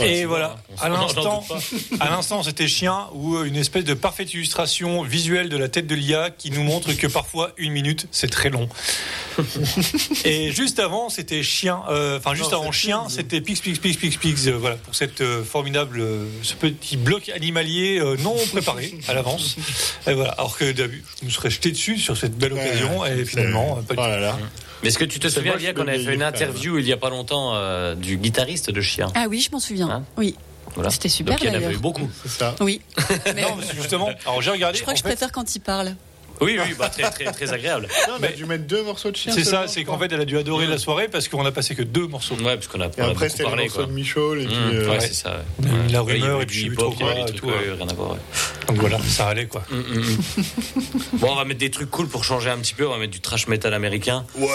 Et 0.00 0.24
voilà, 0.24 0.56
à 0.80 0.88
l'instant, 0.88 1.44
à 2.00 2.10
l'instant, 2.10 2.42
c'était 2.42 2.68
chien 2.68 3.06
ou 3.14 3.42
une 3.44 3.56
espèce 3.56 3.84
de 3.84 3.94
parfaite 3.94 4.32
illustration 4.34 5.02
visuelle 5.02 5.48
de 5.48 5.56
la 5.56 5.68
tête 5.68 5.86
de 5.86 5.94
l'IA 5.94 6.30
qui 6.30 6.50
nous 6.50 6.62
montre 6.62 6.92
que 6.92 7.06
parfois 7.06 7.52
une 7.56 7.72
minute 7.72 8.06
c'est 8.10 8.30
très 8.30 8.50
long. 8.50 8.68
Et 10.24 10.52
juste 10.52 10.78
avant, 10.78 11.08
c'était 11.08 11.42
chien, 11.42 11.82
euh, 11.90 12.18
enfin 12.18 12.34
juste 12.34 12.52
Non, 12.52 12.60
avant 12.62 12.72
chien, 12.72 13.04
c'était 13.08 13.40
Pix 13.40 13.60
Pix 13.60 13.78
Pix 13.78 13.96
Pix 13.96 14.16
Pix. 14.16 14.46
euh, 14.46 14.52
voilà 14.58 14.76
pour 14.76 14.94
cette 14.94 15.20
euh, 15.20 15.42
formidable, 15.44 16.02
ce 16.42 16.54
petit 16.54 16.96
bloc 16.96 17.28
animalier 17.30 18.00
non 18.20 18.36
préparé 18.52 18.94
à 19.08 19.14
l'avance. 19.14 19.56
Et 20.06 20.14
voilà, 20.14 20.32
alors 20.32 20.56
que 20.56 20.70
d'habitude, 20.72 21.04
je 21.20 21.26
me 21.26 21.30
serais 21.30 21.50
jeté 21.50 21.70
dessus 21.70 21.98
sur 21.98 22.16
cette 22.16 22.36
belle 22.36 22.52
occasion 22.52 23.04
et 23.06 23.24
finalement 23.24 23.76
pas 23.76 23.94
du 23.94 24.00
Oh 24.00 24.04
tout. 24.04 24.08
là 24.10 24.18
là. 24.20 24.38
Mais 24.82 24.88
est-ce 24.88 24.98
que 24.98 25.04
tu 25.04 25.20
te 25.20 25.28
souviens, 25.28 25.56
Lia, 25.56 25.72
qu'on 25.74 25.86
avait 25.86 25.98
fait 25.98 26.14
une 26.14 26.22
interview 26.22 26.78
il 26.78 26.86
y 26.86 26.92
a 26.92 26.96
pas 26.96 27.10
longtemps 27.10 27.52
euh, 27.54 27.94
du 27.94 28.16
guitariste 28.16 28.70
de 28.70 28.80
Chien 28.80 29.06
Ah 29.14 29.26
oui, 29.28 29.40
je 29.40 29.50
m'en 29.52 29.60
souviens. 29.60 29.88
Hein? 29.88 30.04
Oui. 30.16 30.36
Voilà. 30.74 30.90
C'était 30.90 31.08
super, 31.08 31.34
Donc 31.34 31.44
il 31.44 31.48
y 31.48 31.50
en 31.50 31.54
avait 31.54 31.74
eu 31.74 31.78
beaucoup. 31.78 32.08
C'est 32.22 32.30
ça. 32.30 32.54
Oui. 32.60 32.80
Mais 33.34 33.42
Non, 33.42 33.56
justement. 33.74 34.08
Alors 34.24 34.40
j'ai 34.42 34.50
regardé. 34.50 34.78
je 34.78 34.82
crois 34.82 34.94
que 34.94 34.98
je 34.98 35.02
fait, 35.02 35.10
préfère 35.10 35.30
quand 35.32 35.54
il 35.54 35.60
parle. 35.60 35.94
Oui, 36.40 36.58
oui, 36.64 36.74
bah, 36.78 36.88
très, 36.88 37.08
très, 37.10 37.24
très 37.32 37.52
agréable. 37.52 37.86
Non, 38.08 38.14
on 38.20 38.22
a 38.22 38.28
dû 38.28 38.44
mettre 38.46 38.64
deux 38.66 38.82
morceaux 38.82 39.10
de 39.10 39.16
chien. 39.16 39.32
C'est 39.32 39.44
ça, 39.44 39.66
c'est 39.68 39.84
qu'en 39.84 39.98
fait, 39.98 40.10
elle 40.12 40.20
a 40.20 40.24
dû 40.24 40.36
adorer 40.38 40.66
la 40.66 40.78
soirée 40.78 41.08
parce 41.08 41.28
qu'on 41.28 41.44
a 41.46 41.52
passé 41.52 41.74
que 41.74 41.82
deux 41.82 42.06
morceaux. 42.06 42.34
Ouais, 42.36 42.54
parce 42.56 42.66
qu'on 42.66 42.80
a, 42.80 42.88
on 42.98 43.02
a 43.02 43.10
après, 43.10 43.28
c'était 43.28 43.44
les 43.44 43.50
morceaux 43.50 43.74
quoi. 43.76 43.86
de 43.86 43.92
Michaud. 43.92 44.34
Et 44.36 44.46
puis, 44.46 44.54
Mmh, 44.56 44.70
euh, 44.72 44.88
ouais, 44.90 45.00
c'est 45.00 45.14
ça. 45.14 45.42
ouais. 45.60 45.68
La 45.90 46.00
rumeur 46.00 46.42
et 46.42 46.46
du 46.46 46.52
puis 46.52 46.66
hip-hop, 46.72 46.94
et 46.94 47.24
trucs, 47.26 47.36
tout, 47.36 47.46
ouais. 47.46 47.52
ouais, 47.52 47.72
rien 47.78 47.88
à 47.88 47.94
voir. 47.94 48.10
ouais. 48.12 48.18
Donc 48.68 48.76
voilà, 48.78 48.98
ça 49.00 49.28
allait 49.28 49.46
quoi. 49.46 49.62
Hum, 49.70 49.84
hum. 49.94 50.16
Bon, 51.14 51.32
on 51.32 51.34
va 51.36 51.44
mettre 51.44 51.60
des 51.60 51.70
trucs 51.70 51.90
cool 51.90 52.08
pour 52.08 52.24
changer 52.24 52.50
un 52.50 52.58
petit 52.58 52.74
peu. 52.74 52.86
On 52.86 52.90
va 52.92 52.98
mettre 52.98 53.12
du 53.12 53.20
trash 53.20 53.46
metal 53.48 53.74
américain. 53.74 54.24
Ouais. 54.36 54.48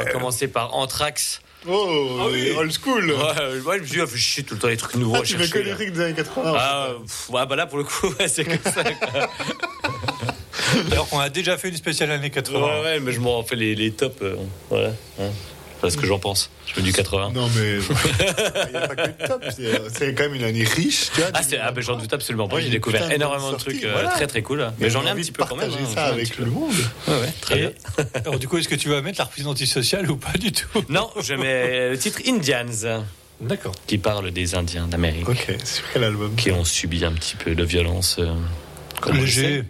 On 0.00 0.04
va 0.04 0.10
commencer 0.10 0.48
par 0.48 0.74
Anthrax. 0.74 1.40
Oh, 1.68 2.18
old 2.56 2.72
school. 2.72 3.12
Ouais, 3.12 3.60
ouais, 3.64 3.76
je 3.76 3.82
me 3.82 3.86
suis 3.86 3.94
dit, 3.96 4.00
ah, 4.02 4.06
fait 4.08 4.18
chier 4.18 4.42
tout 4.42 4.54
le 4.54 4.60
temps 4.60 4.66
les 4.66 4.76
trucs 4.76 4.96
nouveaux 4.96 5.14
Ah, 5.18 5.22
tu 5.22 5.36
chercher. 5.36 5.48
que 5.52 5.58
les 5.60 5.70
trucs 5.74 5.92
des 5.92 6.00
années 6.00 6.14
80. 6.14 6.54
Ah, 6.56 6.88
pff, 7.00 7.30
ouais, 7.30 7.46
bah 7.46 7.54
là, 7.54 7.66
pour 7.66 7.78
le 7.78 7.84
coup, 7.84 8.08
ouais, 8.18 8.26
c'est 8.26 8.44
comme 8.44 8.72
ça. 8.72 8.82
Alors 10.90 11.08
qu'on 11.08 11.18
a 11.18 11.28
déjà 11.30 11.56
fait 11.58 11.68
une 11.68 11.76
spéciale 11.76 12.10
année 12.10 12.30
80. 12.30 12.58
Ouais, 12.60 12.82
ouais, 12.82 13.00
mais 13.00 13.12
je 13.12 13.20
m'en 13.20 13.42
fais 13.42 13.56
les, 13.56 13.74
les 13.74 13.90
tops. 13.92 14.16
euh, 14.22 14.36
voilà. 14.70 14.88
hein. 15.20 15.30
Voilà 15.80 15.96
ce 15.96 15.98
que 16.00 16.06
j'en 16.06 16.20
pense. 16.20 16.48
Je 16.68 16.74
fais 16.74 16.80
du 16.82 16.92
80. 16.92 17.32
Non, 17.34 17.48
mais. 17.56 17.78
Il 18.68 18.70
n'y 18.70 18.76
a 18.76 18.86
pas 18.86 18.94
que 18.94 19.08
le 19.08 19.26
top. 19.26 19.44
C'est 19.50 19.80
c'est 19.92 20.14
quand 20.14 20.22
même 20.24 20.34
une 20.36 20.44
année 20.44 20.62
riche, 20.62 21.10
tu 21.12 21.20
vois. 21.20 21.30
Ah, 21.34 21.40
c'est, 21.42 21.58
ah 21.58 21.72
ben, 21.72 21.80
j'en 21.82 21.96
doute 21.96 22.12
absolument 22.12 22.46
pas. 22.46 22.58
Ah, 22.58 22.60
J'ai 22.60 22.68
découvert 22.70 23.08
de 23.08 23.14
énormément 23.14 23.50
de 23.50 23.56
trucs 23.56 23.82
euh, 23.82 23.90
voilà. 23.92 24.10
très 24.10 24.28
très 24.28 24.42
cool. 24.42 24.70
Mais 24.78 24.90
j'en 24.90 25.04
ai 25.04 25.10
un 25.10 25.16
petit 25.16 25.32
peu 25.32 25.42
quand 25.44 25.56
même. 25.56 25.68
partager 25.70 25.84
hein, 25.90 25.92
ça 25.94 26.06
un 26.06 26.12
avec 26.12 26.38
le 26.38 26.46
monde. 26.46 26.70
Ouais, 27.08 27.14
ouais, 27.20 27.32
très 27.40 27.54
Et- 27.56 27.58
bien. 27.58 27.70
Alors 28.14 28.38
du 28.38 28.46
coup, 28.46 28.58
est-ce 28.58 28.68
que 28.68 28.76
tu 28.76 28.90
vas 28.90 29.00
mettre 29.02 29.18
la 29.18 29.24
reprise 29.24 29.46
antisociale 29.48 30.08
ou 30.08 30.16
pas 30.16 30.38
du 30.38 30.52
tout? 30.52 30.68
Non, 30.88 31.10
je 31.20 31.34
mets 31.34 31.90
le 31.90 31.98
titre 31.98 32.20
Indians, 32.28 33.02
D'accord. 33.40 33.74
qui 33.88 33.98
parle 33.98 34.30
des 34.30 34.54
Indiens 34.54 34.86
d'Amérique, 34.86 35.28
Ok, 35.28 35.48
sur 35.64 35.82
quel 35.92 36.04
album? 36.04 36.36
Qui 36.36 36.52
ont 36.52 36.64
subi 36.64 37.04
un 37.04 37.12
petit 37.12 37.34
peu 37.34 37.56
de 37.56 37.64
violence. 37.64 38.18
euh, 38.20 38.32
comme 39.00 39.16
Léger. 39.16 39.64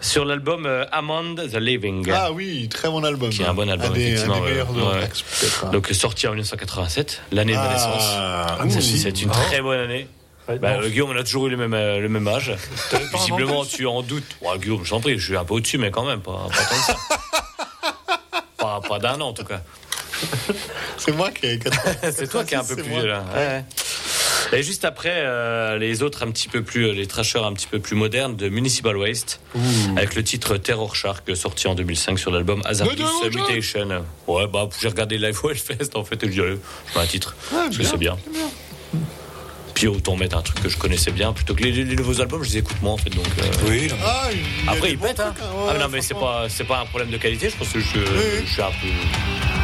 Sur 0.00 0.24
l'album 0.24 0.66
euh, 0.66 0.84
Among 0.92 1.36
the 1.36 1.54
Living. 1.56 2.10
Ah 2.12 2.32
oui, 2.32 2.68
très 2.68 2.88
bon 2.88 3.04
album. 3.04 3.30
Qui 3.30 3.42
est 3.42 3.46
un 3.46 3.54
bon 3.54 3.68
album, 3.70 3.90
Un 3.90 3.94
des, 3.94 4.04
un 4.04 4.06
effectivement, 4.08 4.34
des 4.36 4.40
ouais. 4.42 4.50
meilleurs 4.50 4.72
de 4.72 4.80
Ouais. 4.80 4.86
Anthrax, 4.86 5.22
peut-être. 5.22 5.64
hein. 5.66 5.70
Donc 5.72 5.88
sorti 5.92 6.26
en 6.26 6.30
1987, 6.30 7.20
l'année 7.32 7.52
de 7.54 7.58
naissance. 7.58 8.02
Ah, 8.16 8.46
Ah, 8.60 8.64
moi 8.64 8.74
ouh. 8.74 8.78
aussi. 8.78 8.98
C'est 8.98 9.22
une 9.22 9.30
Ah. 9.32 9.38
très 9.46 9.60
bonne 9.60 9.78
année. 9.80 10.08
Ouais, 10.48 10.58
Bah, 10.58 10.68
euh, 10.82 10.88
Guillaume, 10.88 11.10
on 11.10 11.16
a 11.16 11.22
toujours 11.22 11.46
eu 11.46 11.50
le 11.50 11.56
même, 11.56 11.74
euh, 11.74 12.00
le 12.00 12.08
même 12.08 12.26
âge. 12.26 12.52
Visiblement, 13.14 13.64
tu 13.64 13.86
en 13.86 14.02
doutes. 14.02 14.24
Ouais, 14.40 14.58
Guillaume, 14.58 14.84
je 14.84 14.90
t'en 14.90 15.00
prie, 15.00 15.18
je 15.18 15.24
suis 15.24 15.36
un 15.36 15.44
peu 15.44 15.54
au-dessus, 15.54 15.78
mais 15.78 15.90
quand 15.90 16.04
même, 16.04 16.20
pas, 16.20 16.48
pas 16.50 16.64
tant 16.64 16.74
ça. 16.76 16.96
pas 18.58 18.80
pas 18.80 18.98
d'un 18.98 19.20
an, 19.20 19.28
en 19.28 19.32
tout 19.32 19.44
cas. 19.44 19.60
C'est 20.98 21.12
moi 21.12 21.30
qui 21.30 21.46
ai 21.46 21.58
80. 21.58 21.92
C'est 22.12 22.28
toi 22.28 22.44
qui 22.44 22.54
es 22.54 22.56
un 22.56 22.64
peu 22.64 22.74
plus 22.76 22.84
vieux, 22.90 23.06
là. 23.06 23.24
Ouais, 23.34 23.38
ouais. 23.46 23.64
Et 24.52 24.62
juste 24.62 24.84
après, 24.84 25.12
euh, 25.14 25.78
les 25.78 26.02
autres 26.02 26.22
un 26.22 26.30
petit 26.30 26.48
peu 26.48 26.62
plus, 26.62 26.86
euh, 26.88 26.92
les 26.92 27.06
trashers 27.06 27.38
un 27.44 27.52
petit 27.52 27.66
peu 27.66 27.78
plus 27.78 27.94
modernes 27.96 28.36
de 28.36 28.48
Municipal 28.48 28.96
Waste, 28.96 29.40
avec 29.96 30.14
le 30.14 30.24
titre 30.24 30.56
Terror 30.56 30.94
Shark, 30.96 31.24
sorti 31.36 31.68
en 31.68 31.74
2005 31.74 32.18
sur 32.18 32.30
l'album 32.30 32.60
Hazardous 32.64 32.92
Mutation. 33.32 34.04
Ouais, 34.26 34.46
bah, 34.46 34.68
j'ai 34.80 34.88
regardé 34.88 35.18
Live 35.18 35.38
Fest, 35.54 35.94
en 35.96 36.04
fait, 36.04 36.22
et 36.22 36.26
je 36.26 36.32
dis, 36.32 36.40
allez, 36.40 36.58
je 36.92 36.98
mets 36.98 37.04
un 37.04 37.06
titre. 37.06 37.34
parce 37.50 37.70
que 37.70 37.82
bien, 37.82 37.88
c'est 37.90 37.96
bien. 37.98 38.16
Puis 39.74 39.86
autant 39.86 40.14
mettre 40.16 40.36
un 40.36 40.42
truc 40.42 40.60
que 40.62 40.68
je 40.68 40.76
connaissais 40.76 41.10
bien, 41.10 41.32
plutôt 41.32 41.54
que 41.54 41.62
les, 41.62 41.70
les 41.72 41.96
nouveaux 41.96 42.20
albums, 42.20 42.42
je 42.42 42.50
les 42.50 42.58
écoute 42.58 42.76
moins, 42.82 42.92
en 42.94 42.96
fait, 42.98 43.10
donc. 43.10 43.24
euh, 43.38 43.68
Oui. 43.68 43.88
Ah, 44.04 44.28
il 44.32 44.68
Après, 44.68 44.90
ils 44.92 44.98
pètent, 44.98 45.20
hein. 45.20 45.32
ouais, 45.38 45.66
ah, 45.68 45.72
mais 45.74 45.78
non, 45.78 45.88
mais 45.88 46.00
c'est 46.02 46.14
pas, 46.14 46.46
c'est 46.48 46.64
pas 46.64 46.80
un 46.80 46.86
problème 46.86 47.10
de 47.10 47.16
qualité, 47.16 47.48
je 47.48 47.56
pense 47.56 47.68
que 47.68 47.80
je, 47.80 47.98
oui. 47.98 48.44
je 48.46 48.52
suis 48.52 48.62
un 48.62 48.66
peu. 48.66 48.86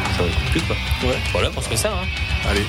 Je 0.09 0.13
suis 0.13 0.23
un 0.23 0.27
peu 0.27 0.51
plus, 0.51 0.61
quoi. 0.61 0.75
Ouais. 1.09 1.17
Voilà, 1.33 1.51
on 1.55 1.61
se 1.61 1.69
met 1.69 1.77
ça, 1.77 1.91
hein. 1.91 2.07
Allez. 2.49 2.63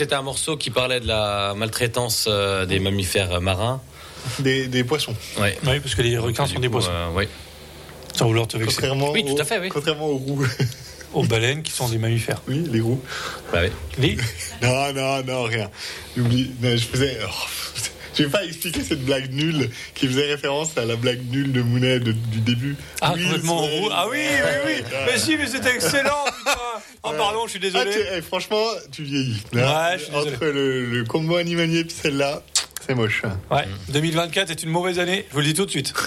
C'était 0.00 0.14
un 0.14 0.22
morceau 0.22 0.56
qui 0.56 0.70
parlait 0.70 0.98
de 1.00 1.06
la 1.06 1.52
maltraitance 1.54 2.24
euh, 2.26 2.64
des 2.64 2.78
mammifères 2.80 3.38
marins. 3.42 3.82
Des, 4.38 4.66
des 4.66 4.82
poissons. 4.82 5.14
Ouais. 5.38 5.58
Oui, 5.66 5.78
parce 5.80 5.94
que 5.94 6.00
les 6.00 6.16
requins 6.16 6.46
sont 6.46 6.58
des 6.58 6.68
coup, 6.68 6.72
poissons. 6.72 6.90
euh, 6.90 7.10
ouais. 7.12 7.28
Sans 8.16 8.26
vouloir 8.26 8.48
te 8.48 8.56
vexer. 8.56 8.76
Contrairement, 8.76 9.10
Oui, 9.12 9.24
tout 9.26 9.34
aux- 9.34 9.40
à 9.40 9.44
fait, 9.44 9.58
oui. 9.58 9.68
contrairement 9.68 10.06
aux 10.06 10.16
roux. 10.16 10.46
Aux 11.12 11.24
baleines 11.24 11.62
qui 11.64 11.72
sont 11.72 11.88
des 11.88 11.98
mammifères. 11.98 12.40
oui, 12.48 12.64
les 12.70 12.80
roux. 12.80 13.02
Bah 13.52 13.58
oui. 13.64 13.70
Les... 13.98 14.16
Non, 14.62 14.92
non, 14.94 15.22
non, 15.24 15.42
rien. 15.42 15.68
J'oublie. 16.16 16.52
Je 16.62 16.76
faisais. 16.78 17.18
oh, 17.26 17.30
je 18.16 18.22
vais 18.22 18.28
pas 18.30 18.44
expliquer 18.44 18.82
cette 18.84 19.04
blague 19.04 19.30
nulle 19.32 19.70
qui 19.94 20.06
faisait 20.06 20.26
référence 20.26 20.78
à 20.78 20.84
la 20.84 20.94
blague 20.96 21.20
nulle 21.30 21.50
de 21.52 21.62
Mounet 21.62 21.98
de- 21.98 22.12
du 22.12 22.38
début. 22.40 22.76
Ah, 23.00 23.12
Oui, 23.16 23.24
complètement. 23.24 23.66
Ah 23.90 24.06
oui, 24.08 24.18
oui, 24.22 24.50
oui. 24.66 24.84
Mais 25.06 25.18
si, 25.18 25.36
mais 25.36 25.48
c'était 25.48 25.74
excellent. 25.74 26.24
Oh, 27.12 27.16
pardon, 27.18 27.40
je 27.46 27.50
suis 27.50 27.58
Ah, 27.62 27.84
désolé. 27.84 27.90
tu- 27.92 27.98
eh, 28.16 28.22
franchement, 28.22 28.62
tu 28.92 29.02
vieillis. 29.02 29.42
Ouais, 29.52 29.62
je 29.98 30.04
suis 30.04 30.12
désolé. 30.12 30.32
Entre 30.34 30.44
le, 30.46 30.86
le 30.86 31.04
combo 31.04 31.36
animalier 31.36 31.80
et 31.80 31.88
celle-là, 31.88 32.42
c'est 32.86 32.94
moche. 32.94 33.22
Ouais, 33.50 33.66
2024 33.88 34.50
est 34.50 34.62
une 34.62 34.70
mauvaise 34.70 34.98
année, 34.98 35.26
je 35.28 35.34
vous 35.34 35.40
le 35.40 35.46
dis 35.46 35.54
tout 35.54 35.66
de 35.66 35.70
suite. 35.70 35.92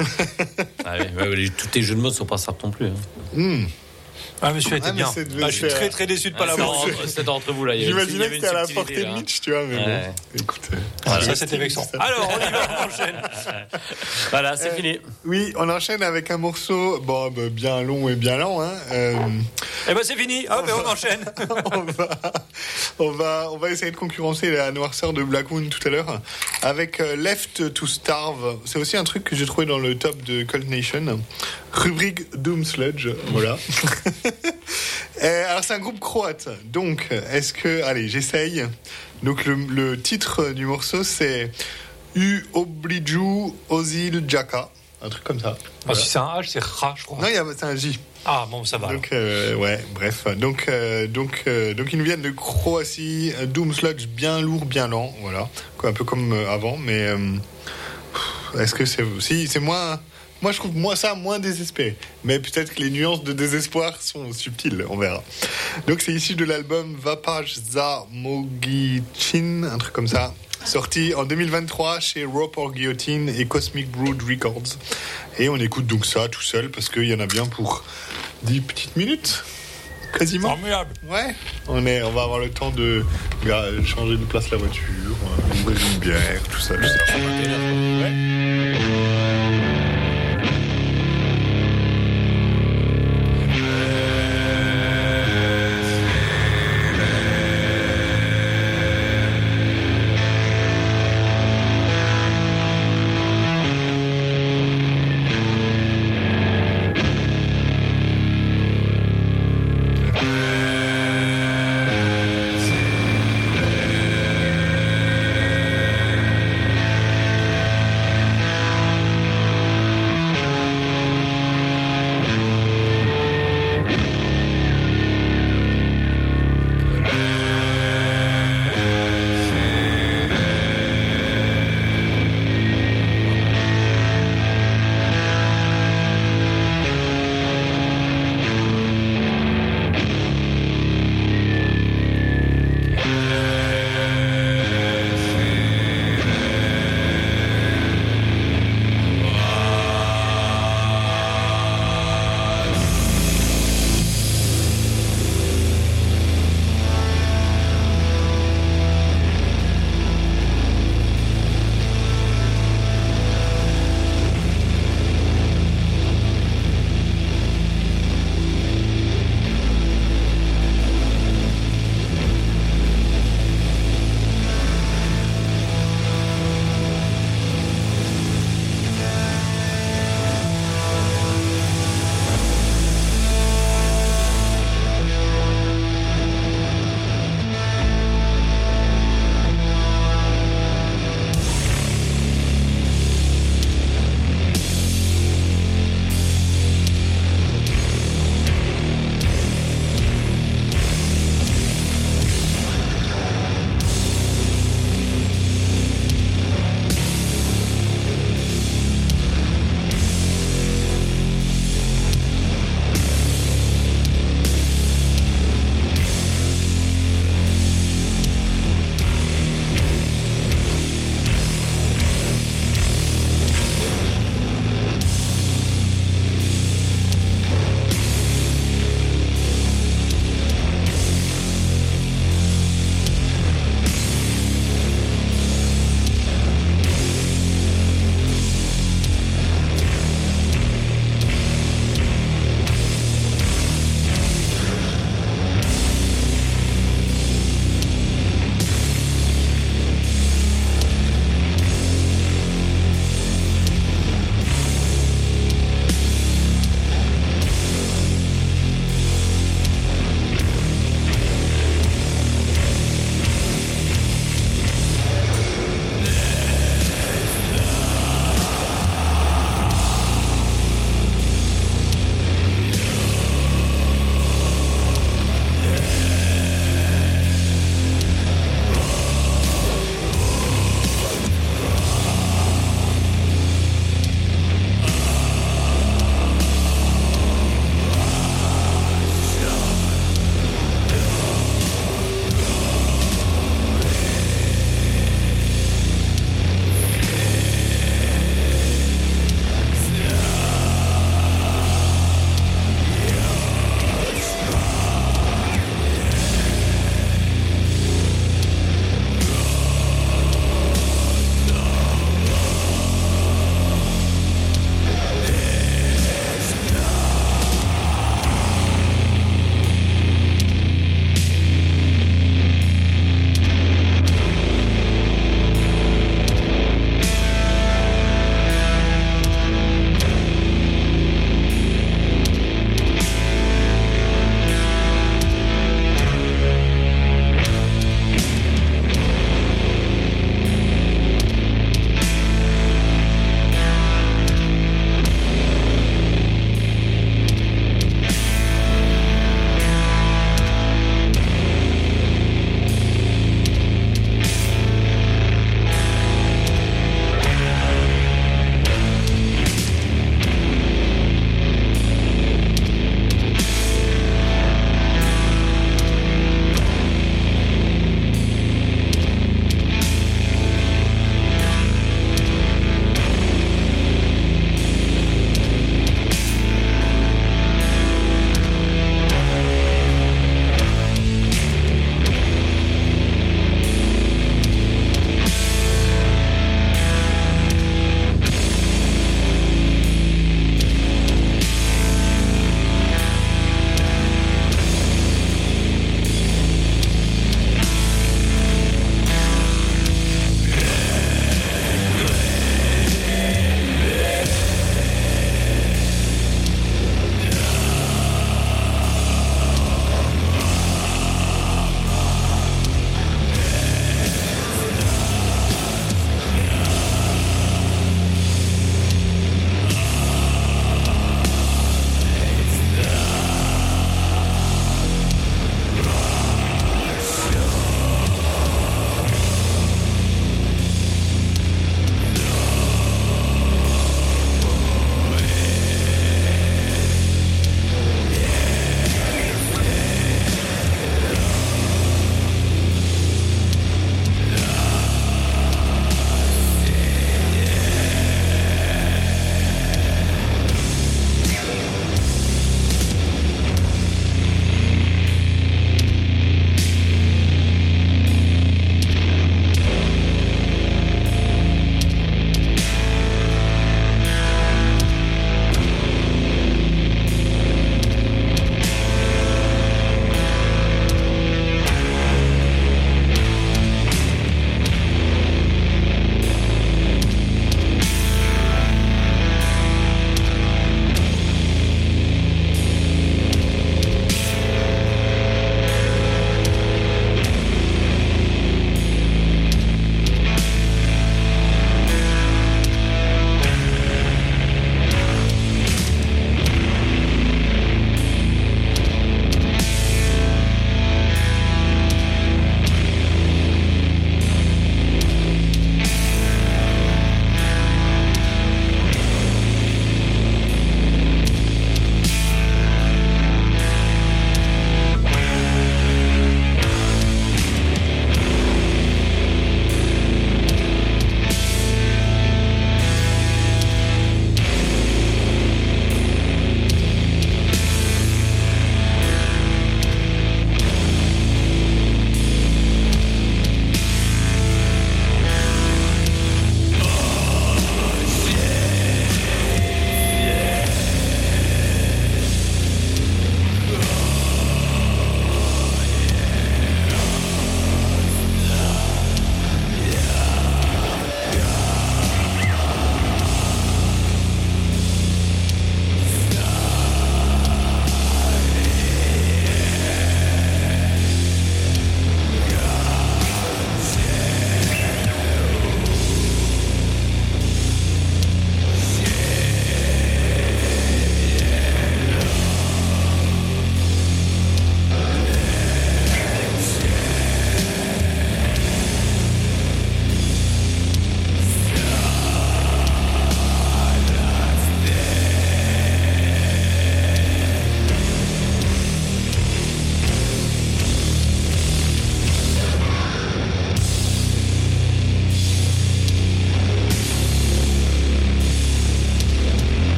Ah 0.86 0.96
oui, 1.00 1.06
ouais, 1.18 1.36
les- 1.36 1.50
tous 1.50 1.68
tes 1.68 1.82
jeux 1.82 1.96
de 1.96 2.02
mots 2.02 2.12
sont 2.12 2.26
pas 2.26 2.38
simples 2.38 2.66
non 2.66 2.72
plus. 2.72 2.88
hein. 2.88 2.94
Hmm. 3.34 3.64
Ah, 4.42 4.52
mais 4.54 4.60
celui-là 4.60 4.78
était 4.78 4.88
Ah, 4.90 4.92
bien. 4.92 5.10
Ah, 5.42 5.50
je 5.50 5.56
suis 5.56 5.68
très 5.70 5.90
très 5.90 6.06
déçu 6.08 6.30
de 6.32 6.36
pas 6.36 6.44
Ah, 6.44 6.48
l'avoir. 6.48 6.84
c'est 6.86 6.92
entre- 6.94 7.08
C'était 7.08 7.30
entre 7.30 7.54
vous 7.54 7.64
là. 7.66 7.78
J'imaginais 7.78 8.28
que 8.28 8.36
c'était 8.36 8.48
à 8.48 8.54
la 8.54 8.68
portée 8.68 9.04
de. 9.06 9.10
Mitch, 9.14 9.40
tu 9.42 9.52
vois, 9.52 9.64
mais 9.66 9.78
Ouais. 9.78 9.84
bon. 10.36 10.40
Écoute. 10.42 10.62
euh, 10.74 10.78
Ah, 11.06 11.22
ça, 11.22 11.36
c'était 11.36 11.58
vexant. 11.58 11.88
Alors, 12.00 12.30
on 12.34 12.38
y 12.38 12.52
va, 12.52 12.60
on 12.82 12.84
enchaîne. 12.88 13.16
Voilà, 14.32 14.58
c'est 14.58 14.72
Euh, 14.72 14.76
fini. 14.76 15.00
Oui, 15.26 15.54
on 15.58 15.70
enchaîne 15.70 16.04
avec 16.04 16.30
un 16.32 16.38
morceau 16.38 17.00
bon, 17.02 17.30
bah, 17.32 17.44
bien 17.50 17.82
long 17.84 18.10
et 18.10 18.16
bien 18.16 18.38
lent. 18.38 18.62
Hein. 18.62 18.72
Euh, 18.92 19.16
Eh 19.90 19.94
ben, 19.94 20.02
c'est 20.04 20.16
fini. 20.16 20.46
Hop, 20.50 20.70
on 20.86 20.90
enchaîne. 20.90 21.20
on, 21.74 21.82
va, 21.92 22.08
on, 23.00 23.12
va, 23.12 23.48
on 23.52 23.58
va 23.58 23.70
essayer 23.70 23.92
de 23.92 23.98
concurrencer 23.98 24.52
la 24.52 24.72
noirceur 24.72 25.14
de 25.14 25.24
Black 25.24 25.52
Moon 25.52 25.68
tout 25.70 25.86
à 25.88 25.92
l'heure 25.92 26.22
avec 26.62 27.00
Left 27.00 27.74
to 27.74 27.88
Starve. 27.88 28.58
C'est 28.66 28.80
aussi 28.80 28.98
un 28.98 29.04
truc 29.04 29.24
que 29.24 29.36
j'ai 29.36 29.46
trouvé 29.46 29.66
dans 29.68 29.80
le 29.80 29.98
top 29.98 30.22
de 30.24 30.44
Cult 30.44 30.70
Nation. 30.70 31.20
Rubrique 31.74 32.30
Doom 32.38 32.64
Sludge, 32.66 33.08
voilà. 33.32 33.58
Euh, 35.22 35.46
alors 35.50 35.64
c'est 35.64 35.76
un 35.76 35.80
groupe 35.80 36.00
croate. 36.00 36.50
Donc, 36.66 37.08
est-ce 37.32 37.54
que... 37.54 37.84
Allez, 37.84 38.10
j'essaye. 38.10 38.66
Donc 39.22 39.46
le, 39.46 39.54
le 39.56 40.02
titre 40.02 40.50
du 40.50 40.66
morceau 40.66 41.04
c'est 41.04 41.52
U 42.16 42.44
Obliju 42.54 43.54
Ozil 43.70 44.24
Jaka. 44.28 44.70
Un 45.02 45.10
truc 45.10 45.24
comme 45.24 45.40
ça. 45.40 45.56
Ah, 45.58 45.68
Voilà. 45.86 46.02
si 46.02 46.10
c'est 46.10 46.18
un 46.20 46.26
H, 46.40 46.48
c'est 46.50 46.64
Ra, 46.64 46.96
je 46.98 47.06
crois. 47.06 47.20
Non, 47.22 47.52
c'est 47.56 47.64
un 47.64 47.76
J. 47.76 48.00
Ah, 48.26 48.48
bon, 48.50 48.66
ça 48.66 48.78
va. 48.78 48.88
Donc 48.88 49.10
euh, 49.14 49.56
ouais, 49.56 49.80
bref. 49.94 50.26
Donc 50.36 50.66
euh, 50.68 51.08
donc 51.08 51.44
euh, 51.48 51.74
donc 51.74 51.94
ils 51.94 52.00
nous 52.00 52.06
viennent 52.06 52.22
de 52.22 52.32
Croatie, 52.32 53.34
Doom 53.48 53.74
Sludge 53.74 54.08
bien 54.08 54.42
lourd, 54.42 54.66
bien 54.66 54.88
lent, 54.88 55.14
voilà, 55.22 55.48
un 55.84 55.94
peu 55.94 56.04
comme 56.06 56.34
avant, 56.50 56.76
mais 56.78 57.06
est-ce 58.60 58.74
que 58.74 58.86
c'est 58.86 59.04
si 59.20 59.48
c'est 59.48 59.60
moins 59.60 60.00
moi 60.44 60.52
je 60.52 60.58
trouve 60.58 60.76
moi 60.76 60.98
ça 60.98 61.16
moins 61.16 61.40
désespéré, 61.40 61.96
mais 62.26 62.38
peut-être 62.38 62.76
que 62.76 62.82
les 62.82 62.90
nuances 62.90 63.24
de 63.24 63.32
désespoir 63.32 64.02
sont 64.02 64.34
subtiles, 64.34 64.86
on 64.90 64.98
verra. 64.98 65.24
Donc 65.88 66.02
c'est 66.02 66.12
issu 66.12 66.36
de 66.36 66.44
l'album 66.44 66.98
Vapaj 67.02 67.56
za 67.72 68.06
Mogichin, 68.12 69.64
un 69.64 69.78
truc 69.78 69.94
comme 69.94 70.10
ça. 70.10 70.34
Sorti 70.66 71.14
en 71.16 71.24
2023 71.24 72.02
chez 72.02 72.26
Rope 72.26 72.58
or 72.58 72.74
Guillotine 72.74 73.30
et 73.30 73.46
Cosmic 73.46 73.90
Brood 73.90 74.22
Records. 74.22 74.76
Et 75.40 75.48
on 75.48 75.56
écoute 75.56 75.88
donc 75.88 76.06
ça 76.06 76.28
tout 76.28 76.42
seul 76.42 76.70
parce 76.70 76.90
qu'il 76.90 77.06
y 77.06 77.14
en 77.14 77.22
a 77.22 77.26
bien 77.26 77.46
pour 77.46 77.86
10 78.44 78.60
petites 78.62 78.98
minutes. 78.98 79.46
Quasiment. 80.18 80.50
Formidable. 80.50 80.92
Ouais. 81.10 81.34
On, 81.70 81.86
est, 81.86 82.04
on 82.04 82.12
va 82.12 82.24
avoir 82.24 82.40
le 82.40 82.50
temps 82.50 82.70
de 82.70 83.06
changer 83.86 84.18
de 84.18 84.26
place 84.26 84.52
la 84.52 84.58
voiture, 84.58 84.84
euh, 84.84 85.62
ouvrir 85.62 85.78
une 85.94 86.00
bière, 86.00 86.44
tout 86.52 86.60
ça. 86.60 86.76
Tout 86.76 86.84
ça. 86.84 87.18
Ouais. 87.18 89.63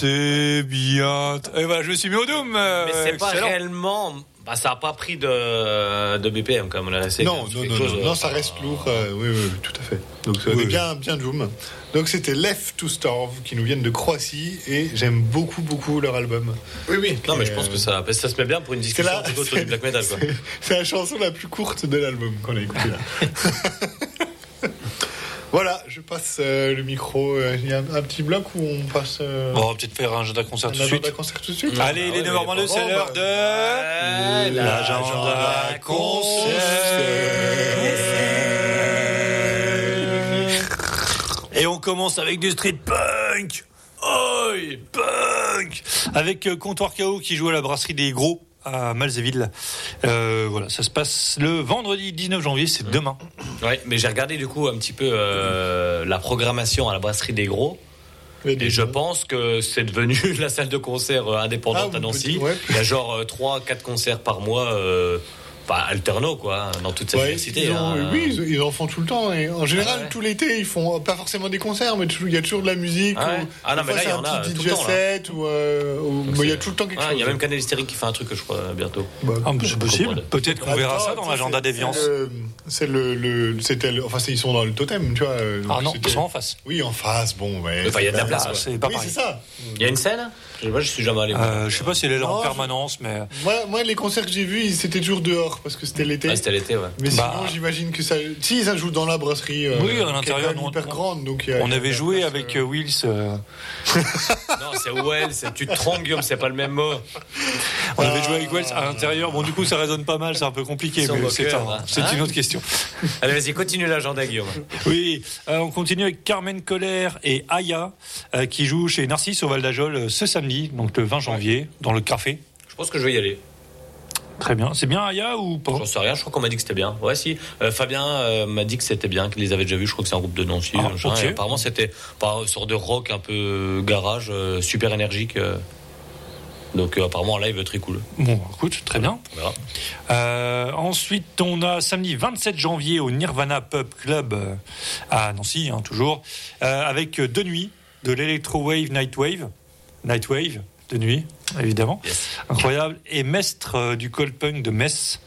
C'est 0.00 0.62
bien. 0.62 1.40
Et 1.56 1.66
ben, 1.66 1.82
je 1.82 1.90
me 1.90 1.94
suis 1.94 2.08
mis 2.08 2.16
au 2.16 2.24
Doom. 2.26 2.54
euh, 2.56 2.86
Mais 2.86 2.92
c'est 3.10 3.16
pas 3.18 3.28
excellent. 3.30 3.46
réellement. 3.48 4.14
Bah, 4.46 4.56
ça 4.56 4.70
a 4.70 4.76
pas 4.76 4.94
pris 4.94 5.18
de, 5.18 6.16
de 6.16 6.30
BPM 6.30 6.68
comme 6.70 6.88
on 6.88 6.92
a 6.94 7.00
laissé. 7.00 7.22
Non, 7.24 7.44
non, 7.54 7.62
non, 7.64 7.76
non, 7.78 8.04
non, 8.06 8.14
ça 8.14 8.28
reste 8.28 8.54
lourd. 8.62 8.84
euh, 8.88 9.12
oui, 9.14 9.28
oui, 9.28 9.36
oui, 9.44 9.50
tout 9.62 9.72
à 9.78 9.82
fait. 9.82 10.00
Donc, 10.24 10.36
ça 10.40 10.50
Oui, 10.54 10.64
bien, 10.64 10.94
bien 10.94 11.16
Doom. 11.18 11.50
Donc, 11.92 12.08
c'était 12.08 12.34
Left 12.34 12.74
to 12.78 12.88
Starve 12.88 13.42
qui 13.44 13.54
nous 13.54 13.64
viennent 13.64 13.82
de 13.82 13.90
Croatie 13.90 14.58
et 14.66 14.88
j'aime 14.94 15.20
beaucoup, 15.20 15.60
beaucoup 15.60 16.00
leur 16.00 16.14
album. 16.16 16.54
Oui, 16.88 16.96
oui. 16.98 17.18
Non, 17.28 17.36
mais 17.36 17.44
je 17.44 17.52
Euh, 17.52 17.56
pense 17.56 17.68
que 17.68 17.76
ça, 17.76 18.02
ça 18.12 18.28
se 18.30 18.36
met 18.40 18.46
bien 18.46 18.62
pour 18.62 18.72
une 18.74 18.80
discussion 18.80 19.12
la, 19.12 19.44
sur 19.44 19.56
du 19.58 19.64
black 19.66 19.82
metal. 19.82 20.04
Quoi. 20.06 20.16
c'est- 20.20 20.34
c'est 20.62 20.78
la 20.78 20.84
chanson 20.84 21.18
la 21.18 21.30
plus 21.32 21.48
courte 21.48 21.84
de 21.84 21.98
l'album 21.98 22.32
qu'on 22.42 22.56
a 22.56 22.60
écouté 22.60 22.88
là. 22.88 23.28
voilà, 25.52 25.82
je 25.88 26.00
passe 26.00 26.36
euh, 26.40 26.74
le 26.74 26.82
micro. 26.82 27.34
euh, 27.36 27.56
Il 27.62 27.68
y 27.68 27.72
a 27.72 27.78
un, 27.78 27.94
un 27.96 28.02
petit 28.02 28.22
bloc 28.22 28.44
où 28.54 28.60
on 28.64 28.82
passe. 28.92 29.18
euh, 29.20 29.52
Bon, 29.52 29.62
on 29.64 29.68
va 29.70 29.74
peut-être 29.74 29.96
faire 29.96 30.12
un 30.12 30.20
agenda 30.22 30.44
concert 30.44 30.70
un 30.70 30.72
tout 30.72 30.78
de 30.78 30.84
agenda 30.84 31.02
suite. 31.04 31.16
concert 31.16 31.40
tout 31.40 31.52
de 31.52 31.56
suite. 31.56 31.80
Allez, 31.80 32.08
il 32.08 32.16
est 32.16 32.28
Ah 32.28 32.32
ouais, 32.42 32.46
9h22, 32.46 32.56
mais 32.56 32.66
c'est 32.68 32.88
l'heure 32.88 33.12
de 33.12 34.56
l'agenda 34.56 35.78
concert. 35.82 36.60
Et 41.52 41.66
on 41.66 41.78
commence 41.78 42.18
avec 42.18 42.38
du 42.40 42.50
street 42.52 42.76
punk. 42.84 43.64
Oi, 44.02 44.78
punk 44.92 45.82
Avec 46.14 46.46
euh, 46.46 46.56
Comptoir 46.56 46.94
KO 46.94 47.18
qui 47.20 47.36
joue 47.36 47.50
à 47.50 47.52
la 47.52 47.60
brasserie 47.60 47.92
des 47.92 48.12
Gros 48.12 48.40
à 48.64 48.94
Malzéville. 48.94 49.50
Euh, 50.04 50.46
voilà, 50.50 50.68
ça 50.68 50.82
se 50.82 50.90
passe 50.90 51.38
le 51.40 51.60
vendredi 51.60 52.12
19 52.12 52.42
janvier, 52.42 52.66
c'est 52.66 52.88
demain. 52.90 53.16
Ouais, 53.62 53.80
mais 53.86 53.98
j'ai 53.98 54.08
regardé 54.08 54.36
du 54.36 54.46
coup 54.48 54.68
un 54.68 54.76
petit 54.76 54.92
peu 54.92 55.08
euh, 55.12 56.04
la 56.04 56.18
programmation 56.18 56.88
à 56.88 56.92
la 56.92 56.98
brasserie 56.98 57.32
des 57.32 57.46
Gros. 57.46 57.78
Et 58.46 58.70
je 58.70 58.82
pense 58.82 59.24
que 59.26 59.60
c'est 59.60 59.84
devenu 59.84 60.16
la 60.38 60.48
salle 60.48 60.68
de 60.70 60.78
concert 60.78 61.28
euh, 61.28 61.36
indépendante 61.38 61.90
Ah, 61.92 61.96
à 61.98 62.00
Nancy. 62.00 62.38
ouais. 62.38 62.56
Il 62.70 62.76
y 62.76 62.78
a 62.78 62.82
genre 62.82 63.20
3-4 63.22 63.82
concerts 63.82 64.20
par 64.20 64.40
mois, 64.40 64.72
euh, 64.72 65.18
pas 65.70 65.82
alterno 65.88 66.34
quoi, 66.34 66.72
dans 66.82 66.90
toute 66.92 67.08
cette 67.12 67.20
Ouais, 67.20 67.26
diversité. 67.26 67.66
ils 67.66 67.70
ont- 67.70 67.76
hein. 67.76 68.08
Oui, 68.12 68.24
ils, 68.26 68.54
ils 68.54 68.60
en 68.60 68.72
font 68.72 68.88
tout 68.88 69.00
le 69.00 69.06
temps. 69.06 69.32
Et 69.32 69.48
en 69.48 69.66
général, 69.66 69.94
Ah 69.98 70.02
ouais. 70.02 70.08
tout 70.10 70.20
l'été, 70.20 70.58
ils 70.58 70.64
font 70.64 70.98
pas 70.98 71.14
forcément 71.14 71.48
des 71.48 71.58
concerts, 71.58 71.96
mais 71.96 72.06
il 72.26 72.32
y 72.32 72.36
a 72.36 72.42
toujours 72.42 72.62
de 72.62 72.66
la 72.66 72.74
musique. 72.74 73.16
Ah 73.20 73.28
ouais. 73.28 73.42
ou- 73.42 73.46
Ah 73.64 73.76
non, 73.76 73.82
mais 73.86 73.94
là, 73.94 74.00
il 74.02 74.08
y 74.08 74.12
en 74.12 74.24
un 74.24 74.40
a 74.40 74.42
DJ 74.42 74.64
le 74.64 74.70
temps, 74.72 74.80
là. 74.82 74.86
set, 74.88 75.30
ou, 75.32 75.46
euh, 75.46 76.00
il 76.42 76.48
y 76.48 76.52
a 76.52 76.56
tout 76.56 76.70
le 76.70 76.76
temps 76.76 76.86
quelque 76.88 76.98
Ouais, 76.98 77.04
chose. 77.06 77.14
Il 77.14 77.20
y 77.20 77.22
a 77.22 77.26
même 77.26 77.38
Canal 77.38 77.56
Hystérique 77.56 77.86
qui 77.86 77.94
fait 77.94 78.06
un 78.06 78.10
truc, 78.12 78.28
je 78.32 78.42
crois, 78.42 78.58
bientôt. 78.76 79.06
Bah, 79.22 79.34
Ah, 79.46 79.52
c'est 79.62 79.78
possible. 79.78 80.22
Peut-être 80.28 80.58
qu'on 80.58 80.74
verra 80.74 80.98
ça 80.98 81.14
dans 81.14 81.28
l'agenda 81.28 81.60
d'Eviance. 81.60 81.96
c'est 81.98 82.08
le- 82.08 82.30
C'est 82.66 82.86
le, 82.86 83.14
le- 83.14 83.60
c'était 83.60 83.92
le- 83.92 84.04
enfin, 84.04 84.18
ils 84.28 84.38
sont 84.38 84.52
dans 84.52 84.64
le 84.64 84.72
totem, 84.72 85.14
tu 85.14 85.22
vois. 85.22 85.32
euh, 85.34 85.62
Ah 85.70 85.80
non, 85.82 85.92
ils 86.04 86.10
sont 86.10 86.20
en 86.20 86.28
face. 86.28 86.56
Oui, 86.66 86.82
en 86.82 86.90
face, 86.92 87.36
bon, 87.36 87.62
il 87.68 88.04
y 88.04 88.08
a 88.08 88.12
de 88.12 88.16
la 88.16 88.24
place, 88.24 88.44
Ah, 88.48 88.52
c'est 88.54 88.78
pas 88.78 88.88
pareil. 88.88 89.08
c'est 89.08 89.14
ça. 89.20 89.40
Il 89.76 89.82
y 89.82 89.84
a 89.84 89.88
une 89.88 89.96
scène 89.96 90.30
Je 90.60 90.66
sais 90.66 90.72
pas, 90.72 90.80
je 90.80 90.88
suis 90.90 91.02
jamais 91.02 91.22
allé. 91.22 91.34
Euh, 91.34 91.70
je 91.70 91.76
sais 91.78 91.84
pas 91.84 91.94
si 91.94 92.04
elle 92.06 92.12
est 92.12 92.18
là 92.18 92.28
en 92.28 92.42
permanence, 92.42 93.00
mais 93.00 93.20
Moi, 93.44 93.54
moi, 93.68 93.82
les 93.82 93.94
concerts 93.94 94.26
que 94.26 94.32
j'ai 94.32 94.44
vus, 94.44 94.62
ils- 94.64 94.74
c'était 94.76 95.00
toujours 95.00 95.20
dehors 95.22 95.60
parce 95.60 95.74
que 95.76 95.86
c'était 95.86 96.04
l'été. 96.04 96.28
Ah, 96.30 96.36
c'était 96.36 96.50
l'été, 96.52 96.76
ouais. 96.76 96.88
Mais 97.00 97.08
Bah. 97.10 97.32
sinon, 97.34 97.48
j'imagine 97.50 97.90
que 97.92 98.02
ça. 98.02 98.16
Si, 98.42 98.62
ça 98.64 98.76
joue 98.76 98.90
dans 98.90 99.06
la 99.06 99.16
brasserie. 99.18 99.66
euh, 99.66 99.78
Oui, 99.80 100.00
à 100.00 100.12
l'intérieur, 100.12 100.54
nous, 100.54 100.68
hyper 100.68 100.84
on- 100.86 100.90
grande. 100.90 101.24
Donc, 101.24 101.48
a- 101.48 101.60
on 101.62 101.70
avait 101.72 101.92
joué 101.92 102.18
place, 102.18 102.28
avec 102.30 102.56
euh, 102.56 102.60
euh, 102.60 102.64
Wills. 102.64 102.90
euh, 103.04 103.36
Non, 104.60 104.70
c'est 104.82 104.90
Wells, 104.90 105.32
c'est- 105.32 105.54
tu 105.54 105.66
te 105.66 105.74
trompes, 105.74 106.02
Guillaume, 106.02 106.22
c'est 106.22 106.36
pas 106.36 106.48
le 106.48 106.54
même 106.54 106.72
mot. 106.72 106.92
on 107.96 108.02
avait 108.02 108.22
joué 108.22 108.36
avec 108.36 108.52
Wells 108.52 108.66
à 108.74 108.84
l'intérieur. 108.84 109.32
Bon, 109.32 109.42
du 109.42 109.52
coup, 109.52 109.64
ça 109.64 109.76
résonne 109.78 110.04
pas 110.04 110.18
mal, 110.18 110.36
c'est 110.36 110.44
un 110.44 110.50
peu 110.50 110.64
compliqué, 110.64 111.02
mais 111.02 111.30
c'est 111.30 111.44
moqueur, 111.44 111.70
un- 111.70 111.74
hein. 111.78 111.84
c'est 111.86 112.02
Hein 112.02 112.10
une 112.14 112.20
autre 112.20 112.32
question. 112.32 112.60
Allez, 113.22 113.32
vas-y, 113.32 113.54
continue 113.54 113.86
l'agenda, 113.86 114.26
Guillaume. 114.26 114.46
Oui, 114.86 115.22
euh, 115.48 115.58
on 115.58 115.70
continue 115.70 116.02
avec 116.02 116.24
Carmen 116.24 116.60
Colère 116.62 117.18
et 117.24 117.44
Aya 117.48 117.92
euh, 118.34 118.46
qui 118.46 118.66
jouent 118.66 118.88
chez 118.88 119.06
Narcisse 119.06 119.42
au 119.42 119.48
Val 119.48 119.62
d'Ajol 119.62 119.96
euh, 119.96 120.08
ce 120.08 120.26
samedi, 120.26 120.49
donc 120.72 120.96
le 120.96 121.04
20 121.04 121.20
janvier, 121.20 121.68
dans 121.80 121.92
le 121.92 122.00
café. 122.00 122.38
Je 122.68 122.74
pense 122.74 122.90
que 122.90 122.98
je 122.98 123.04
vais 123.04 123.12
y 123.12 123.18
aller. 123.18 123.38
Très 124.38 124.54
bien. 124.54 124.72
C'est 124.72 124.86
bien 124.86 125.02
Aya 125.02 125.36
ou 125.36 125.58
pas? 125.58 125.72
J'en 125.76 125.84
sais 125.84 125.98
rien, 125.98 126.14
je 126.14 126.20
crois 126.20 126.32
qu'on 126.32 126.40
m'a 126.40 126.48
dit 126.48 126.56
que 126.56 126.62
c'était 126.62 126.74
bien. 126.74 126.96
Ouais, 127.02 127.14
si. 127.14 127.36
Euh, 127.60 127.70
Fabien 127.70 128.06
euh, 128.06 128.46
m'a 128.46 128.64
dit 128.64 128.78
que 128.78 128.84
c'était 128.84 129.08
bien, 129.08 129.28
qu'il 129.28 129.42
les 129.42 129.52
avait 129.52 129.64
déjà 129.64 129.76
vus. 129.76 129.86
Je 129.86 129.92
crois 129.92 130.02
que 130.02 130.08
c'est 130.08 130.16
un 130.16 130.20
groupe 130.20 130.34
de 130.34 130.44
Nancy. 130.44 130.72
Ah, 130.76 130.90
apparemment, 131.28 131.58
c'était 131.58 131.90
une 132.22 132.46
sorte 132.46 132.70
de 132.70 132.74
rock 132.74 133.10
un 133.10 133.18
peu 133.18 133.82
garage, 133.84 134.28
euh, 134.30 134.62
super 134.62 134.94
énergique. 134.94 135.36
Donc, 136.74 136.98
apparemment, 136.98 137.34
en 137.34 137.38
live, 137.38 137.62
très 137.64 137.78
cool. 137.78 138.00
Bon, 138.18 138.40
écoute, 138.54 138.82
très 138.84 139.00
bien. 139.00 139.18
Euh, 140.10 140.72
ensuite, 140.72 141.40
on 141.40 141.62
a 141.62 141.80
samedi 141.80 142.14
27 142.14 142.56
janvier 142.56 143.00
au 143.00 143.10
Nirvana 143.10 143.60
Pub 143.60 143.88
Club 144.02 144.34
à 145.10 145.32
Nancy, 145.32 145.70
hein, 145.72 145.80
toujours, 145.82 146.22
euh, 146.62 146.82
avec 146.82 147.18
euh, 147.18 147.28
de 147.28 147.42
nuit 147.42 147.70
de 148.04 148.12
l'Electro 148.12 148.62
Wave 148.62 148.90
Nightwave, 148.92 149.48
Nightwave 150.04 150.60
de 150.90 150.98
nuit, 150.98 151.24
évidemment, 151.60 152.00
Yes. 152.04 152.28
incroyable, 152.48 152.98
et 153.06 153.22
Mestre 153.22 153.74
euh, 153.76 153.96
du 153.96 154.10
Cold 154.10 154.32
Punk 154.34 154.62
de 154.62 154.70
Metz. 154.70 155.20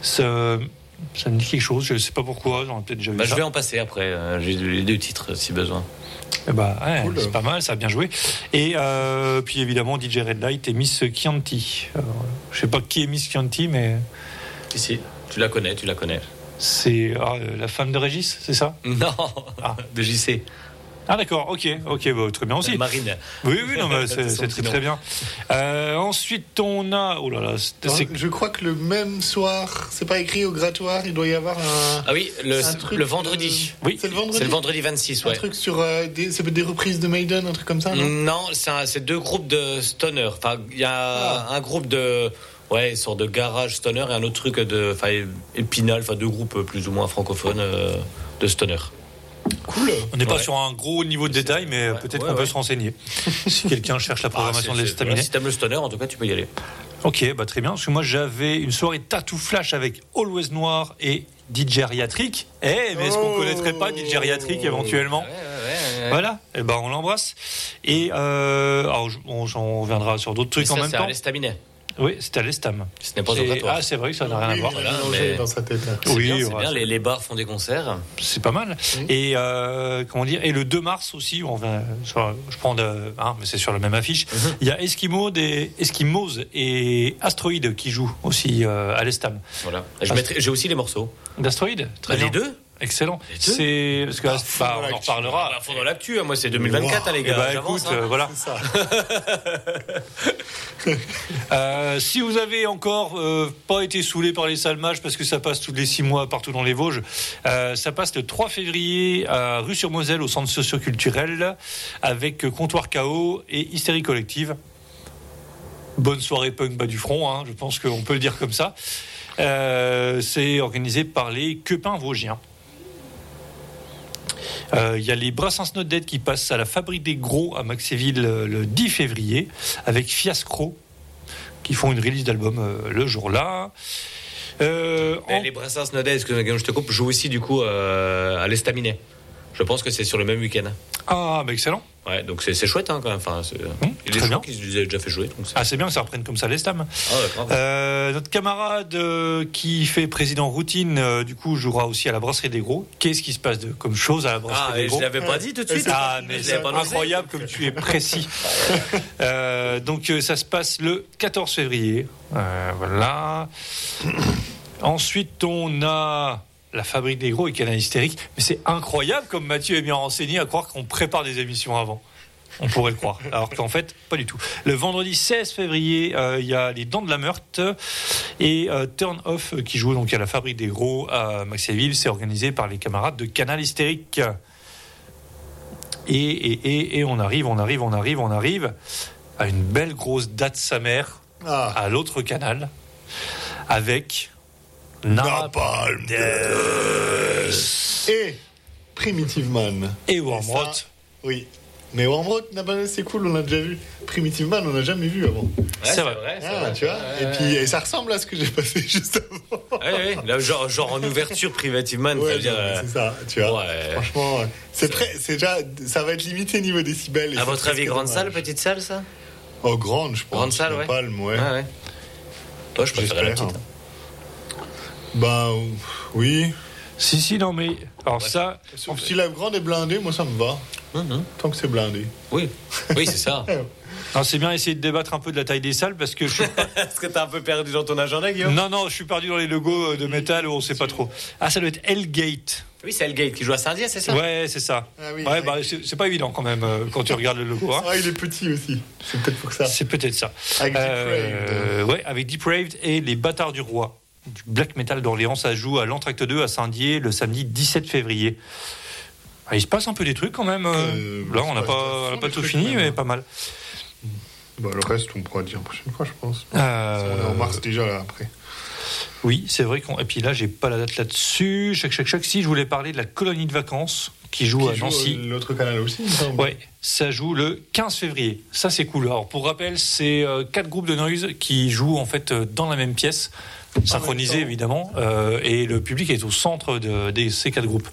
Ça, 0.00 0.58
ça 1.14 1.30
me 1.30 1.38
dit 1.38 1.46
quelque 1.46 1.60
chose, 1.60 1.84
je 1.84 1.94
ne 1.94 1.98
sais 1.98 2.12
pas 2.12 2.22
pourquoi, 2.22 2.64
j'en 2.66 2.80
ai 2.80 2.82
peut-être 2.82 2.98
déjà 2.98 3.12
vu 3.12 3.16
Bah, 3.16 3.24
je 3.24 3.30
ça. 3.30 3.36
vais 3.36 3.42
en 3.42 3.50
passer 3.50 3.78
après. 3.78 4.02
euh, 4.02 4.40
J'ai 4.40 4.54
les 4.54 4.82
deux 4.82 4.98
titres 4.98 5.34
si 5.34 5.52
besoin. 5.52 5.84
Bah, 6.52 6.76
ouais, 6.84 7.02
Cool. 7.04 7.20
c'est 7.20 7.30
pas 7.30 7.42
mal, 7.42 7.62
ça 7.62 7.72
a 7.72 7.76
bien 7.76 7.88
joué. 7.88 8.10
Et 8.52 8.72
euh, 8.76 9.40
puis 9.42 9.60
évidemment 9.60 9.98
DJ 10.00 10.18
Red 10.18 10.40
Light 10.40 10.66
et 10.68 10.72
Miss 10.72 11.04
Chianti. 11.14 11.88
Euh, 11.96 12.00
je 12.50 12.60
sais 12.60 12.66
pas 12.66 12.80
qui 12.80 13.02
est 13.04 13.06
Miss 13.06 13.28
Chianti, 13.30 13.68
mais 13.68 13.96
Si, 14.70 14.78
si. 14.78 15.00
Tu 15.30 15.38
la 15.40 15.48
connais, 15.48 15.74
tu 15.74 15.86
la 15.86 15.94
connais. 15.94 16.20
c'est 16.58 17.14
ah, 17.20 17.34
euh, 17.36 17.56
la 17.56 17.68
femme 17.68 17.92
de 17.92 17.98
Régis, 17.98 18.38
c'est 18.42 18.54
ça? 18.54 18.76
Non, 18.84 19.14
Ah. 19.62 19.76
de 19.94 20.02
JC. 20.02 20.42
Ah 21.08 21.16
d'accord, 21.16 21.48
ok, 21.50 21.68
ok, 21.86 22.12
bah, 22.14 22.22
très 22.32 22.46
bien 22.46 22.56
aussi. 22.56 22.78
Marine. 22.78 23.16
Oui, 23.44 23.58
oui, 23.68 23.76
non, 23.78 23.88
mais 23.88 24.06
c'est 24.28 24.62
très 24.62 24.80
bien. 24.80 24.98
Euh, 25.50 25.96
ensuite, 25.96 26.58
on 26.60 26.92
a, 26.92 27.18
oh 27.20 27.28
là 27.28 27.40
là, 27.40 27.54
Je 28.14 28.28
crois 28.28 28.50
que 28.50 28.64
le 28.64 28.74
même 28.74 29.20
soir, 29.20 29.88
c'est 29.90 30.04
pas 30.06 30.20
écrit 30.20 30.44
au 30.44 30.52
grattoir, 30.52 31.02
il 31.04 31.12
doit 31.12 31.26
y 31.26 31.34
avoir 31.34 31.58
un. 31.58 32.04
Ah 32.06 32.12
oui, 32.12 32.30
le, 32.44 32.64
un 32.64 32.74
truc, 32.74 32.98
le 32.98 33.04
vendredi. 33.04 33.72
euh, 33.74 33.86
Oui. 33.86 33.98
C'est 34.00 34.08
le 34.08 34.14
vendredi. 34.14 34.38
C'est 34.38 34.44
le 34.44 34.50
vendredi 34.50 34.80
26, 34.80 35.24
Un 35.26 35.28
ouais. 35.30 35.34
truc 35.36 35.54
sur 35.54 35.80
euh, 35.80 36.06
des, 36.06 36.30
c'est 36.30 36.48
des 36.48 36.62
reprises 36.62 37.00
de 37.00 37.08
Maiden, 37.08 37.46
un 37.46 37.52
truc 37.52 37.66
comme 37.66 37.80
ça, 37.80 37.94
non? 37.94 38.04
Non, 38.08 38.40
c'est 38.52 38.70
un- 38.70 38.86
c'est 38.86 39.04
deux 39.04 39.18
groupes 39.18 39.48
de 39.48 39.80
stoner. 39.80 40.26
Enfin, 40.26 40.56
il 40.70 40.78
y 40.78 40.84
a 40.84 40.92
Ah. 40.92 41.46
un 41.54 41.60
groupe 41.60 41.86
de 41.88 42.30
ouais, 42.70 42.90
une 42.90 42.96
sorte 42.96 43.18
de 43.18 43.26
garage 43.26 43.74
stoner 43.76 44.04
et 44.08 44.12
un 44.12 44.22
autre 44.22 44.34
truc 44.40 44.60
de 44.60 44.92
enfin 44.94 45.08
épinal, 45.56 46.00
enfin 46.00 46.14
deux 46.14 46.28
groupes 46.28 46.62
plus 46.62 46.86
ou 46.88 46.92
moins 46.92 47.08
francophones 47.08 47.58
euh, 47.60 47.96
de 48.40 48.46
stoner. 48.46 48.76
Cool. 49.66 49.90
on 50.12 50.16
n'est 50.16 50.26
pas 50.26 50.34
Ouais. 50.36 50.42
sur 50.42 50.56
un 50.56 50.72
gros 50.72 51.04
niveau 51.04 51.28
de 51.28 51.32
détail, 51.34 51.66
mais 51.68 51.90
Ouais, 51.90 51.98
peut-être 51.98 52.22
ouais, 52.22 52.28
qu'on 52.30 52.34
peut 52.36 52.46
se 52.46 52.54
renseigner. 52.54 52.94
si 53.46 53.68
quelqu'un 53.68 53.98
cherche 53.98 54.22
la 54.22 54.30
programmation 54.30 54.72
Ah, 54.72 54.76
de 54.76 54.80
c'est- 54.80 54.84
l'estaminet. 54.86 55.14
voilà, 55.14 55.22
si 55.22 55.30
t'aimes 55.30 55.44
le 55.44 55.50
stoner, 55.50 55.76
en 55.76 55.88
tout 55.88 55.98
cas, 55.98 56.06
tu 56.06 56.16
peux 56.18 56.26
y 56.26 56.32
aller. 56.32 56.46
Ok, 57.04 57.34
bah 57.34 57.46
très 57.46 57.60
bien. 57.60 57.70
Parce 57.70 57.84
que 57.86 57.90
moi, 57.90 58.02
j'avais 58.02 58.56
une 58.58 58.70
soirée 58.70 59.00
tattoo 59.00 59.36
flash 59.36 59.74
avec 59.74 60.00
Always 60.16 60.50
Noir 60.52 60.94
et 61.00 61.24
DJ 61.52 61.80
Riatric. 61.84 62.46
Eh, 62.62 62.94
mais 62.96 63.06
est-ce 63.08 63.16
qu'on 63.16 63.32
Oh. 63.34 63.38
connaîtrait 63.38 63.72
pas 63.72 63.90
DJ 63.90 64.16
Riatric 64.18 64.62
éventuellement 64.64 65.24
Voilà, 66.10 66.38
et 66.54 66.62
ben 66.62 66.76
on 66.82 66.88
l'embrasse. 66.88 67.34
Et 67.84 68.10
euh, 68.12 68.82
alors, 68.84 69.08
on, 69.26 69.46
on 69.56 69.80
reviendra 69.82 70.18
sur 70.18 70.34
d'autres 70.34 70.50
trucs 70.50 70.66
ça, 70.66 70.74
en 70.74 70.76
même 70.76 70.90
c'est 70.90 70.96
temps. 70.96 71.04
à 71.04 71.08
l'estaminet. 71.08 71.56
Oui, 71.98 72.16
c'était 72.20 72.40
à 72.40 72.42
l'Estam. 72.42 72.86
Ce 73.00 73.12
n'est 73.16 73.22
pas 73.22 73.32
obligatoire. 73.32 73.76
Ah, 73.78 73.82
c'est 73.82 73.96
vrai 73.96 74.10
que 74.12 74.16
ça 74.16 74.26
n'a 74.28 74.38
rien 74.38 74.48
à 74.50 74.56
voir. 74.56 74.72
voilà, 74.72 74.92
mais- 75.10 75.34
dans 75.36 75.46
sa 75.46 75.62
tête. 75.62 75.80
Oui, 76.06 76.24
bien, 76.24 76.36
ouais, 76.48 76.72
Les, 76.72 76.86
les 76.86 76.98
bars 76.98 77.22
font 77.22 77.34
des 77.34 77.44
concerts. 77.44 77.98
C'est 78.20 78.42
pas 78.42 78.52
mal. 78.52 78.76
Et 79.08 79.32
euh, 79.36 80.04
comment 80.08 80.24
dire 80.24 80.40
Et 80.44 80.52
le 80.52 80.64
2 80.64 80.80
mars 80.80 81.14
aussi, 81.14 81.42
on 81.44 81.56
va, 81.56 81.82
sur- 82.04 82.34
je 82.50 82.56
prends 82.58 82.74
de, 82.74 83.12
hein, 83.18 83.36
mais 83.38 83.46
c'est 83.46 83.58
sur 83.58 83.72
la 83.72 83.78
même 83.78 83.94
affiche. 83.94 84.26
Il 84.60 84.68
y 84.68 84.70
a 84.70 84.80
Eskimo 84.80 85.30
des 85.30 85.72
Eskimos 85.78 86.38
et 86.54 87.16
Astroid 87.20 87.52
qui 87.76 87.90
jouent 87.90 88.14
aussi 88.22 88.64
euh, 88.64 88.96
à 88.96 89.04
l'Estam. 89.04 89.38
Voilà. 89.62 89.84
J'ai 90.38 90.50
aussi 90.50 90.68
les 90.68 90.74
morceaux. 90.74 91.12
D'Astroid, 91.38 91.68
très 92.00 92.14
Bah, 92.14 92.16
bien. 92.16 92.24
les 92.24 92.30
deux 92.30 92.58
Excellent. 92.82 93.18
C'est 93.38 94.02
parce 94.06 94.20
que 94.20 94.28
Ah, 94.28 94.36
bah, 94.58 94.80
on 94.90 94.92
en 94.94 94.98
reparlera. 94.98 95.52
Ah, 95.56 95.60
fond 95.60 95.72
dans 95.72 95.84
l'actu. 95.84 96.18
hein. 96.18 96.24
Moi, 96.24 96.34
c'est 96.36 96.50
2024, 96.50 97.08
hein, 97.08 97.12
les 97.12 97.22
gars. 97.22 97.36
bah, 97.36 97.54
écoute, 97.54 97.82
hein. 97.86 97.92
euh, 97.94 98.06
voilà. 98.06 98.28
Ça. 98.34 98.56
Euh, 101.52 102.00
si 102.00 102.20
vous 102.20 102.38
avez 102.38 102.66
encore 102.66 103.16
euh, 103.16 103.54
pas 103.68 103.82
été 103.82 104.02
saoulé 104.02 104.32
par 104.32 104.48
les 104.48 104.56
salmages 104.56 105.00
parce 105.00 105.16
que 105.16 105.22
ça 105.22 105.38
passe 105.38 105.60
tous 105.60 105.72
les 105.72 105.86
six 105.86 106.02
mois 106.02 106.28
partout 106.28 106.50
dans 106.50 106.64
les 106.64 106.72
Vosges, 106.72 107.02
ça 107.44 107.92
passe 107.92 108.12
le 108.16 108.26
3 108.26 108.48
février 108.48 109.24
à 109.28 109.60
rue 109.60 109.76
sur 109.76 109.90
Moselle 109.90 110.22
au 110.22 110.26
centre 110.26 110.48
socioculturel 110.50 111.56
avec 112.02 112.48
Comptoir 112.50 112.90
KO 112.90 113.44
et 113.48 113.60
Hystérie 113.72 114.02
Collective. 114.02 114.56
Bonne 115.98 116.20
soirée 116.20 116.50
punk 116.50 116.72
bas 116.72 116.86
du 116.86 116.98
front, 116.98 117.30
hein, 117.30 117.44
je 117.46 117.52
pense 117.52 117.78
qu'on 117.78 118.02
peut 118.02 118.14
le 118.14 118.18
dire 118.18 118.36
comme 118.36 118.52
ça. 118.52 118.74
C'est 119.38 120.60
organisé 120.60 121.04
par 121.04 121.30
les 121.30 121.58
Quepins 121.58 121.96
Vosgiens. 121.96 122.38
Euh, 124.74 124.96
Il 124.98 125.04
y 125.04 125.10
a 125.10 125.14
les 125.14 125.30
Brassens 125.30 125.72
Dead 125.84 126.04
qui 126.04 126.18
passent 126.18 126.50
à 126.50 126.56
la 126.56 126.64
Fabrique 126.64 127.02
des 127.02 127.16
Gros 127.16 127.56
à 127.56 127.62
Maxéville 127.62 128.24
euh, 128.24 128.46
le 128.46 128.66
10 128.66 128.88
février 128.88 129.48
avec 129.86 130.06
Fiascro 130.08 130.76
qui 131.62 131.74
font 131.74 131.92
une 131.92 132.00
release 132.00 132.24
d'album 132.24 132.58
euh, 132.58 132.90
le 132.90 133.06
jour-là. 133.06 133.70
Euh, 134.60 135.16
Et 135.28 135.34
en- 135.34 135.42
les 135.42 135.50
Brassens 135.50 135.92
Nodez, 135.94 136.18
que 136.26 136.58
je 136.58 136.64
te 136.64 136.70
coupe, 136.72 136.90
jouent 136.90 137.06
aussi 137.08 137.28
du 137.28 137.40
coup 137.40 137.62
à 137.62 138.46
l'estaminet. 138.48 138.98
Je 139.54 139.62
pense 139.62 139.82
que 139.82 139.90
c'est 139.90 140.04
sur 140.04 140.18
le 140.18 140.24
même 140.24 140.40
week-end. 140.40 140.64
Ah, 141.06 141.42
bah 141.46 141.52
excellent. 141.52 141.82
Ouais, 142.06 142.22
donc 142.24 142.42
c'est 142.42 142.66
chouette 142.66 142.90
hein, 142.90 142.98
quand 143.02 143.10
même. 143.10 143.18
Enfin, 143.18 143.42
c'est- 143.44 143.56
il 144.06 144.18
gens 144.18 144.26
bien. 144.26 144.40
qui 144.40 144.50
les 144.50 144.80
ont 144.82 144.84
déjà 144.84 144.98
fait 144.98 145.10
jouer. 145.10 145.26
Donc 145.28 145.46
Ah, 145.54 145.64
c'est 145.64 145.76
bien 145.76 145.86
que 145.86 145.92
ça 145.92 146.00
reprenne 146.00 146.24
comme 146.24 146.36
ça 146.36 146.48
les 146.48 146.58
stammes. 146.58 146.84
Ah 146.88 147.14
ouais. 147.14 147.46
Euh, 147.52 148.12
notre 148.12 148.28
camarade 148.28 148.92
euh, 148.94 149.44
qui 149.52 149.86
fait 149.86 150.08
président 150.08 150.48
routine, 150.48 150.98
euh, 150.98 151.22
du 151.22 151.36
coup, 151.36 151.54
jouera 151.54 151.86
aussi 151.86 152.08
à 152.08 152.12
la 152.12 152.18
brasserie 152.18 152.50
des 152.50 152.60
gros. 152.60 152.88
Qu'est-ce 152.98 153.22
qui 153.22 153.32
se 153.32 153.38
passe 153.38 153.60
de, 153.60 153.68
comme 153.72 153.94
chose 153.94 154.26
à 154.26 154.32
la 154.32 154.38
brasserie 154.40 154.64
Ah, 154.72 154.76
des 154.76 154.86
gros 154.86 154.98
je 154.98 155.02
l'avais 155.02 155.20
pas 155.20 155.38
dit 155.38 155.54
tout 155.54 155.62
de 155.62 155.70
suite. 155.70 155.86
Ah, 155.90 156.20
mais 156.26 156.42
c'est 156.42 156.56
incroyable 156.64 157.28
comme 157.30 157.46
tu 157.46 157.66
es 157.66 157.72
précis. 157.72 158.26
Euh, 159.20 159.78
donc, 159.80 160.10
euh, 160.10 160.20
ça 160.20 160.34
se 160.36 160.44
passe 160.44 160.80
le 160.80 161.06
14 161.18 161.52
février. 161.52 162.06
Euh, 162.34 162.72
voilà. 162.76 163.48
Ensuite, 164.80 165.44
on 165.44 165.80
a 165.82 166.44
la 166.72 166.84
fabrique 166.84 167.18
des 167.18 167.30
gros 167.30 167.48
et 167.48 167.52
Canal 167.52 167.76
Hystérique. 167.76 168.18
Mais 168.36 168.42
c'est 168.42 168.60
incroyable 168.66 169.26
comme 169.28 169.46
Mathieu 169.46 169.76
est 169.76 169.82
bien 169.82 169.94
renseigné 169.94 170.38
à 170.38 170.46
croire 170.46 170.68
qu'on 170.68 170.84
prépare 170.84 171.24
des 171.24 171.38
émissions 171.38 171.76
avant. 171.76 172.02
On 172.60 172.68
pourrait 172.68 172.92
le 172.92 172.96
croire. 172.96 173.18
Alors 173.32 173.50
qu'en 173.50 173.68
fait, 173.68 173.94
pas 174.08 174.16
du 174.16 174.26
tout. 174.26 174.36
Le 174.64 174.74
vendredi 174.74 175.14
16 175.14 175.52
février, 175.52 176.14
euh, 176.14 176.38
il 176.40 176.46
y 176.46 176.54
a 176.54 176.72
les 176.72 176.84
Dents 176.84 177.02
de 177.02 177.10
la 177.10 177.18
Meurthe 177.18 177.60
et 178.40 178.68
euh, 178.70 178.86
Turn 178.96 179.20
Off 179.24 179.54
euh, 179.54 179.62
qui 179.62 179.78
joue 179.78 179.94
donc 179.94 180.12
à 180.12 180.18
la 180.18 180.26
Fabrique 180.26 180.56
des 180.56 180.66
Gros 180.66 181.08
à 181.10 181.44
Maxéville. 181.44 181.94
C'est 181.94 182.08
organisé 182.08 182.52
par 182.52 182.68
les 182.68 182.78
camarades 182.78 183.16
de 183.16 183.24
Canal 183.24 183.60
Hystérique. 183.60 184.20
Et, 186.08 186.14
et, 186.14 186.52
et, 186.52 186.98
et 186.98 187.04
on 187.04 187.18
arrive, 187.18 187.46
on 187.46 187.58
arrive, 187.58 187.82
on 187.82 187.92
arrive, 187.92 188.20
on 188.20 188.30
arrive 188.30 188.74
à 189.38 189.46
une 189.48 189.62
belle 189.62 189.94
grosse 189.94 190.30
date 190.30 190.56
sa 190.56 190.78
mère 190.78 191.20
Ah, 191.46 191.72
à 191.76 191.88
l'autre 191.88 192.22
canal 192.22 192.68
avec 193.68 194.30
Napalm 195.04 196.06
et 198.08 198.34
Primitive 198.94 199.50
Man. 199.50 199.94
et 200.08 200.20
Wormrot. 200.20 200.64
Oui. 201.24 201.46
Mais 201.94 202.06
Wormrot, 202.06 202.40
Napalm, 202.54 202.86
c'est 202.86 203.02
cool, 203.02 203.26
on 203.26 203.34
l'a 203.34 203.42
déjà 203.42 203.60
vu. 203.60 203.78
Primitive 204.06 204.48
Man, 204.48 204.64
on 204.66 204.70
n'a 204.72 204.82
jamais 204.82 205.08
vu 205.08 205.26
avant. 205.26 205.42
Ouais, 205.42 205.64
c'est 205.82 206.00
vrai. 206.00 206.16
Ah, 206.42 206.60
vrai. 206.60 206.72
tu 206.72 206.86
vois 206.86 206.94
Ouais, 206.94 207.22
Et 207.22 207.26
puis, 207.36 207.54
et 207.54 207.66
ça 207.66 207.80
ressemble 207.80 208.12
à 208.12 208.18
ce 208.18 208.26
que 208.26 208.34
j'ai 208.36 208.46
passé 208.46 208.80
juste 208.88 209.20
avant. 209.50 209.62
Ouais. 209.78 210.16
Là, 210.24 210.38
genre, 210.38 210.68
genre 210.70 210.92
en 210.92 211.02
ouverture 211.02 211.52
Primitive 211.52 211.98
Man, 212.00 212.18
ça 212.18 212.24
Ouais, 212.24 212.32
veut 212.34 212.38
dire. 212.40 212.54
euh, 212.56 212.80
c'est 212.82 212.92
ça, 212.94 213.14
tu 213.28 213.40
vois. 213.40 213.60
ouais. 213.60 213.90
Franchement, 213.92 214.40
euh, 214.40 214.46
c'est 214.72 214.90
prêt, 214.90 215.10
c'est 215.20 215.34
déjà, 215.34 215.58
ça 215.86 216.02
va 216.02 216.12
être 216.14 216.24
limité 216.24 216.60
niveau 216.62 216.80
décibels. 216.82 217.38
À 217.38 217.44
votre 217.44 217.68
avis, 217.68 217.84
grande 217.84 218.06
dommage. 218.06 218.14
salle, 218.14 218.32
petite 218.32 218.58
salle, 218.58 218.80
ça? 218.80 219.02
Oh, 219.62 219.76
grande, 219.76 220.16
je 220.16 220.22
pense. 220.24 220.38
Grande 220.38 220.52
salle, 220.52 220.72
ouais. 220.72 220.78
Napalm, 220.80 221.20
ouais. 221.20 221.36
Ah 221.38 221.52
ouais. 221.52 221.64
Toi, 222.74 222.86
je 222.86 222.92
préférais 222.94 223.22
la 223.24 223.30
petite. 223.32 223.54
Bah, 225.14 225.48
oui. 226.14 226.52
Si, 226.98 227.20
si, 227.20 227.38
non, 227.38 227.52
mais. 227.52 227.70
Alors, 228.06 228.22
ça. 228.22 228.60
Sauf 228.76 229.00
si 229.00 229.14
la 229.14 229.28
grande 229.28 229.54
est 229.54 229.60
blindée, 229.60 229.98
moi 229.98 230.12
ça 230.12 230.24
me 230.24 230.38
va. 230.38 230.58
Mhm. 230.94 231.24
Tant 231.38 231.50
que 231.50 231.56
c'est 231.56 231.68
blindé. 231.68 232.06
Oui, 232.30 232.48
oui, 232.96 233.06
c'est 233.06 233.16
ça. 233.16 233.44
alors, 234.14 234.24
c'est 234.26 234.38
bien 234.38 234.52
essayer 234.52 234.74
de 234.76 234.80
débattre 234.80 235.14
un 235.14 235.18
peu 235.18 235.32
de 235.32 235.36
la 235.36 235.44
taille 235.44 235.60
des 235.60 235.72
salles 235.72 235.96
parce 235.96 236.14
que 236.14 236.28
je 236.28 236.34
suis 236.34 236.44
Est-ce 236.76 237.00
que 237.00 237.06
t'as 237.06 237.24
un 237.24 237.28
peu 237.28 237.42
perdu 237.42 237.72
dans 237.72 237.82
ton 237.84 237.98
agenda, 237.98 238.32
Guillaume? 238.32 238.54
Non, 238.54 238.68
non, 238.68 238.88
je 238.88 238.94
suis 238.94 239.04
perdu 239.04 239.28
dans 239.28 239.36
les 239.36 239.46
logos 239.48 239.96
de 239.96 240.06
métal 240.06 240.46
où 240.46 240.52
on 240.52 240.60
sait 240.60 240.74
pas 240.74 240.86
trop. 240.86 241.08
Ah, 241.40 241.50
ça 241.50 241.60
doit 241.60 241.70
être 241.70 241.80
Hellgate. 241.84 242.64
Oui, 242.84 242.92
c'est 242.92 243.04
Hellgate 243.04 243.32
qui 243.34 243.44
joue 243.44 243.52
à 243.52 243.58
Saint-Dié, 243.58 243.88
c'est 243.88 244.00
ça? 244.00 244.14
Ouais, 244.14 244.44
c'est 244.48 244.60
ça. 244.60 244.88
Ah 245.00 245.10
oui, 245.14 245.24
ouais, 245.24 245.40
bah, 245.42 245.56
c'est 245.62 245.84
c'est 245.84 245.96
pas 245.96 246.06
évident 246.08 246.30
quand 246.30 246.42
même 246.42 246.64
euh, 246.64 246.84
quand 246.92 247.04
tu 247.04 247.12
regardes 247.14 247.38
le 247.38 247.44
logo. 247.44 247.72
hein. 247.72 247.82
Ah, 247.86 247.96
il 247.96 248.06
est 248.06 248.12
petit 248.12 248.52
aussi. 248.52 248.80
C'est 249.04 249.20
peut-être 249.22 249.38
pour 249.38 249.52
ça. 249.52 249.66
C'est 249.66 249.84
peut-être 249.86 250.14
ça. 250.14 250.32
Avec 250.60 250.74
Depraved. 250.74 251.06
Euh, 251.50 251.84
ouais, 251.84 252.02
avec 252.04 252.26
Depraved 252.26 252.76
et 252.82 253.00
les 253.00 253.14
Bâtards 253.16 253.52
du 253.52 253.60
Roi. 253.60 254.01
Du 254.26 254.42
black 254.46 254.76
metal 254.76 255.02
d'Orléans, 255.02 255.34
ça 255.34 255.54
joue 255.54 255.78
à 255.80 255.86
l'Entracte 255.86 256.22
2 256.22 256.42
à 256.42 256.48
Saint-Dié 256.48 257.00
le 257.00 257.10
samedi 257.10 257.44
17 257.44 257.88
février. 257.88 258.38
Ah, 259.48 259.56
il 259.56 259.60
se 259.60 259.66
passe 259.66 259.88
un 259.88 259.94
peu 259.94 260.04
des 260.04 260.14
trucs 260.14 260.32
quand 260.32 260.44
même. 260.44 260.64
euh. 260.66 260.72
Euh, 260.72 261.24
Là, 261.34 261.42
il 261.44 261.50
on 261.50 261.54
n'a 261.54 261.62
pas, 261.62 262.10
à 262.12 262.14
on 262.22 262.28
tout 262.30 262.42
fini, 262.42 262.66
même. 262.68 262.76
mais 262.76 262.92
pas 262.92 263.04
mal. 263.04 263.24
Bah, 264.60 264.70
le 264.72 264.80
reste, 264.86 265.08
on 265.16 265.22
pourra 265.22 265.42
dire 265.42 265.58
la 265.58 265.64
prochaine 265.64 265.92
fois, 265.92 266.06
je 266.06 266.12
pense. 266.20 266.46
Euh, 266.54 267.16
On 267.16 267.20
est 267.22 267.30
en 267.30 267.34
mars 267.34 267.60
déjà 267.60 267.84
là 267.84 267.98
après. 268.00 268.30
Oui, 269.24 269.44
c'est 269.48 269.62
vrai 269.64 269.80
qu'on. 269.80 269.98
Et 269.98 270.04
puis 270.04 270.20
là, 270.20 270.32
j'ai 270.32 270.46
pas 270.48 270.68
la 270.70 270.78
date 270.78 270.96
là-dessus. 270.96 271.74
Chaque, 271.74 271.92
chaque, 271.92 272.06
chaque. 272.06 272.24
Si, 272.24 272.42
je 272.42 272.48
voulais 272.48 272.66
parler 272.66 272.92
de 272.92 272.96
la 272.96 273.04
colonie 273.04 273.46
de 273.46 273.52
vacances 273.52 274.12
qui 274.30 274.46
joue 274.46 274.68
à 274.68 274.72
Qui 274.72 274.78
joue, 274.78 274.84
Nancy. 274.86 275.14
L'autre 275.24 275.54
canal 275.54 275.80
aussi. 275.80 276.02
Ouais, 276.38 276.56
ça 276.80 277.10
joue 277.10 277.34
le 277.34 277.62
15 277.72 277.96
février. 277.96 278.42
Ça, 278.52 278.70
c'est 278.70 278.84
cool. 278.86 279.06
Alors, 279.06 279.28
pour 279.28 279.44
rappel, 279.46 279.78
c'est 279.78 280.24
quatre 280.52 280.68
groupes 280.68 280.86
de 280.86 280.94
noise 280.94 281.28
qui 281.40 281.70
jouent 281.70 281.98
en 281.98 282.06
fait 282.06 282.32
dans 282.32 282.68
la 282.68 282.76
même 282.76 282.94
pièce, 282.94 283.30
synchronisés 283.84 284.38
temps. 284.38 284.46
évidemment, 284.46 284.92
euh, 284.96 285.38
et 285.42 285.66
le 285.66 285.80
public 285.80 286.10
est 286.10 286.24
au 286.24 286.30
centre 286.30 286.78
de, 286.78 287.10
de 287.10 287.28
ces 287.28 287.50
quatre 287.50 287.66
groupes. 287.66 287.88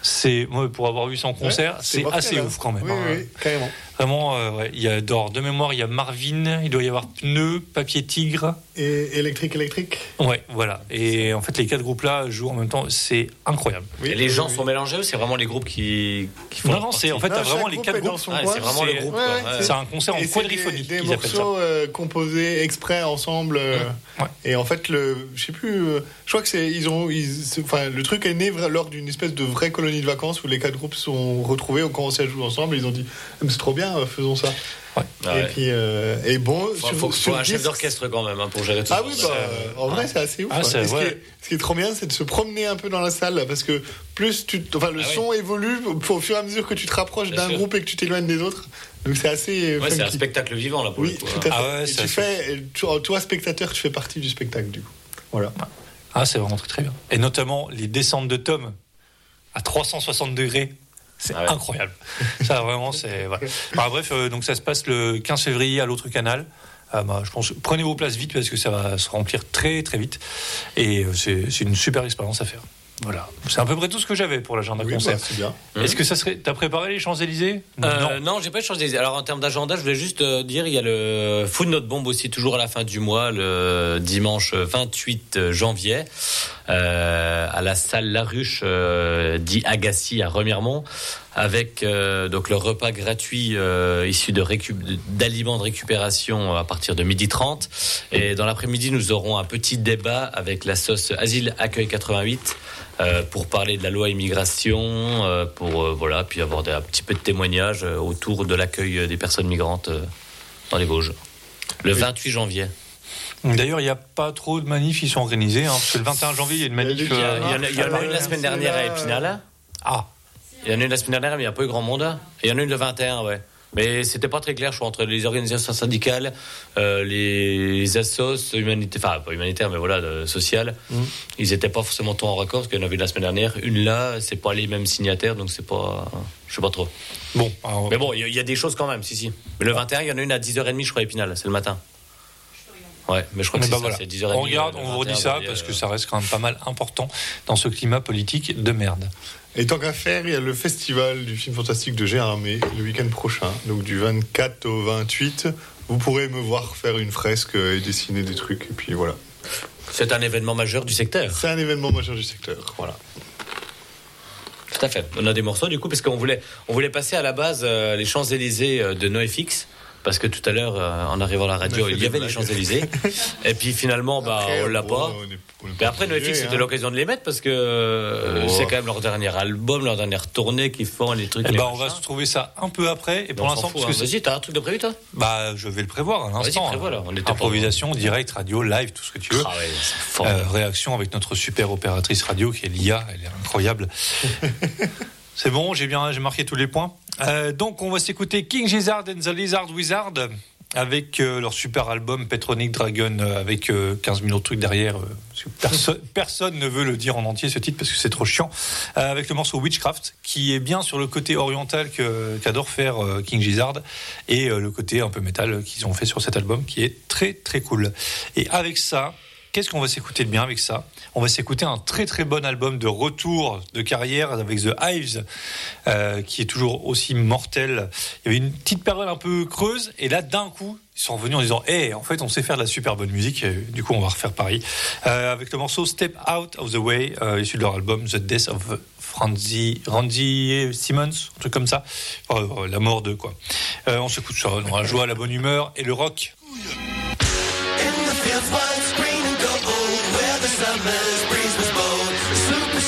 C'est 0.00 0.46
moi 0.50 0.70
pour 0.70 0.86
avoir 0.86 1.06
vu 1.08 1.16
ça 1.16 1.28
en 1.28 1.34
concert, 1.34 1.72
Ouais, 1.74 1.78
c'est 1.82 2.04
assez 2.12 2.38
hein. 2.38 2.44
ouf 2.46 2.56
quand 2.58 2.70
même. 2.72 2.84
Oui, 2.84 2.92
hein. 2.92 3.16
oui, 3.16 3.26
carrément. 3.40 3.68
Vraiment, 3.98 4.36
euh, 4.36 4.50
ouais. 4.52 4.70
il 4.74 4.80
y 4.82 4.88
a 4.88 5.00
d'or 5.00 5.30
de 5.30 5.40
mémoire, 5.40 5.72
il 5.72 5.78
y 5.80 5.82
a 5.82 5.86
Marvin, 5.88 6.60
il 6.62 6.70
doit 6.70 6.82
y 6.82 6.88
avoir 6.88 7.08
Pneu, 7.08 7.60
Papier 7.60 8.04
Tigre. 8.04 8.54
Et 8.76 9.18
électrique, 9.18 9.56
électrique 9.56 9.98
Ouais, 10.20 10.44
voilà. 10.50 10.82
Et 10.88 11.34
en 11.34 11.42
fait, 11.42 11.58
les 11.58 11.66
quatre 11.66 11.82
groupes-là 11.82 12.30
jouent 12.30 12.50
en 12.50 12.54
même 12.54 12.68
temps. 12.68 12.84
C'est 12.90 13.26
incroyable. 13.44 13.86
Oui, 14.00 14.10
Et 14.10 14.14
les 14.14 14.24
oui, 14.26 14.30
gens 14.30 14.46
oui. 14.48 14.54
sont 14.54 14.64
mélangés 14.64 14.98
ou 14.98 15.02
c'est 15.02 15.16
vraiment 15.16 15.34
les 15.34 15.46
groupes 15.46 15.64
qui, 15.64 16.28
qui 16.48 16.60
font 16.60 16.70
Non, 16.72 16.80
non, 16.80 16.92
c'est 16.92 17.10
en 17.10 17.18
fait, 17.18 17.28
Non, 17.28 17.42
vraiment 17.42 17.66
les 17.66 17.78
quatre 17.78 17.98
groupes. 17.98 18.24
coin. 18.24 18.36
c'est 18.44 18.60
vraiment 18.60 18.84
le 18.84 18.92
groupe. 18.94 19.14
ouais, 19.14 19.20
ouais. 19.20 19.62
C'est 19.62 19.72
un 19.72 19.84
concert 19.84 20.14
en 20.14 20.22
quadriphonie 20.22 20.82
Des, 20.82 21.00
des 21.00 21.02
morceaux 21.02 21.56
euh, 21.56 21.88
composés 21.88 22.62
exprès 22.62 23.02
ensemble. 23.02 23.56
euh, 23.58 23.78
Ouais. 24.20 24.26
Et 24.44 24.56
en 24.56 24.64
fait, 24.64 24.88
le, 24.88 25.28
je 25.36 25.44
sais 25.44 25.52
plus. 25.52 25.86
euh, 25.86 26.00
je 26.26 26.32
crois 26.32 26.42
que 26.42 26.48
c'est 26.48 26.68
ils 26.68 26.88
ont, 26.88 27.08
ils, 27.08 27.28
enfin, 27.62 27.88
le 27.88 28.02
truc 28.02 28.26
est 28.26 28.34
né 28.34 28.50
lors 28.68 28.86
d'une 28.90 29.06
espèce 29.06 29.32
de 29.32 29.44
vraie 29.44 29.70
colonie 29.70 30.00
de 30.00 30.06
vacances 30.06 30.42
où 30.42 30.48
les 30.48 30.58
quatre 30.58 30.76
groupes 30.76 30.96
sont 30.96 31.40
retrouvés, 31.44 31.84
ont 31.84 31.88
commencé 31.88 32.22
à 32.22 32.26
jouer 32.26 32.42
ensemble. 32.44 32.74
Et 32.74 32.78
ils 32.78 32.86
ont 32.86 32.90
dit, 32.90 33.04
Ah, 33.08 33.36
mais 33.44 33.50
c'est 33.50 33.58
trop 33.58 33.72
bien, 33.72 33.87
euh, 33.96 34.06
faisons 34.06 34.36
ça. 34.36 34.52
Ah 34.96 35.02
Et 35.22 35.26
ouais. 35.42 35.48
puis, 35.52 35.70
euh, 35.70 36.16
et 36.24 36.38
bon, 36.38 36.66
sur- 36.74 36.92
faut, 36.94 37.12
sur 37.12 37.32
faut 37.32 37.38
un 37.38 37.44
chef 37.44 37.62
d'orchestre 37.62 38.08
quand 38.08 38.24
même 38.24 38.40
hein, 38.40 38.48
pour 38.50 38.64
gérer 38.64 38.82
tout 38.82 38.92
Ah 38.92 38.96
ça. 38.98 39.04
oui, 39.06 39.12
bah, 39.22 39.28
Euh, 39.32 39.72
en 39.76 39.88
vrai, 39.88 40.08
c'est 40.08 40.18
assez 40.18 40.44
ouf. 40.44 40.50
Ah, 40.52 40.58
hein. 40.58 40.60
Et 40.62 40.64
ce, 40.64 40.76
ouais. 40.78 40.86
qui 41.04 41.08
est, 41.10 41.22
ce 41.42 41.48
qui 41.48 41.54
est 41.54 41.58
trop 41.58 41.74
bien, 41.74 41.94
c'est 41.94 42.06
de 42.06 42.12
se 42.12 42.24
promener 42.24 42.66
un 42.66 42.74
peu 42.74 42.88
dans 42.88 42.98
la 43.00 43.10
salle, 43.12 43.34
là, 43.36 43.46
parce 43.46 43.62
que 43.62 43.80
plus 44.16 44.44
tu, 44.46 44.60
enfin, 44.74 44.90
le 44.90 45.02
Ah 45.02 45.06
oui. 45.08 45.14
son 45.14 45.32
évolue 45.32 45.78
au, 45.86 46.20
fur 46.20 46.34
et 46.34 46.38
à 46.38 46.42
mesure 46.42 46.66
que 46.66 46.74
tu 46.74 46.86
te 46.86 46.94
rapproches 46.94 47.30
d'un 47.30 47.48
groupe 47.48 47.74
et 47.76 47.80
que 47.80 47.84
tu 47.84 47.94
t'éloignes 47.94 48.26
des 48.26 48.42
autres. 48.42 48.68
Donc 49.04 49.16
c'est 49.16 49.28
assez. 49.28 49.78
Ouais, 49.78 49.88
c'est 49.90 50.02
un 50.02 50.10
spectacle 50.10 50.56
vivant 50.56 50.82
là 50.82 50.90
pour 50.90 51.04
Oui, 51.04 51.12
le 51.12 51.18
coup. 51.18 51.40
tout 51.40 51.48
hein. 51.48 51.52
à 51.52 51.54
fait. 51.54 51.62
Ah 51.62 51.62
ouais, 51.78 51.84
et 51.90 51.94
tu 51.94 52.00
assez 52.00 52.08
fais, 52.08 52.52
et 52.54 52.62
toi, 52.74 53.00
toi, 53.00 53.20
spectateur, 53.20 53.72
tu 53.72 53.80
fais 53.80 53.90
partie 53.90 54.18
du 54.18 54.28
spectacle, 54.28 54.68
du 54.70 54.80
coup. 54.80 54.90
Voilà. 55.30 55.52
Ah, 56.14 56.26
c'est 56.26 56.38
vraiment 56.38 56.56
très, 56.56 56.66
très 56.66 56.82
bien. 56.82 56.92
Et 57.12 57.18
notamment 57.18 57.68
les 57.70 57.86
descentes 57.86 58.26
de 58.26 58.36
Tom 58.36 58.72
à 59.54 59.60
360 59.60 60.34
degrés. 60.34 60.72
C'est 61.18 61.34
Ah 61.34 61.42
ouais. 61.42 61.50
incroyable. 61.50 61.92
Ça, 62.42 62.60
vraiment, 62.62 62.92
c'est. 62.92 63.26
voilà. 63.26 63.44
Enfin, 63.74 63.88
bref, 63.88 64.10
euh, 64.12 64.28
donc 64.28 64.44
ça 64.44 64.54
se 64.54 64.60
passe 64.60 64.86
le 64.86 65.18
15 65.18 65.42
février 65.42 65.80
à 65.80 65.86
l'autre 65.86 66.08
canal. 66.08 66.46
Ah, 66.92 67.02
bah, 67.02 67.22
je 67.24 67.30
pense, 67.30 67.52
prenez 67.62 67.82
vos 67.82 67.94
places 67.96 68.16
vite 68.16 68.32
parce 68.32 68.48
que 68.48 68.56
ça 68.56 68.70
va 68.70 68.96
se 68.96 69.10
remplir 69.10 69.42
très 69.50 69.82
très 69.82 69.98
vite. 69.98 70.18
Et 70.76 71.04
euh, 71.04 71.12
c'est 71.12 71.60
une 71.60 71.74
super 71.76 72.04
expérience 72.04 72.40
à 72.40 72.44
faire. 72.44 72.60
Voilà. 73.02 73.28
C'est 73.48 73.60
à 73.60 73.64
peu 73.64 73.76
près 73.76 73.88
tout 73.88 74.00
ce 74.00 74.06
que 74.06 74.14
j'avais 74.16 74.40
pour 74.40 74.56
l'agenda 74.56 74.82
Oui, 74.84 74.94
concert. 74.94 75.14
bah, 75.16 75.22
c'est 75.26 75.36
bien. 75.36 75.54
Est-ce 75.80 75.94
que 75.94 76.02
ça 76.02 76.16
serait. 76.16 76.36
T'as 76.36 76.52
préparé 76.52 76.90
les 76.90 76.98
Champs-Élysées? 76.98 77.62
Euh, 77.84 78.18
non, 78.20 78.40
j'ai 78.42 78.50
pas 78.50 78.60
changé 78.60 78.86
d'idée. 78.86 78.98
Alors 78.98 79.16
en 79.16 79.22
termes 79.22 79.38
d'agenda, 79.40 79.76
je 79.76 79.82
voulais 79.82 79.94
juste 79.94 80.20
euh, 80.20 80.42
dire, 80.42 80.66
il 80.66 80.72
y 80.72 80.78
a 80.78 80.82
le 80.82 81.44
Food 81.46 81.68
Note 81.68 81.86
Bomb 81.86 82.04
aussi, 82.06 82.28
toujours 82.28 82.56
à 82.56 82.58
la 82.58 82.66
fin 82.66 82.82
du 82.82 82.98
mois, 82.98 83.30
le 83.30 83.98
dimanche 84.00 84.52
28 84.54 85.52
janvier, 85.52 86.04
euh, 86.68 87.48
à 87.52 87.62
la 87.62 87.74
salle 87.74 88.06
La 88.10 88.24
Ruche, 88.24 88.60
euh, 88.64 89.38
dit 89.38 89.62
Agassi 89.64 90.20
à 90.22 90.28
Remiremont, 90.28 90.82
avec 91.34 91.82
euh, 91.84 92.28
donc 92.28 92.50
le 92.50 92.56
repas 92.56 92.90
gratuit 92.90 93.56
euh, 93.56 94.06
issu 94.08 94.32
de 94.32 94.42
récup- 94.42 94.98
d'aliments 95.08 95.56
de 95.58 95.62
récupération 95.62 96.56
à 96.56 96.64
partir 96.64 96.96
de 96.96 97.04
midi 97.04 97.28
30. 97.28 97.68
Et 98.12 98.34
dans 98.34 98.44
l'après-midi, 98.44 98.90
nous 98.90 99.12
aurons 99.12 99.38
un 99.38 99.44
petit 99.44 99.78
débat 99.78 100.24
avec 100.24 100.64
la 100.64 100.74
sauce 100.74 101.12
Asile 101.16 101.54
Accueil 101.58 101.86
88 101.86 102.40
euh, 102.40 102.54
pour 103.30 103.46
parler 103.46 103.76
de 103.78 103.82
la 103.82 103.90
loi 103.90 104.08
immigration, 104.08 104.80
euh, 105.24 105.46
pour 105.46 105.84
euh, 105.84 105.92
voilà, 105.96 106.24
puis 106.24 106.40
avoir 106.42 106.62
des- 106.62 106.72
un 106.72 106.80
petit 106.80 107.02
peu 107.02 107.14
de 107.14 107.18
témoignages 107.20 107.84
euh, 107.84 107.96
autour 107.96 108.44
de 108.44 108.54
l'accueil 108.54 109.06
des 109.06 109.16
personnes 109.16 109.46
migrantes 109.46 109.88
euh, 109.88 110.04
dans 110.70 110.78
les 110.78 110.84
Vosges. 110.84 111.12
Le 111.84 111.92
28 111.92 112.30
janvier. 112.30 112.66
D'ailleurs, 113.44 113.78
il 113.80 113.84
n'y 113.84 113.88
a 113.88 113.94
pas 113.94 114.32
trop 114.32 114.60
de 114.60 114.68
manifs 114.68 114.98
qui 115.00 115.08
sont 115.08 115.20
organisés. 115.20 115.66
Hein, 115.66 115.70
parce 115.70 115.92
que 115.92 115.98
le 115.98 116.04
21 116.04 116.34
janvier, 116.34 116.56
il 116.56 116.60
y 116.60 116.64
a 116.64 116.66
une 116.66 116.74
manif. 116.74 116.98
Il 116.98 117.06
y 117.08 117.12
a 117.12 117.16
Il 117.16 117.20
y, 117.20 117.22
a- 117.22 117.28
euh, 117.28 117.38
il 117.38 117.50
y 117.50 117.54
en 117.54 117.62
a, 117.62 117.70
il 117.70 117.76
y 117.78 117.82
en 117.82 117.94
a 117.94 118.02
une 118.02 118.10
la 118.10 118.20
semaine 118.20 118.42
dernière 118.42 118.74
à 118.74 118.84
Épinal. 118.84 119.40
Ah, 119.84 120.06
Il 120.66 120.72
y 120.72 120.74
en 120.74 120.80
a 120.80 120.84
une 120.84 120.90
la 120.90 120.96
semaine 120.96 121.12
dernière, 121.20 121.30
mais 121.36 121.42
il 121.44 121.46
n'y 121.46 121.46
a 121.46 121.52
pas 121.52 121.62
eu 121.62 121.68
grand 121.68 121.82
monde. 121.82 122.18
Et 122.42 122.48
il 122.48 122.50
y 122.50 122.52
en 122.52 122.58
a 122.58 122.62
une 122.62 122.68
le 122.70 122.74
21, 122.76 123.22
ouais. 123.22 123.40
Mais 123.74 124.02
c'était 124.02 124.28
pas 124.28 124.40
très 124.40 124.54
clair, 124.54 124.72
je 124.72 124.78
crois, 124.78 124.88
entre 124.88 125.04
les 125.04 125.26
organisations 125.26 125.72
syndicales, 125.74 126.32
euh, 126.78 127.04
les 127.04 127.98
assos 127.98 128.54
humanitaires, 128.54 129.02
enfin 129.04 129.20
pas 129.20 129.32
humanitaires, 129.32 129.68
mais 129.68 129.76
voilà, 129.76 130.00
de- 130.00 130.24
sociales. 130.26 130.74
Ils 131.38 131.52
étaient 131.52 131.68
pas 131.68 131.82
forcément 131.82 132.14
tous 132.14 132.24
en 132.26 132.34
raccord, 132.36 132.60
parce 132.60 132.68
qu'il 132.68 132.78
y 132.80 132.82
en 132.82 132.86
avait 132.86 132.96
la 132.96 133.06
semaine 133.06 133.24
dernière. 133.24 133.54
Une 133.62 133.84
là, 133.84 134.20
c'est 134.20 134.36
pas 134.36 134.54
les 134.54 134.66
mêmes 134.66 134.86
signataires, 134.86 135.34
donc 135.36 135.50
c'est 135.50 135.66
pas. 135.66 136.10
Je 136.48 136.54
sais 136.54 136.62
pas 136.62 136.70
trop. 136.70 136.88
bon. 137.34 137.52
alors, 137.62 137.90
Mais 137.90 137.98
bon, 137.98 138.14
il 138.14 138.20
y, 138.20 138.24
a- 138.24 138.28
il 138.28 138.34
y 138.34 138.40
a 138.40 138.42
des 138.42 138.56
choses 138.56 138.74
quand 138.74 138.86
même, 138.88 139.02
si, 139.02 139.14
si. 139.16 139.32
Mais 139.60 139.66
le 139.66 139.72
21, 139.72 140.00
il 140.00 140.08
y 140.08 140.12
en 140.12 140.18
a 140.18 140.22
une 140.22 140.32
à 140.32 140.38
10h30, 140.38 140.82
je 140.84 140.90
crois, 140.90 141.00
à 141.00 141.02
Épinal, 141.04 141.36
c'est 141.36 141.44
le 141.44 141.50
matin. 141.52 141.78
Ouais, 143.08 143.24
mais 143.34 143.42
je 143.42 143.48
crois 143.48 143.58
que 143.60 143.64
Mais 143.66 143.70
c'est 143.70 143.82
bah 143.82 143.90
ça, 143.90 143.96
voilà. 143.96 144.06
10h30. 144.06 144.34
On 144.36 144.40
regarde, 144.42 144.74
on 144.78 144.84
vous 144.84 144.98
redit 144.98 145.12
21, 145.12 145.22
ça 145.22 145.40
parce 145.46 145.62
euh, 145.62 145.66
que 145.66 145.72
ça 145.72 145.88
reste 145.88 146.06
quand 146.06 146.20
même 146.20 146.28
pas 146.28 146.38
mal 146.38 146.58
important 146.66 147.08
dans 147.46 147.56
ce 147.56 147.68
climat 147.68 148.00
politique 148.00 148.62
de 148.62 148.72
merde. 148.72 149.08
Et 149.56 149.66
tant 149.66 149.78
qu'à 149.78 149.92
faire, 149.92 150.26
il 150.26 150.32
y 150.32 150.36
a 150.36 150.40
le 150.40 150.54
festival 150.54 151.24
du 151.24 151.36
film 151.36 151.54
fantastique 151.56 151.94
de 151.94 152.06
Gérardmer 152.06 152.60
le 152.76 152.84
week-end 152.84 153.08
prochain, 153.08 153.50
donc 153.66 153.82
du 153.82 153.98
24 153.98 154.66
au 154.66 154.82
28. 154.82 155.48
Vous 155.88 155.98
pourrez 155.98 156.28
me 156.28 156.38
voir 156.38 156.76
faire 156.76 156.98
une 156.98 157.10
fresque 157.10 157.54
et 157.54 157.80
dessiner 157.80 158.22
des 158.22 158.34
trucs, 158.34 158.64
et 158.64 158.74
puis 158.76 158.92
voilà. 158.92 159.16
C'est 159.90 160.12
un 160.12 160.20
événement 160.20 160.54
majeur 160.54 160.84
du 160.84 160.92
secteur. 160.92 161.30
C'est 161.32 161.48
un 161.48 161.58
événement 161.58 161.90
majeur 161.90 162.14
du 162.14 162.22
secteur, 162.22 162.74
voilà. 162.76 162.96
Tout 164.72 164.84
à 164.84 164.88
fait. 164.88 165.04
On 165.16 165.26
a 165.26 165.32
des 165.32 165.42
morceaux 165.42 165.68
du 165.68 165.78
coup 165.78 165.88
parce 165.88 166.02
qu'on 166.02 166.16
voulait, 166.16 166.40
on 166.68 166.72
voulait 166.72 166.90
passer 166.90 167.16
à 167.16 167.22
la 167.22 167.32
base 167.32 167.62
euh, 167.64 167.96
les 167.96 168.04
Champs 168.04 168.24
Élysées 168.24 168.82
euh, 168.82 168.94
de 168.94 169.08
NoFX. 169.08 169.66
Parce 170.08 170.18
que 170.18 170.26
tout 170.26 170.40
à 170.48 170.52
l'heure, 170.52 170.74
euh, 170.76 171.04
en 171.06 171.20
arrivant 171.20 171.44
à 171.44 171.48
la 171.48 171.58
radio, 171.58 171.86
il 171.88 171.98
y 172.02 172.06
avait 172.06 172.18
les 172.18 172.26
blagues. 172.26 172.30
Champs 172.30 172.40
Élysées. 172.42 172.84
Et 173.44 173.52
puis 173.52 173.74
finalement, 173.74 174.22
bah, 174.22 174.38
Après, 174.40 174.62
on 174.62 174.68
l'a 174.68 174.80
bon, 174.80 174.88
pas. 174.96 175.12
on 175.18 175.24
est- 175.30 175.38
on 175.62 175.66
est 175.66 175.70
Mais 175.80 175.86
après, 175.86 176.04
obligé, 176.06 176.20
NoFX, 176.28 176.38
c'était 176.40 176.54
hein. 176.54 176.58
l'occasion 176.58 176.90
de 176.90 176.96
les 176.96 177.04
mettre 177.04 177.22
parce 177.24 177.40
que 177.40 177.48
euh, 177.50 178.44
Oh. 178.46 178.48
c'est 178.48 178.64
quand 178.66 178.76
même 178.76 178.86
leur 178.86 179.00
dernier 179.00 179.28
album, 179.36 179.84
leur 179.84 179.96
dernière 179.96 180.26
tournée 180.28 180.70
qu'ils 180.70 180.86
font, 180.86 181.12
les 181.12 181.26
trucs. 181.26 181.44
Eh 181.48 181.52
les 181.52 181.58
ben, 181.58 181.68
on 181.72 181.76
va 181.76 181.90
se 181.90 182.00
trouver 182.00 182.26
ça 182.26 182.54
un 182.62 182.68
peu 182.70 182.88
après. 182.88 183.26
Et 183.28 183.34
pour 183.34 183.46
l'instant, 183.48 183.68
parce 183.70 183.84
que 183.84 183.90
hein. 183.90 183.96
Vas-y, 183.98 184.22
t'as 184.22 184.36
un 184.36 184.40
truc 184.40 184.54
de 184.54 184.60
prévu, 184.60 184.78
toi? 184.78 184.92
Bah, 185.14 185.54
je 185.56 185.68
vais 185.68 185.82
le 185.82 185.88
prévoir 185.88 186.26
à 186.26 186.30
l'instant. 186.30 186.70
On 187.06 187.12
était 187.12 187.22
pas- 187.22 187.32
Improvisation, 187.32 187.90
direct, 187.90 188.30
radio, 188.30 188.62
live, 188.62 188.92
tout 188.92 189.02
ce 189.02 189.12
que 189.12 189.18
tu 189.18 189.34
veux. 189.34 189.42
Ah 189.44 189.50
ouais, 189.58 189.68
c'est 189.82 189.94
fort. 189.98 190.26
Euh, 190.26 190.42
réaction 190.52 190.94
avec 190.94 191.12
notre 191.12 191.34
super 191.34 191.70
opératrice 191.72 192.22
radio 192.22 192.50
qui 192.52 192.66
est 192.66 192.68
Lia, 192.70 193.04
elle 193.12 193.22
est 193.24 193.30
incroyable. 193.42 193.88
C'est 195.40 195.50
bon, 195.50 195.72
j'ai 195.72 195.86
bien, 195.86 196.10
j'ai 196.10 196.18
marqué 196.18 196.44
tous 196.44 196.56
les 196.56 196.66
points. 196.66 196.92
Euh, 197.20 197.52
donc 197.52 197.80
on 197.80 197.92
va 197.92 198.00
s'écouter 198.00 198.46
King 198.46 198.66
Gizzard 198.66 199.04
and 199.08 199.20
the 199.20 199.28
Lizard 199.28 199.70
Wizard 199.70 200.12
avec 200.74 201.20
euh, 201.20 201.40
leur 201.40 201.52
super 201.52 201.88
album 201.90 202.26
Petronic 202.26 202.72
Dragon 202.72 203.16
euh, 203.20 203.40
avec 203.40 203.70
euh, 203.70 203.94
15 204.02 204.22
millions 204.22 204.38
de 204.38 204.42
trucs 204.42 204.58
derrière. 204.58 204.96
perso- 205.60 205.94
personne 206.14 206.58
ne 206.58 206.66
veut 206.66 206.82
le 206.82 206.96
dire 206.96 207.16
en 207.16 207.24
entier 207.24 207.48
ce 207.50 207.60
titre 207.60 207.78
parce 207.78 207.88
que 207.92 207.96
c'est 207.96 208.10
trop 208.10 208.24
chiant. 208.24 208.50
Avec 208.96 209.28
le 209.28 209.36
morceau 209.36 209.60
Witchcraft 209.60 210.16
qui 210.24 210.52
est 210.54 210.60
bien 210.60 210.82
sur 210.82 210.98
le 210.98 211.06
côté 211.06 211.36
oriental 211.36 211.88
qu'adore 212.42 212.68
faire 212.68 212.96
King 213.24 213.40
Gizzard 213.40 213.74
et 214.26 214.48
le 214.48 214.70
côté 214.72 215.00
un 215.02 215.08
peu 215.08 215.20
métal 215.20 215.62
qu'ils 215.62 215.86
ont 215.86 215.94
fait 215.94 216.04
sur 216.06 216.20
cet 216.20 216.36
album 216.36 216.64
qui 216.64 216.82
est 216.82 217.06
très 217.06 217.32
très 217.32 217.60
cool. 217.60 217.92
Et 218.34 218.48
avec 218.50 218.76
ça, 218.76 219.14
Qu'est-ce 219.58 219.70
qu'on 219.70 219.80
va 219.80 219.88
s'écouter 219.88 220.24
de 220.24 220.30
bien 220.30 220.44
avec 220.44 220.60
ça? 220.60 220.86
On 221.16 221.20
va 221.20 221.26
s'écouter 221.26 221.64
un 221.64 221.78
très 221.78 222.06
très 222.06 222.22
bon 222.22 222.44
album 222.44 222.78
de 222.78 222.86
retour 222.86 223.60
de 223.74 223.82
carrière 223.82 224.30
avec 224.30 224.62
The 224.62 224.72
Hives, 224.80 225.24
euh, 225.88 226.22
qui 226.22 226.42
est 226.42 226.44
toujours 226.44 226.86
aussi 226.86 227.12
mortel. 227.16 227.90
Il 228.24 228.26
y 228.26 228.36
avait 228.36 228.46
une 228.46 228.52
petite 228.52 228.84
période 228.84 229.08
un 229.08 229.16
peu 229.16 229.44
creuse, 229.46 229.92
et 229.98 230.08
là 230.08 230.22
d'un 230.22 230.48
coup, 230.48 230.78
ils 230.96 231.00
sont 231.00 231.16
revenus 231.16 231.38
en 231.38 231.40
disant 231.40 231.64
"Eh, 231.66 231.92
en 231.92 232.04
fait, 232.04 232.22
on 232.22 232.28
sait 232.28 232.44
faire 232.44 232.54
de 232.54 232.60
la 232.62 232.68
super 232.68 232.94
bonne 232.94 233.10
musique." 233.10 233.44
Du 233.72 233.82
coup, 233.82 233.94
on 233.94 234.00
va 234.00 234.10
refaire 234.10 234.30
pareil 234.30 234.62
Euh, 235.08 235.32
avec 235.32 235.50
le 235.50 235.58
morceau 235.58 235.86
"Step 235.86 236.16
Out 236.32 236.54
of 236.58 236.70
the 236.70 236.76
Way", 236.76 237.14
euh, 237.20 237.40
issu 237.40 237.56
de 237.56 237.62
leur 237.62 237.74
album 237.74 238.04
"The 238.04 238.14
Death 238.14 238.46
of 238.50 238.62
Randy 239.14 239.82
Simmons", 240.72 241.30
un 241.36 241.40
truc 241.40 241.52
comme 241.52 241.66
ça, 241.66 241.82
Euh, 242.30 242.68
la 242.68 242.78
mort 242.78 243.02
de 243.02 243.14
quoi. 243.14 243.34
On 243.88 244.08
s'écoute 244.08 244.36
ça 244.36 244.50
dans 244.50 244.76
la 244.76 244.84
joie, 244.84 245.08
la 245.08 245.16
bonne 245.16 245.32
humeur 245.32 245.72
et 245.74 245.82
le 245.82 245.94
rock. 245.94 246.36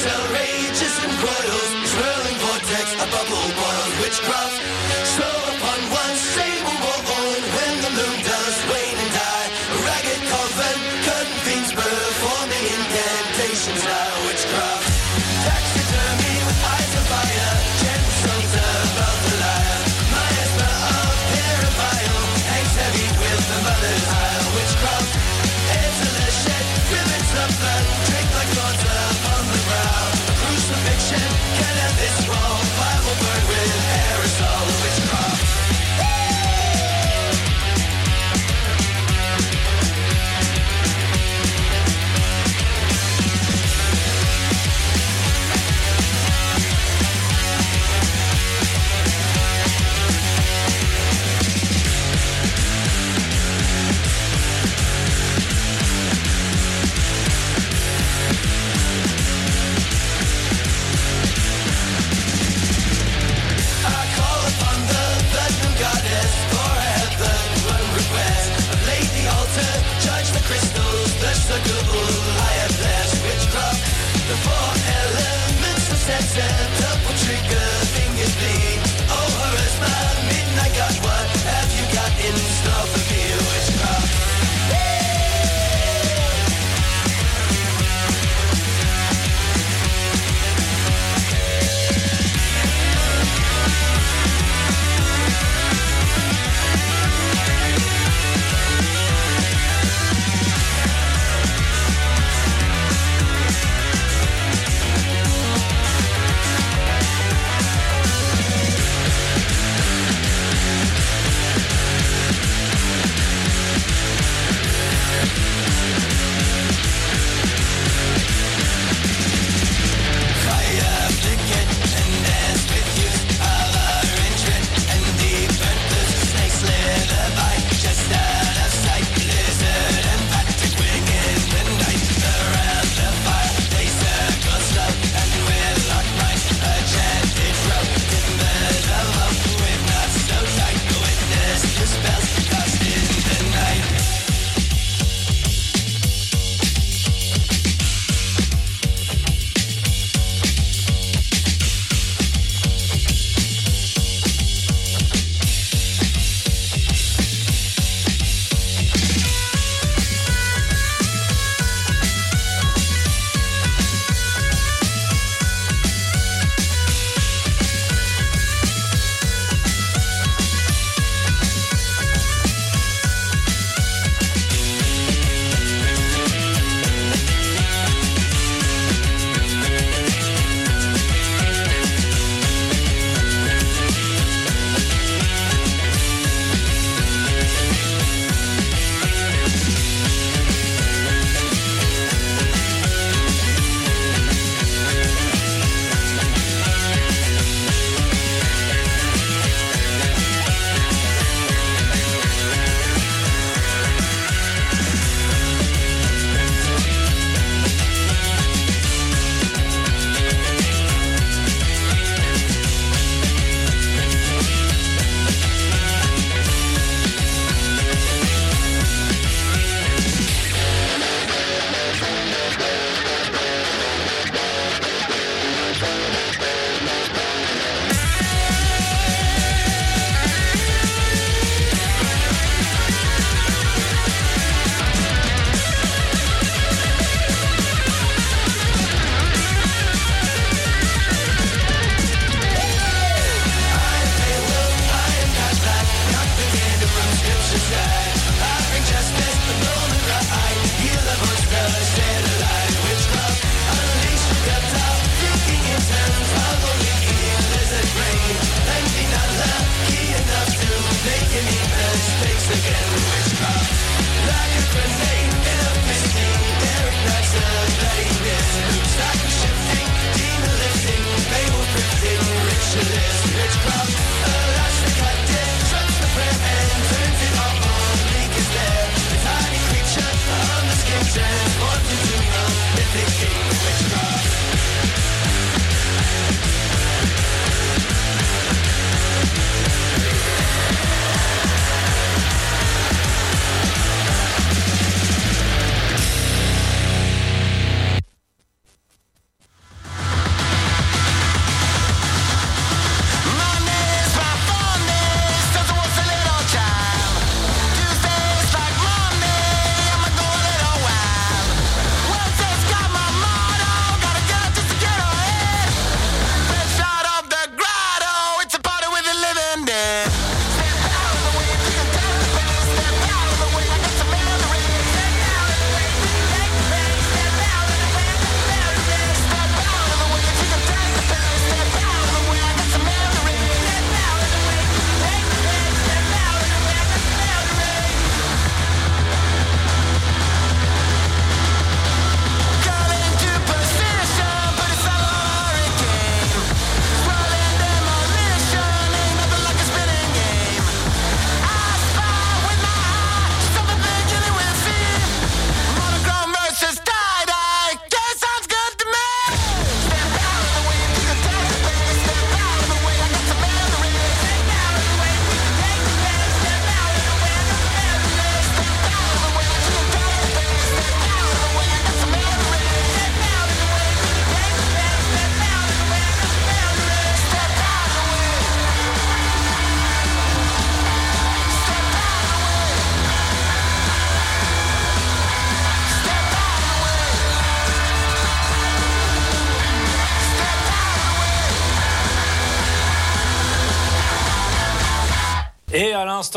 Witchcraft, 0.03 0.81
it's 0.81 1.05
a 1.05 1.40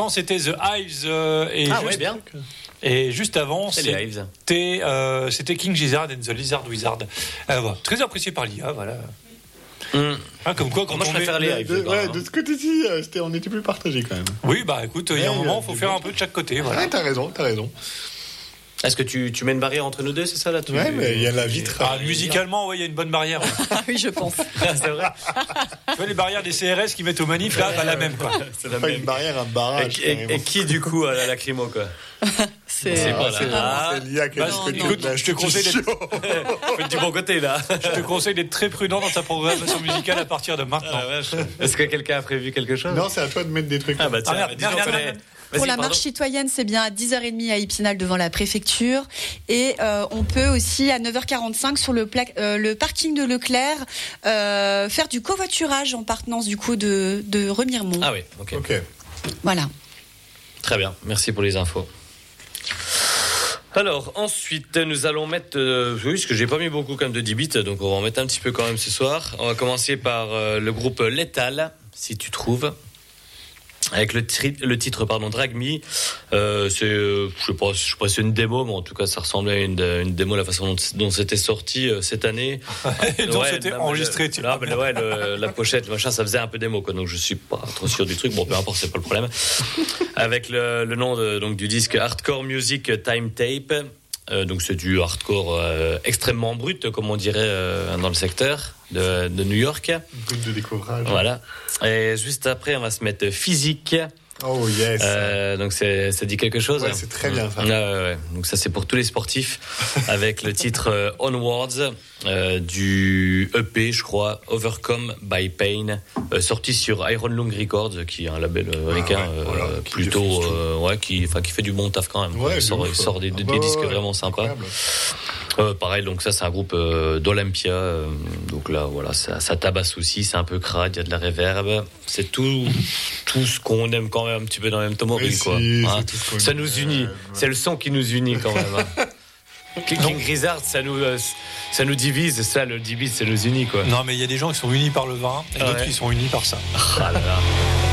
l'instant, 0.01 0.09
c'était 0.09 0.37
The 0.37 0.55
Hives. 0.61 1.03
euh, 1.05 1.47
et, 1.53 1.67
Ah 1.71 1.75
juste, 1.79 1.85
ouais, 1.91 1.97
bien. 1.97 2.17
et 2.81 3.11
juste 3.11 3.37
avant, 3.37 3.71
c'était 3.71 4.09
euh, 4.83 5.29
c'était 5.29 5.55
King 5.55 5.75
Gizzard 5.75 6.07
and 6.11 6.21
the 6.25 6.29
Lizard 6.35 6.65
Wizard. 6.67 6.97
Euh, 7.49 7.59
voilà. 7.59 7.77
Très 7.83 8.01
apprécié 8.01 8.31
par 8.31 8.45
l'IA, 8.45 8.71
voilà. 8.71 8.97
Hum. 9.93 10.17
Hein, 10.45 10.53
comme 10.55 10.69
quoi, 10.71 10.85
quand 10.87 10.95
Moi, 10.97 11.05
je 11.05 11.09
on 11.11 11.13
met- 11.13 11.19
préfère 11.19 11.39
les 11.39 11.61
Hives. 11.61 11.67
de, 11.67 11.81
ouais, 11.87 12.07
ce 12.13 12.29
côté-ci, 12.31 12.85
on 13.21 13.33
était 13.33 13.49
plus 13.49 13.61
partagé 13.61 14.01
quand 14.01 14.15
même. 14.15 14.25
Oui, 14.43 14.63
bah 14.65 14.81
écoute, 14.83 15.11
il 15.15 15.21
y 15.21 15.25
a 15.25 15.31
un 15.31 15.35
moment, 15.35 15.61
il 15.61 15.65
faut 15.71 15.75
faire 15.77 15.91
un 15.91 15.99
peu 15.99 16.11
de 16.11 16.17
chaque 16.17 16.31
côté. 16.33 16.61
Voilà. 16.61 16.81
Ouais, 16.81 16.89
t'as 16.89 17.01
raison, 17.03 17.29
t'as 17.33 17.43
raison. 17.43 17.69
Est-ce 18.84 18.95
que 18.97 19.03
tu, 19.03 19.31
tu 19.31 19.45
mets 19.45 19.53
une 19.53 19.60
barrière 19.60 19.85
entre 19.85 20.03
nous 20.03 20.11
deux, 20.11 20.26
c'est 20.26 20.35
ça 20.38 20.51
là 20.51 20.61
tu- 20.61 20.73
Ouais, 20.73 20.91
mais 20.91 21.14
il 21.14 21.22
y 21.22 21.27
a 21.27 21.31
la 21.31 21.47
vitre. 21.47 21.77
Ah, 21.80 21.97
musicalement, 22.05 22.68
ouais, 22.68 22.77
il 22.77 22.80
y 22.81 22.84
a 22.84 22.85
une 22.88 22.93
bonne 22.93 23.10
barrière. 23.11 23.41
Ah 23.72 23.81
oui, 23.88 23.97
je 23.97 24.10
pense. 24.10 24.34
c'est 24.60 24.89
vrai. 24.89 25.05
tu 25.89 25.95
vois 25.97 26.05
les 26.05 26.14
barrières 26.14 26.43
des 26.43 26.51
CRS 26.51 26.93
qui 26.95 27.03
mettent 27.03 27.22
aux 27.22 27.26
manifs, 27.26 27.57
là, 27.57 27.72
bah, 27.77 27.84
la 27.85 27.95
même, 27.95 28.15
quoi. 28.15 28.31
C'est 28.60 28.69
la 28.72 28.80
Pas 28.80 28.88
même. 28.88 28.97
une 28.97 29.05
barrière, 29.05 29.39
un 29.39 29.45
barrage. 29.45 29.99
et- 30.03 30.39
qui 30.39 30.65
du 30.65 30.81
coup 30.81 31.05
a 31.05 31.14
la 31.14 31.27
lacrymo 31.27 31.68
quoi 31.68 31.85
C'est 32.68 32.95
C'est 32.95 33.11
Ah, 33.11 33.14
pas 33.14 33.30
là. 33.30 33.38
c'est 33.39 33.47
Ah. 33.53 33.91
Bah, 34.35 35.15
je 35.15 35.23
te 35.23 35.31
conseille 35.31 35.64
d'être- 35.64 36.89
du 36.89 36.97
bon 36.97 37.11
côté 37.11 37.39
là. 37.39 37.57
Je 37.69 37.89
te 37.89 37.99
conseille 38.01 38.34
d'être 38.34 38.49
très 38.49 38.69
prudent 38.69 38.99
dans 38.99 39.10
ta 39.10 39.22
programmation 39.23 39.80
musicale 39.80 40.19
à 40.19 40.26
partir 40.26 40.57
de 40.57 40.64
maintenant. 40.64 40.99
Est-ce 41.60 41.77
que 41.77 41.84
quelqu'un 41.84 42.18
a 42.18 42.22
prévu 42.22 42.51
quelque 42.51 42.76
chose 42.76 42.95
Non, 42.95 43.07
c'est 43.10 43.22
à 43.22 43.27
toi 43.27 43.43
de 43.43 43.49
mettre 43.49 43.68
des 43.69 43.80
trucs. 43.80 43.97
Ah 43.99 44.10
bah 44.10 44.22
tiens, 44.22 44.34
Pour 45.57 45.65
la 45.65 45.73
pardon. 45.75 45.89
marche 45.89 45.99
citoyenne, 45.99 46.47
c'est 46.53 46.63
bien 46.63 46.81
à 46.84 46.89
10h30 46.89 47.51
à 47.51 47.57
Épinal 47.57 47.97
devant 47.97 48.17
la 48.17 48.30
préfecture. 48.30 49.03
Et 49.49 49.75
euh, 49.80 50.05
on 50.11 50.23
peut 50.23 50.47
aussi 50.47 50.91
à 50.91 50.99
9h45 50.99 51.77
sur 51.77 51.93
le, 51.93 52.05
pla- 52.05 52.25
euh, 52.38 52.57
le 52.57 52.75
parking 52.75 53.13
de 53.15 53.23
Leclerc 53.23 53.77
euh, 54.25 54.89
faire 54.89 55.07
du 55.07 55.21
covoiturage 55.21 55.93
en 55.93 56.03
partenance 56.03 56.45
du 56.45 56.57
coup 56.57 56.75
de, 56.75 57.23
de 57.25 57.49
Remiremont. 57.49 57.99
Ah 58.03 58.11
oui, 58.13 58.19
ok. 58.39 58.53
Ok. 58.57 58.73
Voilà. 59.43 59.69
Très 60.61 60.77
bien, 60.77 60.95
merci 61.03 61.31
pour 61.31 61.43
les 61.43 61.55
infos. 61.57 61.88
Alors 63.75 64.11
ensuite 64.15 64.77
nous 64.77 65.07
allons 65.07 65.25
mettre 65.25 65.57
euh, 65.57 65.97
oui 66.05 66.11
parce 66.13 66.25
que 66.27 66.35
j'ai 66.35 66.45
pas 66.45 66.59
mis 66.59 66.69
beaucoup 66.69 66.95
comme 66.95 67.11
de 67.11 67.21
10 67.21 67.35
bits 67.35 67.47
donc 67.65 67.81
on 67.81 67.89
va 67.89 67.95
en 67.95 68.01
mettre 68.01 68.19
un 68.21 68.27
petit 68.27 68.39
peu 68.39 68.51
quand 68.51 68.65
même 68.65 68.77
ce 68.77 68.91
soir. 68.91 69.35
On 69.39 69.47
va 69.47 69.55
commencer 69.55 69.97
par 69.97 70.31
euh, 70.31 70.59
le 70.59 70.71
groupe 70.71 70.99
Lethal 70.99 71.71
si 71.91 72.15
tu 72.15 72.30
trouves 72.30 72.73
avec 73.91 74.14
le, 74.14 74.26
tri- 74.26 74.55
le 74.61 74.77
titre 74.77 75.05
pardon 75.05 75.30
Drag 75.30 75.53
Me. 75.55 75.80
Euh, 76.34 76.69
c'est 76.69 76.85
euh, 76.85 77.30
je 77.39 77.45
sais 77.47 77.53
pas 77.53 77.73
je 77.73 77.80
sais 77.80 77.95
pas 77.99 78.07
si 78.07 78.15
c'est 78.15 78.22
une 78.22 78.34
démo 78.34 78.64
mais 78.65 78.72
en 78.73 78.81
tout 78.81 78.93
cas 78.95 79.05
ça 79.07 79.22
ressemblait 79.22 79.53
à 79.53 79.60
une, 79.60 79.80
une 79.81 80.15
démo 80.15 80.35
la 80.35 80.45
façon 80.45 80.68
dont, 80.68 80.76
dont 80.95 81.11
c'était 81.11 81.38
sorti 81.38 81.89
euh, 81.89 82.01
cette 82.01 82.26
année. 82.26 82.60
Ouais, 83.34 83.49
c'était 83.51 83.69
mais 83.72 83.76
enregistré, 83.77 84.30
tu 84.30 84.41
non, 84.41 84.57
vois. 84.57 84.60
mais 84.68 84.73
ouais, 84.76 84.93
le- 84.93 85.35
la 85.38 85.49
pochette, 85.49 85.89
machin, 85.89 86.11
ça 86.11 86.23
faisait 86.23 86.38
un 86.38 86.47
peu 86.47 86.57
démo, 86.60 86.81
quoi. 86.81 86.93
Donc 86.93 87.07
je 87.07 87.15
suis 87.18 87.35
pas 87.35 87.61
trop 87.76 87.88
sûr 87.88 88.05
du 88.05 88.15
truc. 88.15 88.34
Bon, 88.34 88.45
peu 88.45 88.53
importe, 88.55 88.77
c'est 88.77 88.91
pas 88.91 88.97
le 88.97 89.03
problème. 89.03 89.27
Avec 90.15 90.49
le, 90.49 90.85
le 90.85 90.95
nom 90.95 91.15
de, 91.15 91.39
donc 91.39 91.55
du 91.57 91.68
disque 91.68 91.95
Hardcore 91.95 92.43
Music 92.43 93.03
Time 93.03 93.31
Tape. 93.31 93.85
Euh, 94.31 94.45
donc 94.45 94.61
c'est 94.61 94.75
du 94.75 95.01
hardcore 95.01 95.55
euh, 95.59 95.97
extrêmement 96.05 96.55
brut, 96.55 96.89
comme 96.91 97.09
on 97.09 97.17
dirait 97.17 97.39
euh, 97.41 97.97
dans 97.97 98.07
le 98.07 98.13
secteur 98.13 98.73
de, 98.91 99.27
de 99.27 99.43
New 99.43 99.55
York. 99.55 99.91
De 100.45 100.51
découvrage. 100.51 101.05
Voilà. 101.07 101.41
Et 101.83 102.15
juste 102.15 102.47
après, 102.47 102.75
on 102.75 102.81
va 102.81 102.91
se 102.91 103.03
mettre 103.03 103.29
physique. 103.31 103.95
Oh 104.45 104.68
yes. 104.68 105.01
Euh, 105.03 105.57
donc 105.57 105.73
ça 105.73 106.26
dit 106.26 106.38
quelque 106.38 106.60
chose. 106.60 106.84
Ouais, 106.84 106.91
c'est 106.93 107.10
très 107.10 107.30
bien, 107.30 107.49
ça. 107.49 107.64
Ouais. 107.64 108.18
Donc 108.34 108.45
ça 108.45 108.57
c'est 108.57 108.69
pour 108.69 108.85
tous 108.85 108.95
les 108.95 109.03
sportifs 109.03 109.60
avec 110.07 110.43
le 110.43 110.53
titre 110.53 110.89
euh, 110.89 111.11
Onwards 111.19 111.93
euh, 112.26 112.60
du 112.60 113.51
EP, 113.55 113.91
je 113.91 114.03
crois, 114.03 114.41
Overcome 114.47 115.15
by 115.22 115.49
Pain, 115.49 115.99
sorti 116.39 116.73
sur 116.73 117.10
Iron 117.10 117.27
Lung 117.27 117.53
Records, 117.57 118.05
qui 118.05 118.26
est 118.26 118.30
un 118.30 118.39
label 118.39 118.69
américain 118.76 119.19
Ah 119.22 119.30
ouais, 119.30 119.45
voilà, 119.45 119.65
qui 119.85 119.91
plutôt, 119.91 120.80
ouais, 120.80 120.97
qui, 120.97 121.27
fait 121.27 121.61
du 121.61 121.73
bon 121.73 121.89
taf 121.89 122.07
quand 122.07 122.27
même. 122.27 122.39
Il 122.55 122.61
sort, 122.61 122.80
ouf, 122.80 122.89
il 122.89 122.95
sort 122.95 123.19
des, 123.19 123.31
Ah 123.31 123.43
bah 123.43 123.60
disques 123.60 123.80
vraiment 123.80 124.14
sympas. 124.14 124.43
incroyable. 124.43 124.65
Euh, 125.59 125.73
pareil, 125.73 126.03
donc 126.03 126.21
ça 126.21 126.31
c'est 126.31 126.43
un 126.45 126.49
groupe 126.49 126.73
euh, 126.73 127.19
d'Olympia. 127.19 127.71
euh, 127.71 128.07
donc 128.49 128.69
là, 128.69 128.85
voilà, 128.85 129.13
ça, 129.13 129.39
ça 129.39 129.55
tabasse 129.55 129.97
aussi, 129.97 130.23
c'est 130.23 130.38
un 130.38 130.43
peu 130.43 130.59
crade, 130.59 130.95
il 130.95 130.97
y 130.97 131.01
a 131.01 131.03
de 131.03 131.11
la 131.11 131.17
reverb. 131.19 131.85
C'est 132.07 132.31
tout, 132.31 132.65
tout 133.25 133.45
ce 133.45 133.59
qu'on 133.59 133.91
aime 133.91 134.09
quand 134.09 134.25
même 134.25 134.41
un 134.41 134.45
petit 134.45 134.59
peu 134.59 134.69
dans 134.69 134.80
même 134.80 134.95
Tomori, 134.95 135.30
Mais 135.30 135.38
quoi. 135.38 135.57
si, 135.59 135.84
Hein. 135.88 135.95
c'est 135.99 136.05
tout 136.05 136.17
ce 136.17 136.31
qu'on 136.31 136.39
ça 136.39 136.51
aime, 136.51 136.57
nous 136.57 136.80
unit. 136.80 137.03
ouais. 137.03 137.09
C'est 137.34 137.47
le 137.47 137.53
son 137.55 137.75
qui 137.77 137.91
nous 137.91 138.13
unit 138.13 138.38
quand 138.41 138.53
même. 138.53 138.65
hein. 138.97 139.05
King 139.88 140.19
Grizzard, 140.19 140.59
ça 140.59 140.84
nous, 140.84 140.97
euh, 140.97 141.17
ça 141.71 141.84
nous 141.84 141.95
divise. 141.95 142.41
Ça, 142.43 142.63
le 142.65 142.80
divise, 142.80 143.13
ça 143.13 143.25
nous 143.25 143.45
unit, 143.47 143.65
quoi. 143.65 143.84
Non, 143.85 144.03
mais 144.05 144.13
il 144.13 144.19
y 144.19 144.23
a 144.23 144.27
des 144.27 144.38
gens 144.38 144.51
qui 144.51 144.59
sont 144.59 144.71
unis 144.71 144.91
par 144.91 145.07
le 145.07 145.15
vin 145.15 145.43
et 145.55 145.59
d'autres 145.59 145.80
Ouais. 145.80 145.85
qui 145.85 145.93
sont 145.93 146.11
unis 146.11 146.27
par 146.31 146.45
ça. 146.45 146.59
Ah 146.99 147.11
là 147.11 147.19
là. 147.19 147.39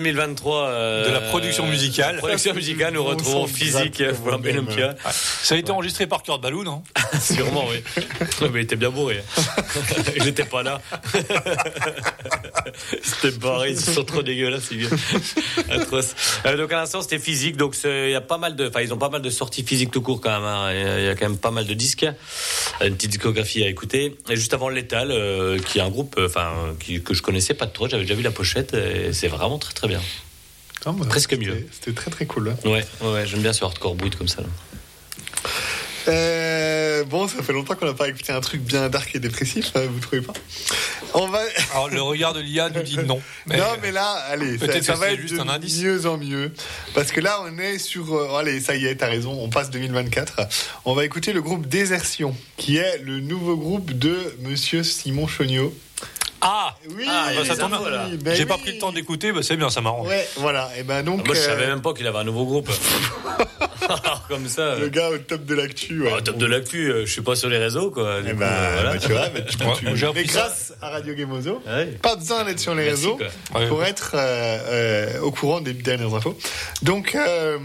2023 0.00 0.68
euh, 0.68 1.06
De 1.06 1.12
la 1.12 1.20
production 1.20 1.66
musicale. 1.66 2.16
production 2.16 2.54
musicale, 2.54 2.94
nous 2.94 3.04
retrouvons 3.04 3.46
Physique 3.46 4.02
pour. 4.14 4.34
Olympia. 4.34 4.94
Ça 5.42 5.54
a 5.54 5.58
été 5.58 5.70
enregistré 5.70 6.06
par 6.06 6.22
Kurt 6.22 6.40
Ballou, 6.40 6.64
non 6.64 6.82
Sûrement, 7.20 7.66
oui. 7.68 7.82
Mais 8.52 8.60
il 8.60 8.64
était 8.64 8.76
bien 8.76 8.90
bourré. 8.90 9.22
Il 10.16 10.24
n'était 10.24 10.44
pas 10.44 10.62
là. 10.62 10.80
c'était 13.02 13.36
barré, 13.38 13.70
ils 13.70 13.80
sont 13.80 14.04
trop 14.04 14.22
dégueulasses. 14.22 14.70
Atroce. 15.70 16.14
Euh, 16.46 16.56
donc 16.56 16.72
à 16.72 16.76
l'instant, 16.76 17.02
c'était 17.02 17.18
physique. 17.18 17.56
Donc 17.56 17.76
il 17.84 18.10
y 18.10 18.14
a 18.14 18.20
pas 18.20 18.38
mal 18.38 18.56
de, 18.56 18.68
enfin 18.68 18.80
ils 18.82 18.92
ont 18.92 18.98
pas 18.98 19.08
mal 19.08 19.22
de 19.22 19.30
sorties 19.30 19.64
physiques 19.64 19.90
tout 19.90 20.02
court 20.02 20.20
quand 20.20 20.30
même. 20.30 20.44
hein. 20.44 20.70
Il 20.72 20.80
y 20.80 20.84
a- 20.84 20.98
il 21.00 21.04
y 21.06 21.08
a 21.08 21.14
quand 21.14 21.28
même 21.28 21.38
pas 21.38 21.50
mal 21.50 21.66
de 21.66 21.74
disques, 21.74 22.06
une 22.80 22.94
petite 22.94 23.10
discographie 23.10 23.64
à 23.64 23.68
écouter. 23.68 24.16
Et 24.28 24.36
juste 24.36 24.54
avant 24.54 24.68
Lethal, 24.68 25.10
euh, 25.10 25.58
qui 25.58 25.78
est 25.78 25.82
un 25.82 25.90
groupe, 25.90 26.16
euh, 26.18 26.26
enfin 26.26 26.52
que 27.04 27.14
je 27.14 27.22
connaissais 27.22 27.54
pas 27.54 27.66
trop. 27.66 27.88
J'avais 27.88 28.02
déjà 28.04 28.14
vu 28.14 28.22
la 28.22 28.30
pochette. 28.30 28.74
et 28.74 29.12
C'est 29.12 29.28
vraiment 29.28 29.58
très 29.58 29.72
très 29.72 29.88
bien. 29.88 30.00
Ah, 30.86 30.92
bah, 30.92 31.06
Presque 31.08 31.34
mieux. 31.34 31.66
C'était 31.72 31.92
très 31.92 32.10
très 32.10 32.26
cool. 32.26 32.50
hein. 32.50 32.56
Ouais, 32.68 32.84
ouais, 33.00 33.12
ouais, 33.12 33.26
j'aime 33.26 33.42
bien 33.42 33.52
ce 33.52 33.64
hardcore 33.64 33.94
brut 33.94 34.16
comme 34.16 34.28
ça. 34.28 34.42
là. 34.42 34.48
Euh, 36.10 37.04
bon, 37.04 37.28
ça 37.28 37.42
fait 37.42 37.52
longtemps 37.52 37.74
qu'on 37.74 37.86
n'a 37.86 37.94
pas 37.94 38.08
écouté 38.08 38.32
un 38.32 38.40
truc 38.40 38.60
bien 38.62 38.88
dark 38.88 39.14
et 39.14 39.18
dépressif, 39.20 39.70
hein, 39.74 39.82
vous 39.90 40.00
trouvez 40.00 40.20
pas? 40.22 40.32
On 41.14 41.26
va. 41.28 41.40
Alors, 41.72 41.88
le 41.88 42.02
regard 42.02 42.34
de 42.34 42.40
l'IA 42.40 42.68
nous 42.70 42.82
dit 42.82 42.98
non. 42.98 43.20
Mais- 43.46 43.56
non, 43.58 43.64
mais 43.82 43.92
là, 43.92 44.10
allez, 44.28 44.58
ça, 44.58 44.82
ça 44.82 44.94
va 44.94 45.12
être 45.12 45.20
juste 45.20 45.34
de 45.34 45.40
un 45.40 45.48
indice. 45.48 45.80
mieux 45.80 46.06
en 46.06 46.18
mieux. 46.18 46.52
Parce 46.94 47.12
que 47.12 47.20
là, 47.20 47.40
on 47.42 47.58
est 47.58 47.78
sur. 47.78 48.14
euh, 48.14 48.36
allez, 48.38 48.60
ça 48.60 48.74
y 48.76 48.86
est, 48.86 48.96
t'as 48.96 49.06
raison, 49.08 49.32
on 49.40 49.48
passe 49.48 49.70
2024. 49.70 50.40
On 50.84 50.94
va 50.94 51.04
écouter 51.04 51.32
le 51.32 51.42
groupe 51.42 51.66
Désertion, 51.68 52.34
qui 52.56 52.76
est 52.76 52.98
le 52.98 53.20
nouveau 53.20 53.56
groupe 53.56 53.92
de 53.92 54.34
Monsieur 54.40 54.82
Simon 54.82 55.26
Chognon. 55.28 55.72
Ah 56.42 56.74
Oui, 56.96 57.04
Ah, 57.08 57.30
bah, 57.36 57.44
ça 57.44 57.56
tombe 57.56 57.72
là. 57.72 58.06
ben 58.22 58.34
J'ai 58.34 58.46
pas 58.46 58.56
pris 58.58 58.72
le 58.72 58.78
temps 58.78 58.92
d'écouter, 58.92 59.30
bah, 59.32 59.40
c'est 59.42 59.56
bien, 59.56 59.68
ça 59.70 59.80
m'arrange. 59.80 60.08
Ouais, 60.08 60.26
voilà. 60.36 60.70
Et 60.78 60.82
ben 60.82 61.02
donc. 61.02 61.26
Moi, 61.26 61.34
je 61.34 61.40
euh, 61.40 61.44
savais 61.46 61.66
même 61.66 61.82
pas 61.82 61.92
qu'il 61.92 62.06
avait 62.06 62.18
un 62.18 62.24
nouveau 62.24 62.44
groupe. 62.46 62.70
Alors, 63.82 64.24
comme 64.28 64.46
ça. 64.48 64.76
Le 64.76 64.84
euh, 64.84 64.88
gars 64.88 65.10
au 65.10 65.18
top 65.18 65.44
de 65.44 65.54
l'actu. 65.54 66.02
ouais. 66.02 66.12
ah, 66.16 66.22
top 66.22 66.36
de 66.38 66.46
l'actu, 66.46 66.90
euh, 66.90 67.06
je 67.06 67.12
suis 67.12 67.22
pas 67.22 67.34
sur 67.34 67.48
les 67.48 67.58
réseaux, 67.58 67.90
quoi. 67.90 68.18
Eh 68.24 68.30
coup, 68.30 68.36
ben, 68.38 68.46
euh, 68.46 68.70
voilà. 68.74 68.92
bah, 68.92 68.98
tu 68.98 69.08
vois, 69.12 69.28
bah, 69.28 69.40
tu- 69.42 69.56
tu- 69.56 70.12
mais 70.14 70.26
ça. 70.26 70.40
grâce 70.40 70.72
à 70.80 70.90
Radio 70.90 71.14
Gameozo, 71.14 71.60
Ouais. 71.66 71.86
pas 72.00 72.16
besoin 72.16 72.44
d'être 72.44 72.60
sur 72.60 72.74
les 72.74 72.84
Merci, 72.84 73.06
réseaux 73.06 73.16
quoi. 73.16 73.60
Ouais. 73.60 73.66
pour 73.68 73.84
être 73.84 74.12
euh, 74.14 74.58
euh, 75.18 75.20
au 75.20 75.30
courant 75.32 75.60
des 75.60 75.72
dernières 75.72 76.14
infos. 76.14 76.38
Donc, 76.82 77.14
euh, 77.16 77.58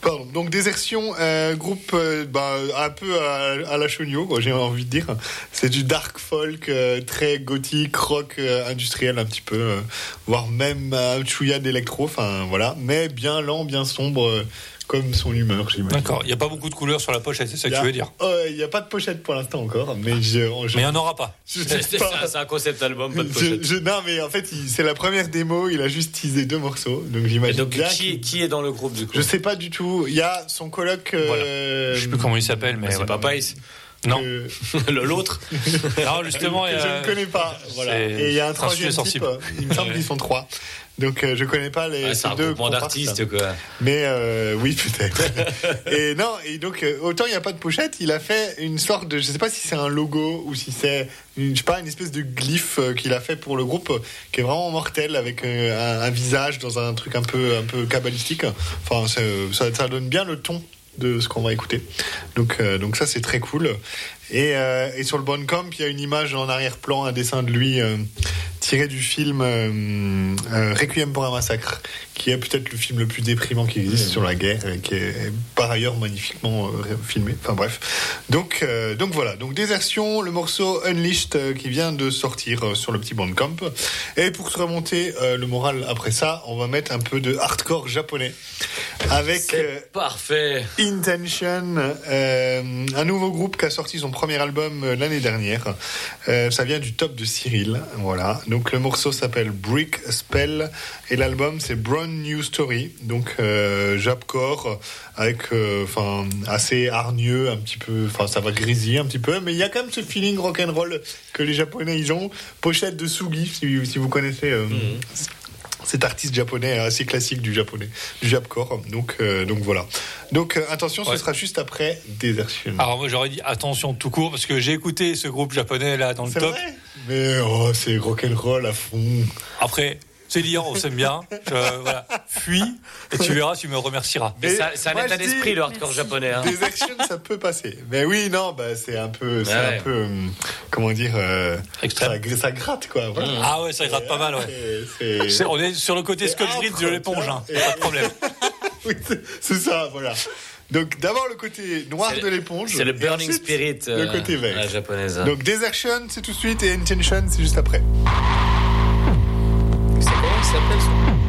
pardon. 0.00 0.24
Donc, 0.26 0.50
Désertion, 0.50 1.14
euh, 1.18 1.54
groupe 1.54 1.92
euh, 1.94 2.24
bah, 2.24 2.56
un 2.76 2.90
peu 2.90 3.18
à, 3.20 3.72
à 3.72 3.76
la 3.76 3.88
Chogno, 3.88 4.40
j'ai 4.40 4.52
envie 4.52 4.84
de 4.84 4.90
dire. 4.90 5.06
C'est 5.52 5.68
du 5.68 5.84
dark 5.84 6.18
folk, 6.18 6.68
euh, 6.68 7.00
très 7.00 7.38
gothique, 7.38 7.96
rock 7.96 8.36
euh, 8.38 8.68
industriel 8.68 9.18
un 9.18 9.24
petit 9.24 9.42
peu, 9.42 9.56
euh, 9.56 9.80
voire 10.26 10.48
même 10.48 10.92
un 10.92 11.24
chouïa 11.24 11.58
d'électro, 11.58 12.04
enfin 12.04 12.46
voilà, 12.48 12.76
mais 12.78 13.08
bien 13.08 13.40
lent, 13.40 13.64
bien 13.64 13.84
sombre, 13.84 14.44
comme 14.90 15.14
son 15.14 15.32
humeur, 15.32 15.70
j'imagine. 15.70 15.96
D'accord, 16.00 16.22
il 16.24 16.26
n'y 16.26 16.32
a 16.32 16.36
pas 16.36 16.48
beaucoup 16.48 16.68
de 16.68 16.74
couleurs 16.74 17.00
sur 17.00 17.12
la 17.12 17.20
pochette, 17.20 17.46
c'est 17.48 17.56
ça 17.56 17.70
que 17.70 17.76
tu 17.76 17.80
veux 17.84 17.92
dire. 17.92 18.10
Il 18.48 18.56
n'y 18.56 18.62
a 18.64 18.66
pas 18.68 18.80
de 18.80 18.88
pochette 18.88 19.22
pour 19.22 19.34
l'instant 19.34 19.60
encore, 19.62 19.96
mais 19.96 20.20
je, 20.20 20.40
je- 20.66 20.76
Mais 20.76 20.82
il 20.82 20.84
n'y 20.84 20.84
en 20.86 20.94
aura 20.96 21.14
pas. 21.14 21.36
je 21.46 21.60
C'est 21.60 21.68
sais 21.68 21.82
c'est 21.92 21.98
pas. 21.98 22.10
un, 22.24 22.26
c'est 22.26 22.38
un 22.38 22.44
concept 22.44 22.82
album, 22.82 23.14
pas 23.14 23.22
de 23.22 23.28
Je- 23.28 23.32
pochette. 23.32 23.64
je- 23.64 23.76
non, 23.76 23.98
mais 24.04 24.20
en 24.20 24.28
fait, 24.28 24.48
c'est 24.66 24.82
la 24.82 24.94
première 24.94 25.28
démo. 25.28 25.68
Il 25.68 25.80
a 25.80 25.86
juste 25.86 26.20
teasé 26.20 26.44
deux 26.44 26.58
morceaux. 26.58 27.04
Donc 27.08 27.26
j'imagine 27.26 27.58
donc, 27.58 27.68
bien. 27.68 27.86
qui, 27.86 28.20
qui 28.20 28.42
est 28.42 28.48
dans 28.48 28.62
le 28.62 28.72
groupe, 28.72 28.94
du 28.94 29.06
coup? 29.06 29.12
Je 29.14 29.20
sais 29.22 29.38
pas 29.38 29.54
du 29.54 29.70
tout. 29.70 30.06
Il 30.08 30.14
y 30.14 30.22
a 30.22 30.42
son 30.48 30.70
coloc. 30.70 31.14
euh, 31.14 31.94
Je 31.94 32.00
sais 32.00 32.08
plus 32.08 32.18
comment 32.18 32.36
il 32.36 32.42
s'appelle, 32.42 32.76
mais. 32.76 32.90
C'est 32.90 32.98
ouais. 32.98 33.06
pas. 33.06 33.18
Non, 34.06 34.20
que- 34.20 34.90
L'autre. 34.90 35.40
non 35.52 36.24
justement, 36.24 36.64
que 36.64 36.70
je 36.78 36.98
ne 37.00 37.04
connais 37.04 37.26
pas. 37.26 37.58
Voilà. 37.74 38.00
Et 38.00 38.28
il 38.28 38.34
y 38.34 38.40
a 38.40 38.48
un 38.48 38.52
troisième 38.52 38.92
type. 38.92 39.24
Il 39.60 39.66
me 39.68 39.74
semble 39.74 39.92
qu'ils 39.92 40.04
sont 40.04 40.16
trois. 40.16 40.48
Donc 40.98 41.24
euh, 41.24 41.34
je 41.34 41.44
connais 41.46 41.70
pas 41.70 41.88
les 41.88 42.08
ces 42.08 42.14
c'est 42.14 42.28
un 42.28 42.34
deux 42.34 42.54
d'artistes, 42.54 43.26
quoi. 43.26 43.54
Mais 43.80 44.02
euh, 44.04 44.54
oui, 44.58 44.74
peut-être. 44.74 45.22
et 45.90 46.14
non, 46.14 46.30
et 46.44 46.58
donc 46.58 46.82
euh, 46.82 46.98
autant 47.00 47.24
il 47.24 47.30
n'y 47.30 47.36
a 47.36 47.40
pas 47.40 47.52
de 47.52 47.58
pochette, 47.58 47.96
il 48.00 48.12
a 48.12 48.20
fait 48.20 48.56
une 48.58 48.78
sorte 48.78 49.08
de, 49.08 49.16
je 49.18 49.22
sais 49.22 49.38
pas 49.38 49.48
si 49.48 49.66
c'est 49.66 49.76
un 49.76 49.88
logo 49.88 50.44
ou 50.46 50.54
si 50.54 50.72
c'est, 50.72 51.08
une, 51.38 51.52
je 51.56 51.58
sais 51.60 51.64
pas, 51.64 51.80
une 51.80 51.86
espèce 51.86 52.10
de 52.10 52.20
glyphe 52.20 52.78
euh, 52.78 52.92
qu'il 52.92 53.14
a 53.14 53.20
fait 53.20 53.36
pour 53.36 53.56
le 53.56 53.64
groupe, 53.64 53.90
qui 54.30 54.40
est 54.40 54.42
vraiment 54.42 54.70
mortel 54.70 55.16
avec 55.16 55.42
un, 55.42 56.00
un 56.02 56.10
visage 56.10 56.58
dans 56.58 56.78
un 56.78 56.92
truc 56.92 57.16
un 57.16 57.22
peu, 57.22 57.56
un 57.56 57.62
peu 57.62 57.86
kabbalistique. 57.86 58.44
Enfin, 58.90 59.06
ça 59.72 59.88
donne 59.88 60.08
bien 60.08 60.24
le 60.24 60.38
ton 60.38 60.62
de 61.00 61.18
ce 61.18 61.28
qu'on 61.28 61.42
va 61.42 61.52
écouter. 61.52 61.82
Donc, 62.36 62.58
euh, 62.60 62.78
donc 62.78 62.96
ça 62.96 63.06
c'est 63.06 63.20
très 63.20 63.40
cool. 63.40 63.70
Et, 64.30 64.52
euh, 64.54 64.90
et 64.96 65.02
sur 65.02 65.18
le 65.18 65.24
Bandcamp, 65.24 65.70
il 65.72 65.80
y 65.80 65.84
a 65.84 65.88
une 65.88 65.98
image 65.98 66.34
en 66.34 66.48
arrière-plan, 66.48 67.04
un 67.04 67.10
dessin 67.10 67.42
de 67.42 67.50
lui 67.50 67.80
euh, 67.80 67.96
tiré 68.60 68.86
du 68.86 69.00
film 69.00 69.40
Requiem 70.52 71.12
pour 71.12 71.24
un 71.24 71.32
massacre, 71.32 71.80
qui 72.14 72.30
est 72.30 72.36
peut-être 72.36 72.70
le 72.70 72.78
film 72.78 73.00
le 73.00 73.06
plus 73.06 73.22
déprimant 73.22 73.66
qui 73.66 73.80
existe 73.80 74.08
sur 74.08 74.22
la 74.22 74.34
guerre 74.36 74.64
et 74.68 74.78
qui 74.78 74.94
est 74.94 75.32
par 75.56 75.70
ailleurs 75.70 75.96
magnifiquement 75.96 76.70
filmé. 77.02 77.34
Enfin 77.42 77.54
bref. 77.54 77.80
Donc, 78.28 78.64
donc 78.98 79.12
voilà. 79.12 79.34
Donc 79.36 79.54
Désertion, 79.54 80.20
le 80.20 80.30
morceau 80.30 80.84
Unleashed 80.84 81.54
qui 81.54 81.70
vient 81.70 81.90
de 81.90 82.10
sortir 82.10 82.76
sur 82.76 82.92
le 82.92 83.00
petit 83.00 83.14
Bandcamp. 83.14 83.56
Et 84.18 84.30
pour 84.30 84.52
se 84.52 84.58
remonter 84.58 85.14
le 85.20 85.46
moral 85.46 85.84
après 85.88 86.12
ça, 86.12 86.42
on 86.46 86.56
va 86.56 86.66
mettre 86.66 86.92
un 86.92 87.00
peu 87.00 87.20
de 87.20 87.36
hardcore 87.38 87.88
japonais 87.88 88.32
avec. 89.10 89.54
euh, 89.54 89.80
parfait. 89.92 90.64
Intention, 90.78 91.76
euh, 92.08 92.86
un 92.96 93.04
nouveau 93.04 93.30
groupe 93.30 93.56
qui 93.56 93.64
a 93.64 93.70
sorti 93.70 93.98
son 93.98 94.10
premier 94.10 94.36
album 94.36 94.84
euh, 94.84 94.96
l'année 94.96 95.20
dernière. 95.20 95.74
Euh, 96.28 96.50
ça 96.50 96.64
vient 96.64 96.78
du 96.78 96.92
top 96.92 97.14
de 97.16 97.24
Cyril, 97.24 97.80
voilà. 97.98 98.40
Donc 98.46 98.72
le 98.72 98.78
morceau 98.78 99.12
s'appelle 99.12 99.50
Brick 99.50 99.96
Spell 100.10 100.70
et 101.10 101.16
l'album 101.16 101.60
c'est 101.60 101.76
Brown 101.76 102.22
New 102.22 102.42
Story, 102.42 102.92
donc 103.02 103.36
Japcore 103.96 104.80
avec, 105.16 105.52
enfin, 105.82 106.26
assez 106.46 106.88
hargneux, 106.88 107.50
un 107.50 107.56
petit 107.56 107.76
peu, 107.76 108.06
enfin 108.06 108.26
ça 108.26 108.40
va 108.40 108.52
grésiller 108.52 108.98
un 108.98 109.04
petit 109.04 109.18
peu, 109.18 109.40
mais 109.40 109.52
il 109.52 109.58
y 109.58 109.62
a 109.62 109.68
quand 109.68 109.82
même 109.82 109.92
ce 109.92 110.00
feeling 110.02 110.38
rock 110.38 110.60
and 110.60 110.72
roll 110.72 111.00
que 111.32 111.42
les 111.42 111.52
Japonais 111.52 111.98
ils 111.98 112.12
ont. 112.12 112.30
Pochette 112.60 112.96
de 112.96 113.06
Sugi, 113.06 113.46
si, 113.46 113.86
si 113.86 113.98
vous 113.98 114.08
connaissez. 114.08 114.50
euh, 114.50 114.66
cet 115.90 116.04
artiste 116.04 116.34
japonais 116.34 116.78
assez 116.78 117.04
classique 117.04 117.42
du 117.42 117.52
japonais, 117.52 117.88
du 118.22 118.28
japcore. 118.28 118.80
Donc, 118.90 119.16
euh, 119.20 119.44
donc 119.44 119.58
voilà. 119.58 119.86
Donc 120.30 120.56
euh, 120.56 120.64
attention, 120.70 121.04
ce 121.04 121.10
Ouais. 121.10 121.18
sera 121.18 121.32
juste 121.32 121.58
après 121.58 122.00
Desertion. 122.20 122.74
Alors 122.78 122.98
moi 122.98 123.08
j'aurais 123.08 123.28
dit 123.28 123.40
attention 123.44 123.92
tout 123.94 124.10
court 124.10 124.30
parce 124.30 124.46
que 124.46 124.60
j'ai 124.60 124.72
écouté 124.72 125.16
ce 125.16 125.26
groupe 125.26 125.52
japonais 125.52 125.96
là 125.96 126.14
dans 126.14 126.26
le 126.26 126.32
top. 126.32 126.50
vrai? 126.52 126.74
Mais 127.08 127.38
oh, 127.40 127.72
c'est 127.74 127.96
rock'n'roll 127.98 128.66
à 128.66 128.72
fond. 128.72 129.02
Après, 129.60 129.98
c'est 130.30 130.40
liant, 130.40 130.64
on 130.66 130.74
s'aime 130.74 130.94
bien. 130.94 131.20
Je- 131.30 131.76
voilà. 131.82 132.06
Fuis 132.28 132.62
et 133.12 133.18
tu 133.18 133.32
verras, 133.34 133.54
tu 133.56 133.68
me 133.68 133.76
remercieras. 133.76 134.34
Mais 134.40 134.52
Et 134.52 134.56
ça- 134.56 134.70
c'est 134.74 134.88
un 134.88 135.04
état 135.04 135.16
d'esprit, 135.18 135.54
le 135.54 135.62
hardcore 135.62 135.92
japonais. 135.92 136.30
Hein. 136.32 136.42
Desertion, 136.46 136.94
ça 137.06 137.18
peut 137.18 137.38
passer. 137.38 137.78
Mais 137.90 138.04
oui, 138.04 138.30
non, 138.30 138.52
bah 138.52 138.74
c'est 138.76 138.96
un 138.96 139.08
peu, 139.08 139.44
c'est 139.44 139.52
Ouais. 139.52 139.78
un 139.78 139.82
peu, 139.82 140.04
hum, 140.04 140.32
comment 140.70 140.92
dire, 140.92 141.12
euh, 141.16 141.56
Extrême. 141.82 142.12
ça, 142.12 142.18
gr- 142.18 142.36
ça 142.38 142.52
gratte 142.52 142.88
quoi. 142.88 143.10
voilà. 143.10 143.28
Ah 143.42 143.62
ouais, 143.62 143.72
ça 143.72 143.86
gratte 143.88 144.06
pas 144.08 144.16
mal, 144.18 144.34
ouais. 144.36 144.46
C'est- 144.98 145.18
c'est- 145.20 145.28
C'est- 145.30 145.44
On 145.44 145.58
est 145.58 145.74
sur 145.74 145.94
le 145.96 146.02
côté 146.02 146.28
Scotch 146.28 146.56
Grid 146.58 146.78
de 146.80 146.88
l'éponge, 146.88 147.28
hein. 147.28 147.42
vois. 147.48 147.60
pas 147.60 147.72
de 147.72 147.80
problème. 147.80 148.10
Oui, 148.86 148.94
c'est- 149.42 149.54
ça, 149.60 149.88
voilà. 149.92 150.14
Donc 150.70 150.98
d'abord 151.00 151.26
le 151.28 151.34
côté 151.34 151.86
noir 151.90 152.12
C'est 152.14 152.20
de 152.22 152.28
l'éponge. 152.28 152.70
C'est 152.74 152.84
le 152.84 152.90
et 152.90 152.92
burning 152.94 153.28
ensuite, 153.28 153.42
spirit. 153.44 153.78
Le 153.88 153.92
euh, 154.08 154.12
côté 154.12 154.36
vert. 154.36 154.56
la 154.56 154.68
japonaise. 154.68 155.18
Donc 155.26 155.42
Desertion, 155.42 156.06
c'est 156.08 156.22
tout 156.22 156.30
de 156.32 156.36
suite, 156.36 156.62
et 156.62 156.72
Intention, 156.72 157.24
c'est 157.28 157.42
juste 157.42 157.58
après. 157.58 157.82
C'est 160.42 160.52
comment 160.52 160.80
ça 160.80 160.86
s'appelle 160.86 161.19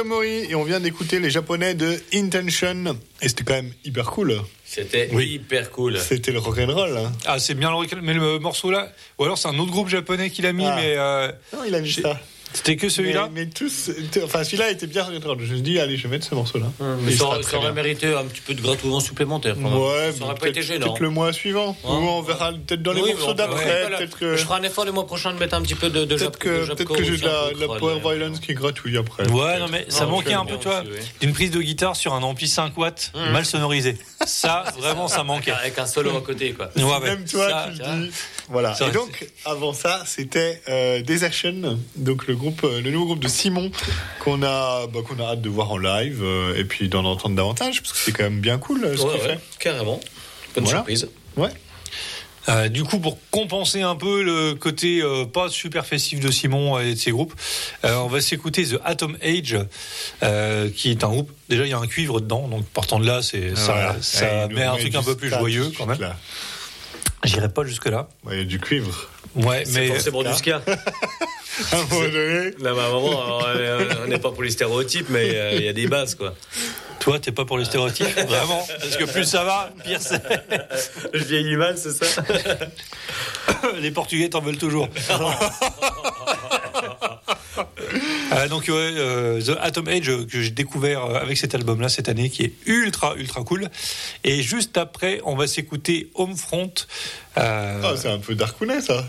et 0.00 0.54
on 0.54 0.64
vient 0.64 0.80
d'écouter 0.80 1.20
les 1.20 1.30
japonais 1.30 1.74
de 1.74 1.98
Intention 2.12 2.96
et 3.22 3.28
c'était 3.28 3.44
quand 3.44 3.54
même 3.54 3.72
hyper 3.84 4.10
cool. 4.10 4.40
C'était 4.64 5.08
Oui. 5.12 5.26
hyper 5.34 5.70
cool. 5.70 5.98
C'était 5.98 6.32
le 6.32 6.38
rock 6.38 6.58
and 6.58 6.72
roll. 6.74 6.96
Hein. 6.98 7.12
Ah, 7.24 7.38
c'est 7.38 7.54
bien 7.54 7.70
le 7.70 7.76
recul- 7.76 8.00
mais 8.02 8.12
le 8.12 8.38
morceau 8.38 8.70
là, 8.70 8.92
ou 9.18 9.24
alors 9.24 9.38
c'est 9.38 9.48
un 9.48 9.58
autre 9.58 9.70
groupe 9.70 9.88
japonais 9.88 10.28
qui 10.30 10.42
l'a 10.42 10.52
mis, 10.52 10.66
Ah. 10.66 10.76
mais 10.76 10.94
euh, 10.98 11.32
Non, 11.54 11.60
il 11.66 11.74
a 11.74 11.80
mis 11.80 11.92
ça. 11.92 12.20
C'était 12.56 12.76
que 12.76 12.88
celui-là. 12.88 13.28
Mais, 13.32 13.44
mais 13.44 13.50
tous, 13.50 13.90
enfin 14.24 14.42
celui-là 14.44 14.70
était 14.70 14.86
bien 14.86 15.04
roll. 15.04 15.38
Je 15.38 15.42
me 15.42 15.46
suis 15.46 15.62
dit 15.62 15.78
allez, 15.78 15.96
je 15.96 16.04
vais 16.04 16.08
mettre 16.08 16.26
ce 16.26 16.34
morceau-là. 16.34 16.66
Mais 17.02 17.12
ça, 17.12 17.26
ça 17.42 17.56
aurait 17.58 17.72
mérité 17.72 18.14
un 18.14 18.24
petit 18.24 18.40
peu 18.40 18.54
de 18.54 18.60
gratouillement 18.62 19.00
supplémentaire. 19.00 19.54
quand 19.54 19.68
même. 19.70 19.78
Ouais, 19.78 20.12
ça 20.16 20.24
aurait 20.24 20.34
mais 20.34 20.40
pas 20.40 20.48
été 20.48 20.60
peut-être- 20.60 20.62
gênant. 20.66 20.86
Peut-être 20.86 21.00
le 21.00 21.10
mois 21.10 21.32
suivant. 21.32 21.76
Ouais. 21.84 21.90
Ou 21.90 22.08
on 22.08 22.22
verra 22.22 22.52
peut-être 22.52 22.82
dans 22.82 22.92
les 22.92 23.02
Oui, 23.02 23.12
morceaux 23.14 23.34
d'après. 23.34 23.64
ouais, 23.64 23.80
voilà. 23.82 23.98
Peut-être 23.98 24.18
que, 24.18 24.36
Je 24.36 24.44
ferai 24.44 24.60
un 24.60 24.62
effort 24.62 24.84
le 24.84 24.92
mois 24.92 25.06
prochain 25.06 25.32
de 25.32 25.38
mettre 25.38 25.54
un 25.54 25.62
petit 25.62 25.74
peu 25.74 25.90
de, 25.90 26.04
de 26.04 26.16
peut-être 26.16 26.38
que, 26.38 26.64
j'ai 26.64 27.16
de 27.16 27.24
la, 27.60 27.66
power 27.78 27.94
mais- 27.96 28.00
violence 28.16 28.40
qui 28.40 28.52
est 28.52 28.54
gratuite 28.54 28.96
après. 28.96 29.28
Ouais, 29.28 29.58
non, 29.58 29.66
mais 29.70 29.86
ça 29.88 30.06
manquait 30.06 30.32
un 30.34 30.44
peu, 30.44 30.54
oui. 30.56 30.98
d'une 31.20 31.32
prise 31.32 31.50
de 31.50 31.60
guitare 31.60 31.96
sur 31.96 32.14
un 32.14 32.22
ampli 32.22 32.48
5 32.48 32.76
watts 32.78 33.12
mal 33.32 33.44
sonorisé. 33.44 33.98
Ça, 34.26 34.64
vraiment, 34.78 35.08
ça 35.08 35.22
manquait. 35.24 35.50
Avec 35.52 35.78
un 35.78 35.86
solo 35.86 36.16
à 36.16 36.20
côté, 36.20 36.52
quoi. 36.52 36.70
Même 37.00 37.24
toi, 37.24 37.66
tu 37.74 37.78
le 37.82 37.84
dis. 38.06 38.10
Voilà. 38.48 38.76
Et 38.86 38.90
donc, 38.92 39.26
avant 39.44 39.72
ça, 39.72 40.02
c'était 40.06 40.62
euh, 40.68 41.02
Desertion, 41.02 41.78
donc 41.96 42.26
le 42.28 42.36
groupe, 42.36 42.45
euh, 42.64 42.80
le 42.80 42.90
nouveau 42.90 43.06
groupe 43.06 43.20
de 43.20 43.28
Simon 43.28 43.70
qu'on 44.20 44.42
a, 44.42 44.86
bah, 44.86 45.00
qu'on 45.06 45.18
a 45.22 45.32
hâte 45.32 45.40
de 45.42 45.48
voir 45.48 45.70
en 45.72 45.78
live 45.78 46.20
euh, 46.22 46.56
et 46.56 46.64
puis 46.64 46.88
d'en 46.88 47.04
entendre 47.04 47.34
davantage 47.36 47.80
parce 47.82 47.92
que 47.92 47.98
c'est 47.98 48.12
quand 48.12 48.24
même 48.24 48.40
bien 48.40 48.58
cool 48.58 48.84
euh, 48.84 48.96
ce 48.96 49.02
Ouais, 49.02 49.12
qu'il 49.18 49.20
ouais, 49.22 49.34
fait. 49.34 49.40
carrément. 49.58 50.00
Bonne 50.54 50.64
Voilà. 50.64 50.78
surprise. 50.78 51.08
Ouais. 51.36 51.50
Euh, 52.48 52.68
du 52.68 52.84
coup, 52.84 53.00
pour 53.00 53.18
compenser 53.32 53.82
un 53.82 53.96
peu 53.96 54.22
le 54.22 54.54
côté 54.54 55.02
euh, 55.02 55.24
pas 55.24 55.48
super 55.48 55.84
festif 55.84 56.20
de 56.20 56.30
Simon 56.30 56.78
et 56.78 56.94
de 56.94 56.98
ses 56.98 57.10
groupes, 57.10 57.34
euh, 57.84 57.96
on 57.96 58.06
va 58.06 58.20
s'écouter 58.20 58.64
The 58.64 58.78
Atom 58.84 59.16
Age, 59.20 59.58
euh, 60.22 60.70
qui 60.70 60.92
est 60.92 61.02
un 61.02 61.08
groupe. 61.08 61.32
Déjà, 61.48 61.64
il 61.64 61.70
y 61.70 61.72
a 61.72 61.78
un 61.78 61.86
cuivre 61.88 62.20
dedans, 62.20 62.46
donc 62.46 62.64
partant 62.66 63.00
de 63.00 63.06
là, 63.06 63.20
c'est 63.20 63.56
ça, 63.56 63.72
Voilà. 63.72 63.96
ça 64.00 64.46
met 64.46 64.62
un 64.62 64.74
met 64.74 64.80
truc 64.80 64.94
un 64.94 65.02
peu 65.02 65.16
plus 65.16 65.28
joyeux 65.28 65.72
quand 65.76 65.86
même. 65.86 66.00
là. 66.00 66.16
J'irai 67.24 67.48
pas 67.48 67.64
jusque 67.64 67.86
là. 67.86 68.08
Ouais, 68.24 68.34
Il 68.36 68.38
y 68.38 68.42
a 68.42 68.44
du 68.44 68.60
cuivre. 68.60 69.08
Ouais, 69.36 69.64
C'est 69.64 69.72
mais 69.80 69.88
forcément 69.88 70.22
du 70.22 70.32
ska. 70.34 70.62
À 71.72 71.76
un 71.76 71.84
moment 71.84 72.00
donné. 72.02 72.50
Là, 72.60 72.74
bah, 72.74 72.82
à 72.84 72.86
un 72.88 72.90
moment, 72.90 73.38
alors, 73.40 73.80
on 74.04 74.08
n'est 74.08 74.18
pas 74.18 74.30
pour 74.30 74.42
les 74.42 74.50
stéréotypes, 74.50 75.06
mais 75.08 75.30
euh, 75.34 75.52
il 75.54 75.62
y 75.64 75.68
a 75.68 75.72
des 75.72 75.86
bases, 75.86 76.14
quoi. 76.14 76.34
toi, 77.00 77.18
t'es 77.18 77.32
pas 77.32 77.46
pour 77.46 77.56
les 77.56 77.64
stéréotypes, 77.64 78.14
vraiment, 78.28 78.66
parce 78.78 78.98
que 78.98 79.04
plus 79.04 79.24
ça 79.24 79.42
va, 79.42 79.70
pire 79.82 79.98
c'est. 80.02 80.20
Je 81.14 81.24
vieillis 81.24 81.56
mal, 81.56 81.78
c'est 81.78 81.92
ça 81.92 82.04
Les 83.80 83.90
Portugais 83.90 84.28
t'en 84.28 84.40
veulent 84.40 84.58
toujours. 84.58 84.86
Euh, 88.32 88.48
donc 88.50 88.64
ouais, 88.68 88.74
euh, 88.74 89.40
The 89.40 89.56
Atom 89.60 89.88
Age 89.88 90.10
euh, 90.10 90.26
que 90.26 90.42
j'ai 90.42 90.50
découvert 90.50 91.04
euh, 91.04 91.14
avec 91.20 91.38
cet 91.38 91.54
album-là 91.54 91.88
cette 91.88 92.08
année, 92.10 92.28
qui 92.28 92.44
est 92.44 92.52
ultra 92.66 93.14
ultra 93.16 93.42
cool. 93.44 93.68
Et 94.24 94.42
juste 94.42 94.76
après, 94.76 95.20
on 95.24 95.36
va 95.36 95.46
s'écouter 95.46 96.10
Homefront. 96.14 96.72
Euh, 97.38 97.80
Ah, 97.82 97.94
c'est 97.96 98.10
un 98.10 98.18
peu 98.18 98.34
Darkounet, 98.34 98.80
ça. 98.82 99.04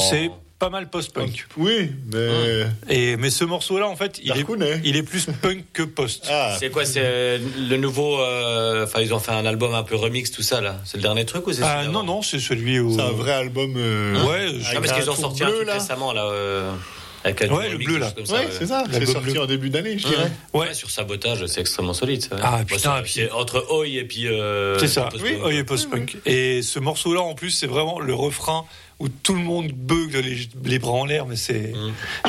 C'est 0.00 0.30
pas 0.58 0.70
mal 0.70 0.88
post-punk. 0.88 1.46
Oui, 1.56 1.90
mais. 2.12 2.66
Et 2.88 3.16
mais 3.16 3.28
ce 3.30 3.44
morceau-là, 3.44 3.88
en 3.88 3.96
fait, 3.96 4.20
il 4.22 4.30
est, 4.30 4.80
il 4.84 4.96
est 4.96 5.02
plus 5.02 5.26
punk 5.42 5.64
que 5.72 5.82
post. 5.82 6.26
Ah, 6.30 6.56
C'est 6.58 6.70
quoi, 6.70 6.84
c'est 6.84 7.38
le 7.38 7.76
nouveau. 7.76 8.20
euh, 8.20 8.84
Enfin, 8.84 9.00
ils 9.00 9.12
ont 9.12 9.18
fait 9.18 9.32
un 9.32 9.44
album 9.46 9.74
un 9.74 9.82
peu 9.82 9.96
remix, 9.96 10.30
tout 10.30 10.42
ça, 10.42 10.60
là. 10.60 10.76
C'est 10.84 10.96
le 10.96 11.02
dernier 11.02 11.24
truc 11.26 11.46
ou 11.48 11.52
c'est 11.52 11.62
Ah, 11.64 11.84
non 11.86 12.02
non, 12.04 12.22
c'est 12.22 12.38
celui 12.38 12.78
où. 12.78 12.94
c'est 12.94 13.00
un 13.02 13.10
vrai 13.10 13.32
album. 13.32 13.74
euh, 13.76 14.24
Ouais, 14.26 14.46
avec 14.68 14.80
parce 14.88 14.92
qu'ils 14.98 15.10
ont 15.10 15.16
sorti 15.16 15.42
un 15.44 15.50
truc 15.50 15.66
là. 15.66 15.74
récemment, 15.74 16.12
là. 16.12 16.24
euh, 16.26 16.72
avec 17.24 17.40
Ouais, 17.50 17.70
le 17.70 17.78
bleu, 17.78 17.98
là. 17.98 18.06
chose 18.06 18.14
comme 18.14 18.26
ça, 18.26 18.34
Ouais, 18.34 18.48
c'est 18.50 18.66
ça. 18.66 18.84
C'est 18.92 19.06
sorti 19.06 19.30
bleu. 19.32 19.40
en 19.42 19.46
début 19.46 19.70
d'année, 19.70 19.98
je 19.98 20.06
dirais. 20.06 20.30
Ouais. 20.52 20.68
Ouais, 20.68 20.74
sur 20.74 20.90
sabotage, 20.90 21.44
c'est 21.46 21.60
extrêmement 21.62 21.94
solide. 21.94 22.22
Ça. 22.22 22.36
Ah, 22.42 22.60
putain, 22.66 22.96
c'est- 22.98 23.02
puis- 23.02 23.12
c'est 23.14 23.30
entre 23.32 23.66
Oi 23.72 23.86
et 23.88 24.04
puis. 24.04 24.28
euh, 24.28 24.78
C'est 24.78 24.88
ça, 24.88 25.04
post-punk. 25.10 25.40
oui, 25.44 25.52
il 25.52 25.56
est 25.58 25.64
post-punk. 25.64 26.16
Et 26.26 26.62
ce 26.62 26.78
morceau-là, 26.78 27.22
en 27.22 27.34
plus, 27.34 27.50
c'est 27.50 27.66
vraiment 27.66 27.98
le 27.98 28.14
refrain 28.14 28.64
où 29.00 29.08
tout 29.08 29.34
le 29.34 29.40
monde 29.40 29.72
bug 29.72 30.14
les, 30.14 30.48
les 30.64 30.78
bras 30.78 30.92
en 30.92 31.04
l'air, 31.04 31.26
mais 31.26 31.36
c'est. 31.36 31.72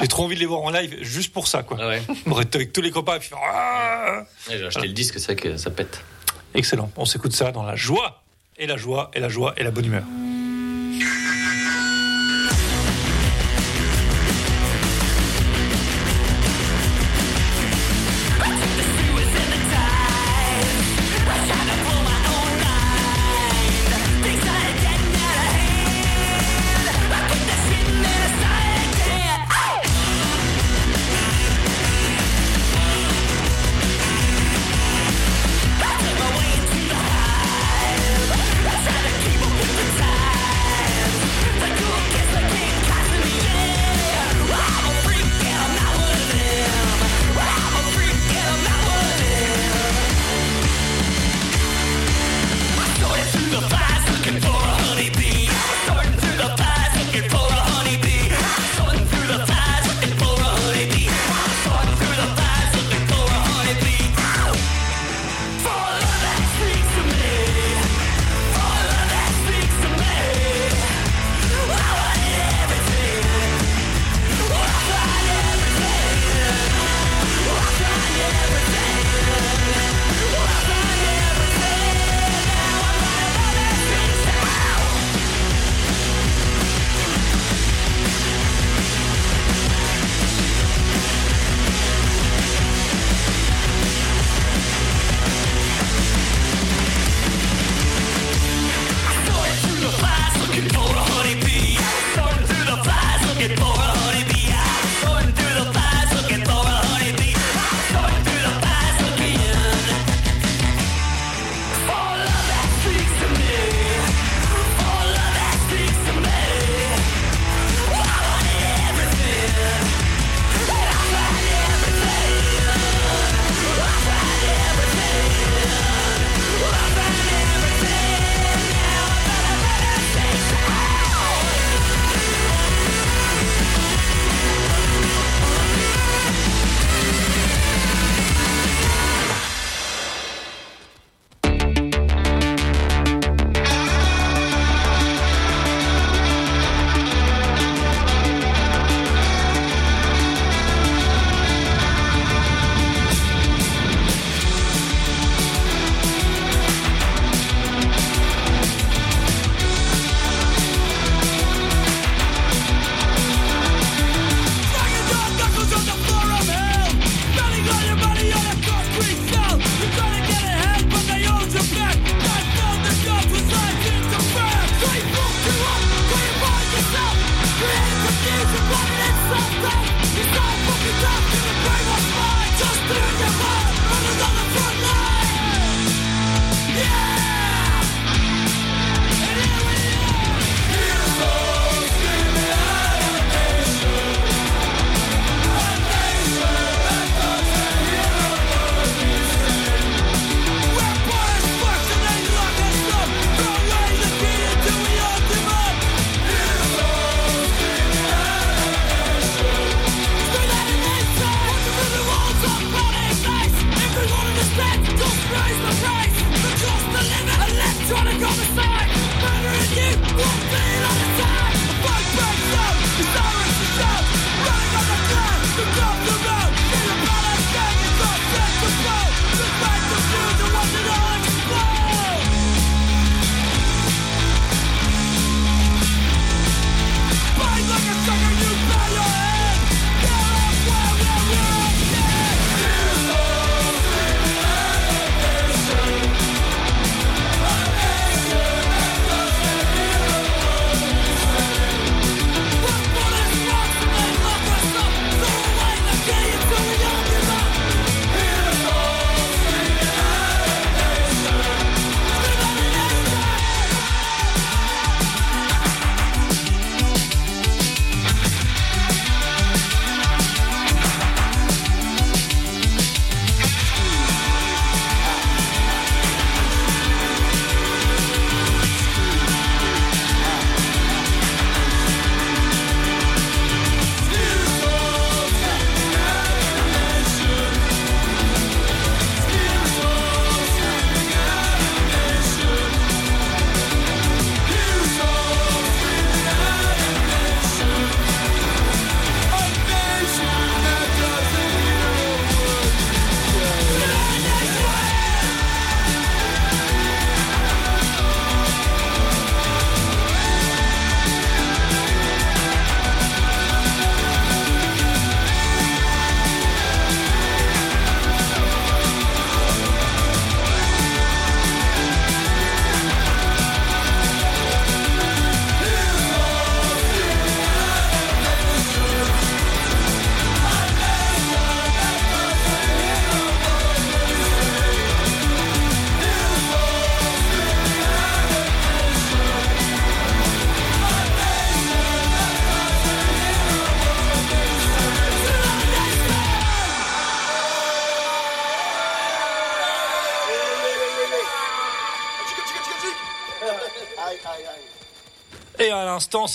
J'ai 0.02 0.08
trop 0.08 0.24
envie 0.24 0.36
de 0.36 0.40
les 0.40 0.46
voir 0.48 0.62
en 0.62 0.72
live 0.72 0.96
juste 1.02 1.32
pour 1.34 1.48
ça, 1.48 1.62
quoi. 1.62 1.78
Ah 1.80 1.88
ouais. 1.90 2.02
Avec 2.56 2.72
tous 2.74 2.82
les 2.82 2.90
copains 2.92 3.16
et 3.18 3.20
puis 3.20 3.30
faire, 3.30 3.38
Ah 3.44 4.24
Ouais, 4.50 4.58
J'ai 4.58 4.66
acheté 4.66 4.88
le 4.88 4.94
disque, 4.94 5.20
c'est 5.20 5.34
vrai 5.34 5.36
que 5.36 5.58
ça 5.58 5.70
pète. 5.72 6.02
Excellent. 6.54 6.90
On 6.96 7.06
s'écoute 7.06 7.34
ça 7.34 7.52
dans 7.52 7.64
la 7.64 7.76
joie, 7.76 8.24
et 8.58 8.66
la 8.66 8.78
joie, 8.78 9.12
et 9.14 9.20
la 9.20 9.28
joie, 9.30 9.54
et 9.58 9.64
la 9.64 9.72
bonne 9.72 9.86
humeur. 9.86 10.04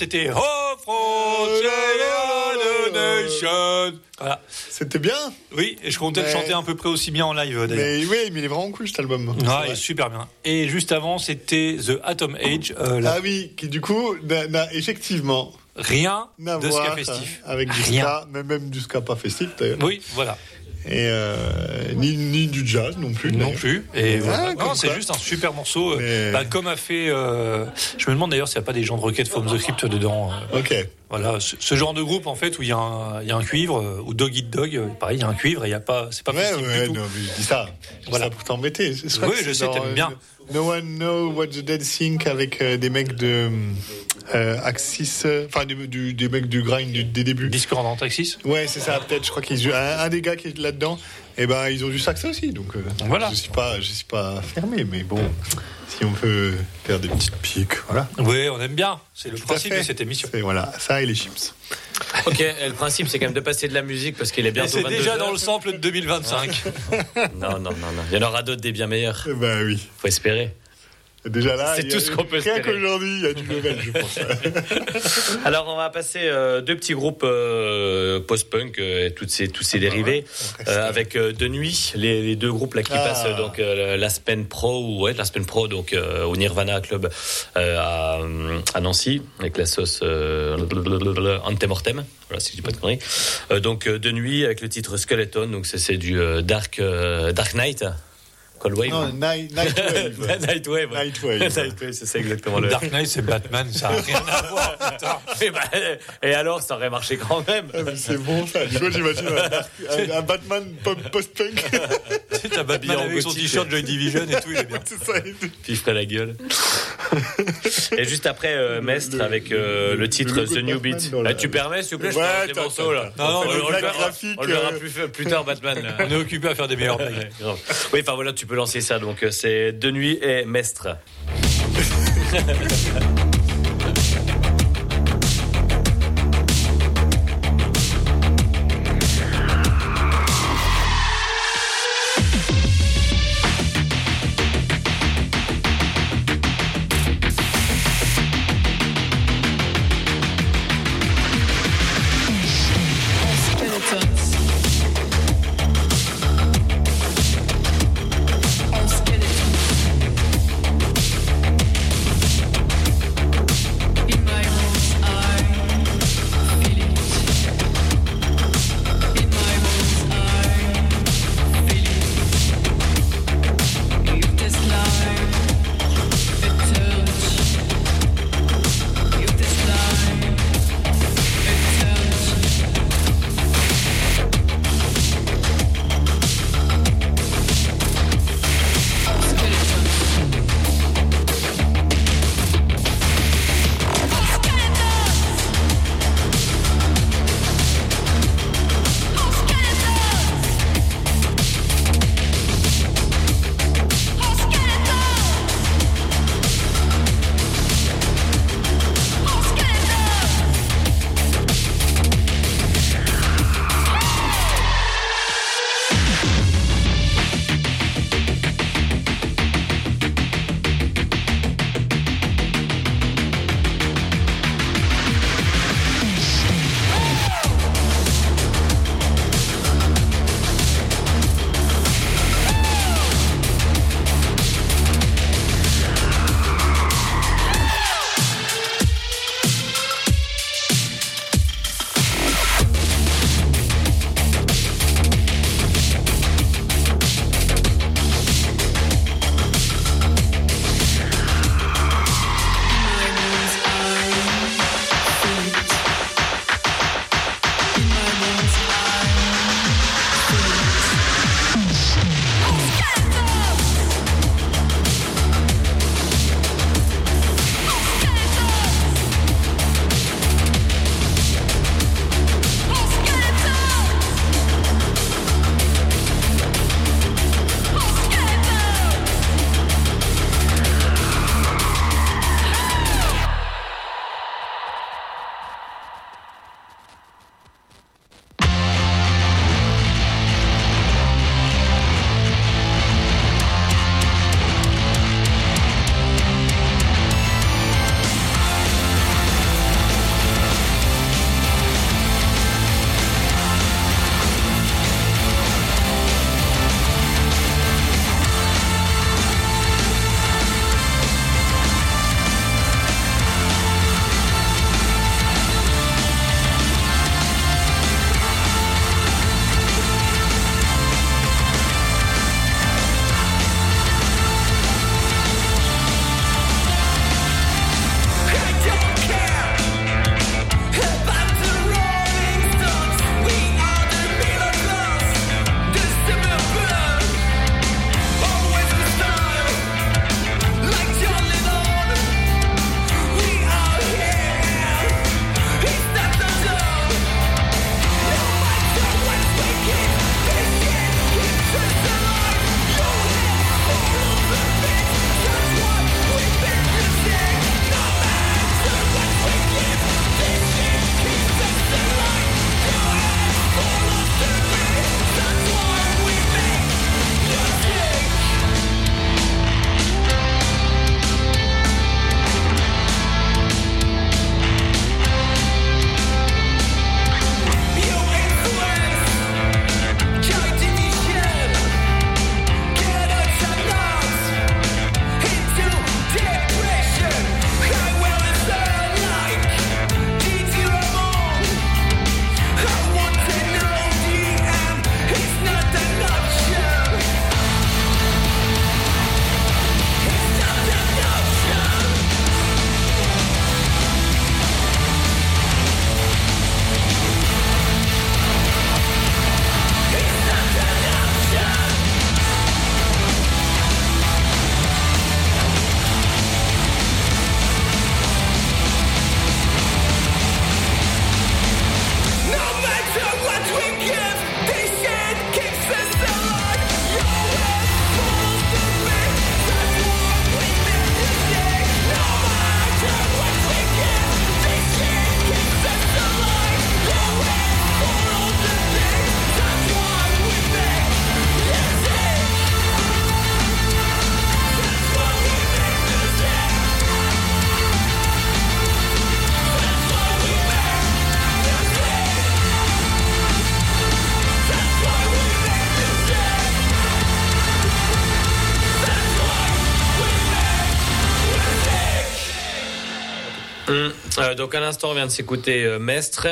C'était 0.01 0.31
Oh, 0.35 0.41
Frontier 0.83 1.69
Nation. 2.93 3.99
Voilà. 4.19 4.41
C'était 4.49 4.99
bien. 4.99 5.15
Oui, 5.57 5.77
et 5.83 5.91
je 5.91 5.99
comptais 5.99 6.23
le 6.23 6.29
chanter 6.31 6.53
à 6.53 6.63
peu 6.63 6.75
près 6.75 6.89
aussi 6.89 7.11
bien 7.11 7.27
en 7.27 7.33
live 7.35 7.67
d'ailleurs. 7.69 7.77
Mais 7.77 8.05
oui, 8.07 8.31
mais 8.33 8.41
il 8.41 8.45
est 8.45 8.49
vraiment 8.49 8.71
cool 8.71 8.89
cet 8.89 8.99
album. 9.01 9.35
Ah, 9.47 9.65
il 9.67 9.73
est 9.73 9.75
super 9.75 10.09
bien. 10.11 10.27
Et 10.45 10.69
juste 10.69 10.93
avant, 10.93 11.19
c'était 11.19 11.77
The 11.87 11.99
Atom 12.03 12.35
Age. 12.37 12.75
euh, 12.79 13.01
la- 13.01 13.13
Ah 13.15 13.19
oui, 13.23 13.53
qui 13.57 13.69
du 13.69 13.81
coup 13.81 14.15
n'a 14.25 14.73
effectivement 14.73 15.53
Rien 15.77 16.27
de 16.39 16.71
ska 16.71 16.93
festif. 16.97 17.41
avec 17.45 17.71
du 17.71 17.83
Rien. 17.83 18.03
ska, 18.03 18.27
mais 18.33 18.43
même 18.43 18.71
du 18.71 18.81
ska 18.81 19.01
pas 19.01 19.17
festif 19.17 19.51
d'ailleurs. 19.59 19.79
Oui, 19.83 20.03
voilà. 20.15 20.37
Et 20.87 21.07
euh, 21.09 21.37
ni, 21.95 22.17
ni 22.17 22.47
du 22.47 22.67
jazz 22.67 22.97
non 22.99 23.13
plus. 23.13 23.33
Non 23.33 23.53
plus. 23.53 23.85
Et 23.95 24.17
Ah, 24.17 24.21
voilà. 24.23 24.55
Non, 24.55 24.75
c'est 24.75 24.93
juste 24.95 25.11
un 25.11 25.19
super 25.19 25.53
morceau. 25.53 25.93
euh, 25.93 25.97
Mais- 26.01 26.33
bah, 26.33 26.45
comme 26.45 26.67
a 26.67 26.77
fait. 26.77 27.09
euh, 27.11 27.67
je 27.99 28.07
me 28.09 28.15
demande 28.15 28.31
d'ailleurs 28.31 28.49
s'il 28.49 28.59
n'y 28.59 28.65
a 28.65 28.67
pas 28.67 28.73
des 28.73 28.83
gens 28.83 28.97
de 28.97 29.03
Rocket 29.03 29.29
from 29.29 29.47
the 29.47 29.59
Crypt 29.59 29.85
dedans. 29.85 30.31
Ok. 30.55 30.75
Voilà, 31.11 31.41
ce, 31.41 31.57
ce 31.59 31.75
genre 31.75 31.93
de 31.93 32.03
groupe 32.03 32.27
en 32.29 32.37
fait 32.37 32.57
où 32.59 32.63
il 32.63 32.69
y, 32.69 32.73
a 32.73 32.77
un- 32.77 33.21
il 33.21 33.29
y 33.29 33.33
a 33.33 33.37
un 33.37 33.43
cuivre, 33.43 34.01
ou 34.07 34.15
Dog 34.15 34.33
Eat 34.37 34.49
Dog, 34.49 34.81
pareil, 35.01 35.19
il 35.19 35.21
y 35.21 35.25
a 35.25 35.29
un 35.29 35.35
cuivre 35.35 35.65
et 35.65 35.69
il 35.69 35.73
y 35.73 35.75
a 35.75 35.81
pas, 35.81 36.09
c'est 36.13 36.23
pas 36.23 36.33
Ouais, 36.33 36.43
festif 36.45 36.67
ouais, 36.67 36.81
du 36.83 36.87
tout. 36.89 36.95
non, 36.95 37.01
mais 37.15 37.21
je 37.29 37.35
dis 37.35 37.43
ça. 37.43 37.67
Voilà. 38.09 38.27
ça 38.27 38.31
pour 38.31 38.45
t'embêter. 38.45 38.95
Oui, 39.23 39.35
je 39.45 39.53
sais, 39.53 39.69
t'aimes 39.71 39.93
bien. 39.95 40.11
No 40.53 40.65
one 40.65 40.99
know 40.99 41.29
what 41.31 41.49
the 41.49 41.63
dead 41.63 41.81
think 41.83 42.27
avec 42.27 42.61
euh, 42.61 42.77
des 42.77 42.91
mecs 42.91 43.15
de 43.15 43.51
euh, 44.35 44.57
Axis, 44.65 45.23
euh, 45.25 45.47
enfin 45.47 45.65
des, 45.65 45.75
du- 45.87 46.13
des 46.13 46.29
mecs 46.29 46.49
du 46.49 46.63
grind 46.63 46.91
du- 46.93 47.05
des 47.05 47.23
débuts. 47.23 47.49
Discord 47.49 47.87
en 47.87 47.95
Taxis. 47.97 48.37
Ouais, 48.45 48.67
c'est 48.67 48.81
ça. 48.81 48.99
Peut-être. 48.99 49.25
Je 49.25 49.31
crois 49.31 49.43
qu'ils 49.43 49.69
un, 49.73 49.99
un 50.01 50.09
des 50.09 50.21
gars 50.21 50.35
qui 50.35 50.49
est 50.49 50.59
là-dedans. 50.59 50.99
Et 51.41 51.47
ben, 51.47 51.69
ils 51.71 51.83
ont 51.87 51.89
du 51.89 51.99
sax 51.99 52.23
aussi. 52.27 52.53
Donc 52.53 52.77
euh, 52.77 52.83
Voilà. 53.07 53.31
Je 53.31 53.35
suis 53.37 53.49
pas, 53.49 53.81
je 53.81 53.87
suis 53.91 54.05
pas 54.05 54.43
fermé, 54.43 54.85
mais 54.85 55.03
bon, 55.05 55.19
si 55.89 56.05
on 56.05 56.13
peut 56.13 56.53
faire 56.85 57.01
des 57.01 57.09
petites 57.09 57.35
piques, 57.37 57.77
voilà. 57.89 58.07
Oui, 58.19 58.49
on 58.51 58.61
aime 58.61 58.75
bien. 58.75 59.01
C'est 59.15 59.31
le 59.31 59.39
Tout 59.39 59.47
principe 59.47 59.75
de 59.75 59.81
cette 59.83 60.03
émission. 60.03 60.29
C'est- 60.31 60.43
Voilà, 60.43 60.71
ça 60.79 61.01
et 61.01 61.07
les 61.07 61.15
chips. 61.15 61.55
Ok, 62.27 62.41
et 62.41 62.69
le 62.69 62.75
principe 62.75 63.09
c'est 63.09 63.19
quand 63.19 63.25
même 63.27 63.35
de 63.35 63.41
passer 63.41 63.69
de 63.69 63.75
la 63.75 63.81
musique 63.83 64.17
parce 64.19 64.31
qu'il 64.33 64.45
est 64.45 64.51
Et 64.51 64.53
bientôt 64.53 64.71
c'est 64.73 64.83
22 64.83 64.97
déjà 64.99 65.13
heures. 65.13 65.19
dans 65.19 65.31
le 65.33 65.39
sample 65.39 65.73
de 65.73 65.79
2025. 65.79 66.63
Non, 67.37 67.53
non, 67.53 67.59
non, 67.59 67.71
non. 67.71 68.03
Il 68.13 68.19
y 68.19 68.23
en 68.23 68.29
aura 68.29 68.43
d'autres 68.43 68.61
des 68.61 68.73
bien 68.73 68.87
meilleurs. 68.87 69.27
Eh 69.27 69.33
Ben 69.35 69.65
oui. 69.65 69.89
Faut 69.99 70.09
espérer. 70.09 70.55
Déjà 71.27 71.55
là, 71.55 71.75
C'est 71.77 71.87
tout 71.87 72.01
ce 72.01 72.11
qu'on 72.11 72.25
peut 72.25 72.39
Rien 72.39 72.57
espérer. 72.57 72.63
qu'aujourd'hui, 72.63 73.17
il 73.17 73.23
y 73.23 73.27
a 73.27 73.35
du 73.35 73.45
level, 73.47 73.77
je 73.79 73.91
pense. 73.91 74.19
Alors 75.45 75.67
on 75.69 75.77
va 75.77 75.91
passer 75.91 76.21
euh, 76.23 76.63
deux 76.63 76.77
petits 76.77 76.95
groupes 76.95 77.25
euh, 77.25 78.21
post-punk 78.21 78.79
euh, 78.79 79.07
et 79.09 79.11
toutes 79.13 79.29
ces, 79.31 79.49
tous 79.49 79.63
ces 79.63 79.79
dérivés 79.79 80.25
reste, 80.59 80.69
euh, 80.71 80.89
avec 80.89 81.19
De 81.19 81.47
Nuit, 81.49 81.93
les, 81.95 82.23
les 82.23 82.37
deux 82.37 82.51
groupes 82.51 82.73
là 82.75 82.83
qui 82.83 82.93
Ah. 82.95 83.05
passent 83.07 83.37
donc 83.37 83.59
euh, 83.59 83.99
l'Aspen 83.99 84.47
Pro 84.47 84.83
ou 84.83 85.03
ouais, 85.03 85.13
l'Aspen 85.13 85.45
Pro 85.45 85.69
donc 85.69 85.95
au 86.27 86.37
Nirvana 86.37 86.81
Club 86.81 87.11
à, 87.55 88.19
à 88.75 88.81
Nancy 88.81 89.21
avec 89.41 89.59
la 89.59 89.67
sauce 89.67 90.03
Antemortem. 91.45 92.05
Voilà 92.29 92.41
si 92.41 92.53
je 92.53 92.57
dis 92.57 92.63
pas 92.63 92.71
de 92.71 92.77
conneries. 92.77 92.99
Donc 93.63 93.87
De 93.89 94.11
Nuit 94.11 94.45
avec 94.47 94.61
le 94.63 94.69
titre 94.71 94.97
Skeleton 94.97 95.49
donc 95.49 95.67
c'est 95.67 95.79
c'est 95.79 95.97
du 95.99 96.19
dark 96.43 96.81
Dark 97.35 97.55
Knight. 97.55 97.85
Cold 98.61 98.79
Wave. 98.79 98.91
non, 98.91 99.09
Night, 99.15 99.53
Nightwave. 99.57 100.19
Nightwave. 100.47 100.91
Nightwave. 100.93 101.41
Nightwave, 101.41 101.93
c'est 101.93 102.07
ça 102.07 102.19
exactement 102.19 102.61
le. 102.61 102.69
Dark 102.69 102.91
Knight, 102.93 103.07
c'est 103.09 103.23
Batman, 103.25 103.67
ça 103.73 103.91
n'a 103.91 104.01
rien 104.03 104.23
à 104.29 104.43
voir. 104.43 104.77
Et, 105.43 105.51
bah, 105.51 105.61
et 106.23 106.35
alors, 106.35 106.61
ça 106.61 106.75
aurait 106.77 106.91
marché 106.91 107.17
quand 107.17 107.47
même. 107.49 107.67
Ah, 107.73 107.79
C'est 107.97 108.19
bon 108.19 108.47
ça. 108.47 108.61
J'imagine 108.69 109.29
un, 109.29 110.19
un 110.19 110.23
Batman 110.23 110.65
post-punk. 111.11 111.65
Tu 112.31 112.49
sais, 112.49 112.55
t'as 112.55 112.63
Batman 112.63 112.99
avec 113.01 113.21
son 113.23 113.29
gothique. 113.31 113.43
t-shirt 113.45 113.69
Joy 113.71 113.83
Division 113.83 114.23
et 114.23 114.41
tout, 114.41 114.51
il 114.51 114.57
est 114.59 114.65
bien. 114.65 114.79
C'est 114.85 115.03
ça. 115.05 115.21
Puis 115.21 115.51
il 115.69 115.77
ferait 115.77 115.93
la 115.95 116.05
gueule. 116.07 116.37
Et 117.97 118.05
juste 118.05 118.27
après, 118.27 118.55
euh, 118.55 118.81
Mestre 118.81 119.17
le- 119.17 119.23
avec 119.25 119.53
euh, 119.53 119.93
le, 119.93 120.01
le- 120.01 120.09
titre 120.09 120.35
le 120.35 120.47
The 120.47 120.59
New 120.63 120.79
Batman 120.81 120.81
Beat. 120.81 121.11
dans 121.11 121.23
la- 121.23 121.31
Ah, 121.31 121.35
tu 121.35 121.49
permets, 121.49 121.83
s'il 121.83 121.97
vous 121.97 122.03
plaît, 122.03 122.13
je 122.13 122.19
Ouais, 122.19 122.25
des 122.47 122.53
attends, 122.53 122.63
morceaux 122.63 122.93
là. 122.93 123.13
Non, 123.19 123.29
non, 123.29 123.41
on, 123.47 123.71
le 123.71 123.77
verra, 123.81 123.93
graphique, 123.93 124.39
on 124.39 124.45
le 124.45 124.53
verra 124.55 124.69
euh, 124.73 124.79
plus, 124.79 124.91
plus 125.13 125.27
tard, 125.27 125.45
Batman. 125.45 125.83
là. 125.83 125.97
On 126.07 126.11
est 126.11 126.17
occupé 126.17 126.49
à 126.49 126.55
faire 126.55 126.69
des 126.69 126.77
blagues. 126.77 126.89
Grave. 127.41 127.59
Oui, 127.93 128.01
enfin 128.03 128.15
voilà, 128.15 128.33
tu 128.33 128.47
peux 128.51 128.57
lancer 128.57 128.81
ça. 128.81 128.99
Donc 128.99 129.23
euh, 129.23 129.31
c'est 129.31 129.73
De 129.73 129.91
Nuit 129.91 130.19
et 130.21 130.45
Mestre. 130.45 130.97
euh, 464.31 464.35
donc 464.35 464.55
à 464.55 464.61
l'instant, 464.61 464.91
on 464.91 464.95
vient 464.95 465.07
de 465.07 465.11
s'écouter 465.11 465.65
euh, 465.65 465.79
Mestre. 465.79 466.27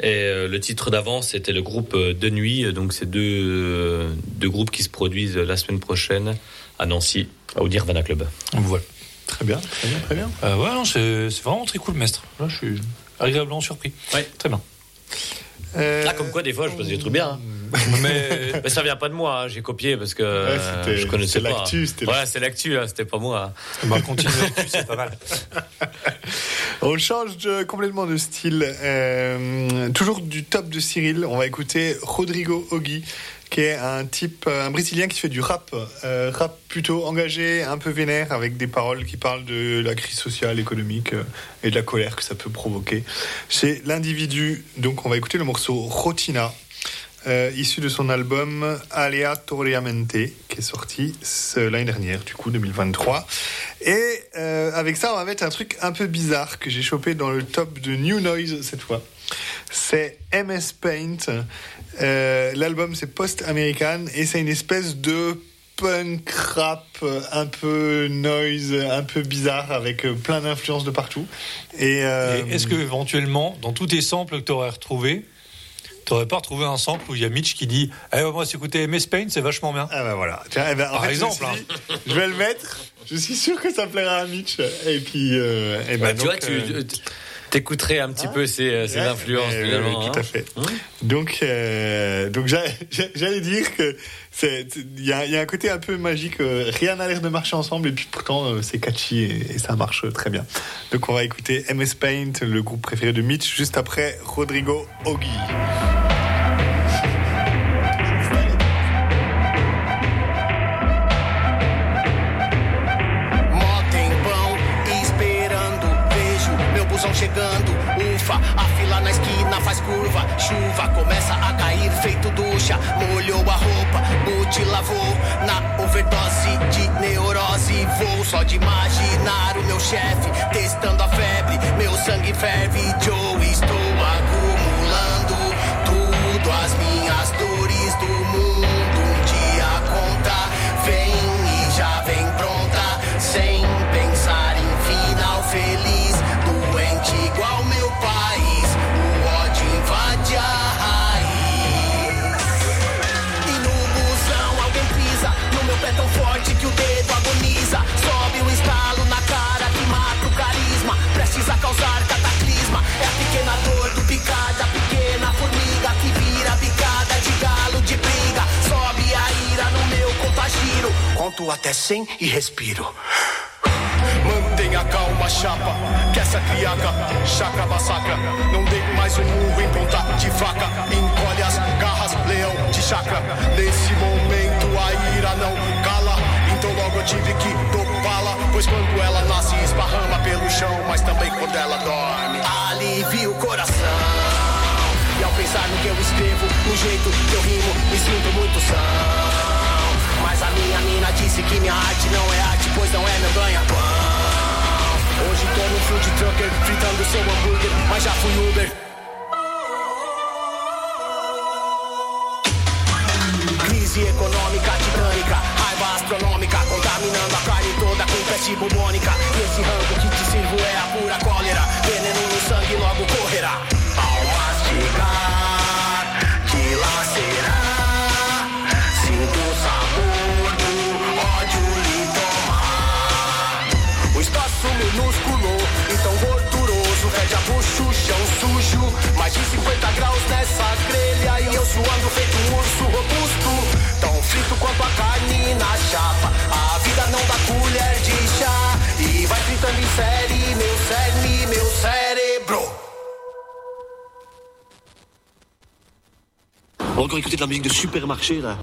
Et 0.00 0.14
euh, 0.14 0.48
le 0.48 0.58
titre 0.58 0.90
d'avant, 0.90 1.22
c'était 1.22 1.52
le 1.52 1.62
groupe 1.62 1.94
euh, 1.94 2.14
De 2.14 2.30
Nuit. 2.30 2.72
Donc 2.72 2.92
c'est 2.92 3.08
deux, 3.08 3.20
euh, 3.20 4.12
deux 4.26 4.48
groupes 4.48 4.70
qui 4.70 4.82
se 4.82 4.88
produisent 4.88 5.36
la 5.36 5.56
semaine 5.56 5.80
prochaine 5.80 6.36
à 6.78 6.86
Nancy, 6.86 7.28
au 7.56 7.68
Nirvana 7.68 8.02
Club. 8.02 8.26
Voilà. 8.52 8.82
Très 9.26 9.44
bien, 9.44 9.58
très 9.58 9.88
bien, 9.88 9.98
très 10.00 10.14
bien. 10.14 10.30
Euh, 10.44 10.56
ouais, 10.56 10.74
non, 10.74 10.84
c'est 10.84 11.30
c'est 11.30 11.42
vraiment 11.42 11.64
très 11.64 11.78
cool, 11.78 11.94
Mestre. 11.94 12.22
Là, 12.40 12.48
je 12.48 12.56
suis 12.56 12.80
agréablement 13.20 13.60
surpris. 13.60 13.92
Ouais. 14.12 14.28
Très 14.38 14.48
bien. 14.48 14.60
Euh, 15.76 16.04
Ah, 16.08 16.12
comme 16.14 16.30
quoi, 16.30 16.42
des 16.42 16.52
fois, 16.52 16.68
je 16.68 16.74
pose 16.74 16.88
des 16.88 16.98
trucs 16.98 17.12
bien. 17.12 17.28
hein. 17.30 17.40
Mais 18.02 18.52
Mais 18.62 18.68
ça 18.68 18.82
vient 18.82 18.96
pas 18.96 19.08
de 19.08 19.14
moi, 19.14 19.40
hein, 19.44 19.48
j'ai 19.48 19.62
copié 19.62 19.96
parce 19.96 20.12
que 20.12 20.22
Ouais, 20.22 20.94
je 20.96 21.06
connaissais 21.06 21.40
pas. 21.40 21.48
l'actu, 21.50 21.86
c'était 21.86 22.06
Ouais, 22.06 22.26
c'est 22.26 22.38
l'actu, 22.38 22.74
là, 22.74 22.86
c'était 22.86 23.06
pas 23.06 23.16
moi. 23.18 23.54
on 23.82 23.86
va 23.86 24.00
continuer 24.02 24.30
c'est 24.68 24.86
pas 24.86 24.96
mal. 24.96 25.10
On 26.82 26.98
change 26.98 27.36
de- 27.38 27.62
complètement 27.62 28.06
de 28.06 28.16
style. 28.16 28.66
Euh, 28.82 29.88
toujours 29.90 30.20
du 30.20 30.44
top 30.44 30.68
de 30.68 30.80
Cyril, 30.80 31.24
on 31.24 31.36
va 31.38 31.46
écouter 31.46 31.96
Rodrigo 32.02 32.66
Ogui, 32.72 33.04
qui 33.52 33.60
est 33.60 33.74
un 33.74 34.06
type, 34.06 34.46
euh, 34.48 34.66
un 34.66 34.70
Brésilien 34.70 35.08
qui 35.08 35.20
fait 35.20 35.28
du 35.28 35.42
rap, 35.42 35.74
euh, 36.04 36.32
rap 36.34 36.58
plutôt 36.68 37.04
engagé, 37.04 37.62
un 37.62 37.76
peu 37.76 37.90
vénère, 37.90 38.32
avec 38.32 38.56
des 38.56 38.66
paroles 38.66 39.04
qui 39.04 39.18
parlent 39.18 39.44
de 39.44 39.82
la 39.84 39.94
crise 39.94 40.16
sociale, 40.16 40.58
économique 40.58 41.12
euh, 41.12 41.22
et 41.62 41.68
de 41.68 41.74
la 41.74 41.82
colère 41.82 42.16
que 42.16 42.22
ça 42.22 42.34
peut 42.34 42.48
provoquer 42.48 43.04
chez 43.50 43.82
l'individu. 43.84 44.64
Donc 44.78 45.04
on 45.04 45.10
va 45.10 45.18
écouter 45.18 45.36
le 45.36 45.44
morceau 45.44 45.74
Rotina. 45.74 46.50
issu 47.54 47.80
de 47.82 47.90
son 47.90 48.08
album 48.08 48.80
Aleatoriamente, 48.90 50.32
qui 50.48 50.58
est 50.58 50.62
sorti 50.62 51.14
l'année 51.54 51.84
dernière, 51.84 52.20
du 52.24 52.34
coup 52.34 52.50
2023. 52.50 53.26
Et 53.82 54.22
avec 54.74 54.96
ça, 54.96 55.12
on 55.12 55.16
va 55.16 55.24
mettre 55.24 55.44
un 55.44 55.50
truc 55.50 55.76
un 55.82 55.92
peu 55.92 56.06
bizarre 56.06 56.58
que 56.58 56.68
j'ai 56.68 56.82
chopé 56.82 57.14
dans 57.14 57.30
le 57.30 57.44
top 57.44 57.78
de 57.78 57.94
New 57.94 58.18
Noise 58.18 58.62
cette 58.62 58.80
fois. 58.80 59.02
C'est 59.70 60.18
MS 60.32 60.72
Paint. 60.80 61.44
Euh, 62.00 62.52
L'album 62.54 62.94
c'est 62.94 63.14
Post 63.14 63.42
American 63.46 64.06
et 64.14 64.24
c'est 64.26 64.40
une 64.40 64.48
espèce 64.48 64.96
de 64.96 65.38
punk 65.76 66.28
rap 66.30 66.86
euh, 67.02 67.20
un 67.32 67.46
peu 67.46 68.06
noise, 68.08 68.72
un 68.74 69.02
peu 69.02 69.22
bizarre 69.22 69.72
avec 69.72 70.04
euh, 70.06 70.14
plein 70.14 70.40
d'influences 70.40 70.84
de 70.84 70.90
partout. 70.90 71.26
Et, 71.78 72.04
euh, 72.04 72.42
Et 72.46 72.54
est-ce 72.54 72.66
que 72.66 72.74
éventuellement, 72.74 73.56
dans 73.62 73.72
tous 73.72 73.86
tes 73.88 74.00
samples 74.00 74.40
que 74.40 74.44
tu 74.46 74.52
aurais 74.52 74.70
retrouvés, 74.70 75.24
tu 76.06 76.12
n'aurais 76.12 76.26
pas 76.26 76.36
retrouvé 76.36 76.64
un 76.66 76.76
sample 76.76 77.10
où 77.10 77.14
il 77.14 77.22
y 77.22 77.24
a 77.24 77.28
Mitch 77.28 77.54
qui 77.54 77.66
dit 77.66 77.90
Eh, 78.12 78.22
moi, 78.22 78.44
c'est 78.44 78.56
écouter 78.56 78.86
MS 78.86 79.06
Paint, 79.10 79.26
c'est 79.28 79.40
vachement 79.40 79.72
bien 79.72 79.88
Ah 79.92 80.02
bah 80.02 80.14
voilà. 80.14 80.42
Tiens, 80.50 80.66
eh 80.70 80.74
ben, 80.74 80.88
en 80.88 80.92
Par 80.94 81.04
fait, 81.06 81.12
exemple, 81.12 81.44
dit, 81.54 81.94
je 82.06 82.14
vais 82.14 82.26
le 82.26 82.34
mettre. 82.36 82.80
Je 83.10 83.16
suis 83.16 83.34
sûr 83.36 83.60
que 83.60 83.72
ça 83.72 83.86
plaira 83.86 84.16
à 84.16 84.26
Mitch. 84.26 84.58
Et 84.86 84.98
puis, 85.00 85.30
euh, 85.38 85.80
eh 85.90 85.96
ben, 85.96 86.06
Ouais, 86.08 86.14
tu 86.14 86.24
vois, 86.24 86.36
tu 86.36 86.50
euh, 86.52 86.82
tu- 86.82 86.96
t'écouterais 87.52 88.00
un 88.00 88.10
petit 88.12 88.26
Ah, 88.28 88.32
peu 88.34 88.46
ces, 88.46 88.68
euh, 88.70 88.86
ces 88.88 88.96
ouais, 88.98 89.06
influences, 89.06 89.52
mais, 89.52 89.64
finalement. 89.64 89.98
oui, 90.00 90.06
hein. 90.06 90.10
tout 90.12 90.18
à 90.18 90.22
fait. 90.24 90.44
Hein 90.56 90.62
Donc, 91.02 91.38
euh, 91.42 92.30
donc 92.30 92.46
j'a- 92.48 92.64
j'a- 92.90 93.04
j'allais 93.14 93.40
dire 93.40 93.76
que 93.76 93.96
il 94.98 95.04
y 95.04 95.12
a, 95.12 95.24
il 95.26 95.30
y 95.30 95.36
a 95.36 95.40
un 95.40 95.46
côté 95.46 95.68
un 95.70 95.78
peu 95.78 95.96
magique. 95.96 96.40
euh, 96.40 96.70
rien 96.80 96.96
n'a 96.96 97.06
l'air 97.06 97.20
de 97.20 97.28
marcher 97.28 97.54
ensemble 97.54 97.88
et 97.88 97.92
puis 97.92 98.08
pourtant 98.10 98.46
euh, 98.46 98.62
c'est 98.62 98.78
catchy 98.78 99.22
et, 99.22 99.52
et 99.54 99.58
ça 99.58 99.76
marche 99.76 100.04
très 100.12 100.30
bien. 100.30 100.44
Donc 100.90 101.08
on 101.08 101.12
va 101.12 101.22
écouter 101.24 101.64
MS 101.72 101.94
Paint, 102.00 102.32
le 102.42 102.62
groupe 102.62 102.80
préféré 102.82 103.12
de 103.12 103.20
Mitch, 103.22 103.54
juste 103.54 103.76
après 103.76 104.18
Rodrigo 104.24 104.86
Ogui. 105.04 105.28
Feito 122.02 122.28
ducha. 122.30 122.78
Molhou 123.08 123.48
a 123.48 123.54
roupa, 123.54 124.02
boot 124.24 124.64
lavou. 124.64 125.16
Na 125.46 125.82
overdose 125.82 126.58
de 126.72 126.88
neurose, 127.00 127.86
vou 127.98 128.24
só 128.24 128.42
de 128.42 128.56
imaginar 128.56 129.56
o 129.56 129.62
meu 129.64 129.78
chefe 129.78 130.30
testando 130.52 131.02
a 131.02 131.08
febre. 131.08 131.58
Meu 131.78 131.92
sangue 131.98 132.34
ferve, 132.34 132.80
Joe, 133.00 133.31
cataclisma. 163.32 163.52
É 163.52 163.52
a 163.52 163.52
pequena 163.52 163.56
dor 163.64 163.90
do 163.90 164.00
picada, 164.02 164.64
pequena 164.66 165.32
formiga 165.32 165.90
que 166.00 166.08
vira 166.20 166.50
bicada 166.56 167.20
de 167.20 167.30
galo 167.40 167.82
de 167.82 167.96
briga. 167.96 168.42
Sobe 168.68 169.14
a 169.14 169.52
ira 169.52 169.64
no 169.70 169.86
meu 169.86 170.14
contagiro. 170.14 170.92
Conto 171.16 171.50
até 171.50 171.72
100 171.72 172.08
e 172.20 172.26
respiro. 172.26 172.94
Mantenha 174.24 174.84
calma, 174.84 175.28
chapa, 175.28 175.74
que 176.12 176.20
essa 176.20 176.40
criaca, 176.40 176.92
chaca 177.26 177.66
massacra. 177.66 178.16
Não 178.52 178.64
dê 178.64 178.80
mais 178.96 179.16
um 179.18 179.24
murro 179.24 179.60
em 179.60 179.68
ponta 179.70 179.98
de 180.18 180.30
faca. 180.30 180.66
Encolhe 180.92 181.42
as 181.42 181.58
garras, 181.80 182.12
leão 182.26 182.70
de 182.70 182.82
chacra. 182.82 183.20
Nesse 183.56 183.92
momento 183.94 184.66
a 184.78 185.16
ira 185.16 185.34
não 185.36 185.81
logo 186.92 186.98
eu 186.98 187.04
tive 187.04 187.34
que 187.34 187.48
dopá-la. 187.72 188.36
Pois 188.52 188.66
quando 188.66 189.00
ela 189.00 189.22
nasce, 189.22 189.56
esparrama 189.64 190.18
pelo 190.20 190.48
chão. 190.50 190.70
Mas 190.86 191.00
também 191.00 191.30
quando 191.30 191.54
ela 191.56 191.76
dorme, 191.78 192.40
alivia 192.70 193.30
o 193.30 193.34
coração. 193.34 193.74
E 195.18 195.24
ao 195.24 195.32
pensar 195.32 195.66
no 195.68 195.76
que 195.78 195.88
eu 195.88 195.94
escrevo, 196.00 196.46
no 196.66 196.76
jeito 196.76 197.10
que 197.28 197.34
eu 197.34 197.42
rimo, 197.42 197.74
me 197.90 197.98
sinto 197.98 198.32
muito 198.34 198.60
são. 198.60 200.22
Mas 200.22 200.42
a 200.42 200.50
minha 200.50 200.80
mina 200.80 201.12
disse 201.12 201.42
que 201.42 201.60
minha 201.60 201.74
arte 201.74 202.08
não 202.08 202.34
é 202.34 202.40
arte, 202.52 202.70
pois 202.74 202.92
não 202.92 203.02
é 203.02 203.18
meu 203.18 203.32
ganha-pão. 203.32 203.78
Hoje 205.30 205.46
tô 205.54 205.62
no 205.62 205.80
food 205.80 206.10
trucker, 206.18 206.50
fritando 206.64 207.04
seu 207.04 207.20
hambúrguer, 207.20 207.70
mas 207.88 208.02
já 208.02 208.10
fui 208.10 208.50
Uber. 208.50 208.91
Crise 213.92 214.08
econômica 214.08 214.72
titânica, 214.78 215.34
raiva 215.34 215.96
astronômica, 215.96 216.56
contaminando 216.64 217.36
a 217.36 217.40
carne 217.44 217.74
toda 217.78 218.06
com 218.06 218.24
peste 218.24 218.56
bubônica. 218.56 219.10
E 219.10 219.42
esse 219.42 219.60
rango 219.60 219.94
que 220.00 220.08
te 220.08 220.24
sirvo 220.30 220.56
é 220.58 220.76
a 220.78 220.86
pura 220.96 221.18
cólera, 221.18 221.60
veneno 221.84 222.22
no 222.22 222.40
sangue 222.40 222.76
logo 222.76 223.04
correrá. 223.04 223.60
Ao 223.98 224.24
mastigar, 224.32 226.06
dilacerar, 226.46 227.68
sinto 229.04 229.40
o 229.44 229.54
sabor 229.60 230.56
do 230.56 230.72
ódio 231.36 231.60
lhe 231.84 232.00
tomar. 232.16 233.60
O 234.16 234.18
espaço 234.22 234.68
minúsculo 234.72 235.52
e 235.92 235.96
tão 235.98 236.16
gorduroso 236.16 237.10
Fede 237.10 237.34
a 237.34 237.40
bucho, 237.40 237.92
chão 237.92 238.22
sujo 238.40 238.82
Mais 239.18 239.34
de 239.34 239.44
50 239.44 239.92
graus 239.92 240.22
nessa 240.30 240.76
grelha 240.88 241.40
E 241.40 241.54
eu 241.54 241.66
suando 241.66 242.08
feito 242.08 242.36
um 242.38 242.56
urso 242.56 242.84
robusto 242.84 243.21
frito 244.32 244.56
quanto 244.56 244.82
a 244.82 244.90
carne 245.00 245.54
na 245.54 245.76
chapa. 245.90 246.28
A 246.50 246.78
vida 246.78 247.06
não 247.08 247.22
dá 247.30 247.36
colher 247.50 247.94
de 248.06 248.16
chá. 248.38 248.58
E 248.98 249.26
vai 249.26 249.40
fritando 249.42 249.78
em 249.78 249.88
série 249.98 250.54
Meu 250.54 250.76
cerne, 250.88 251.46
meu 251.46 251.66
cérebro. 251.82 252.62
Encore 256.96 257.18
écouter 257.18 257.36
de 257.36 257.42
la 257.42 257.46
musique 257.46 257.64
de 257.64 257.74
supermarché 257.74 258.40
là. 258.40 258.56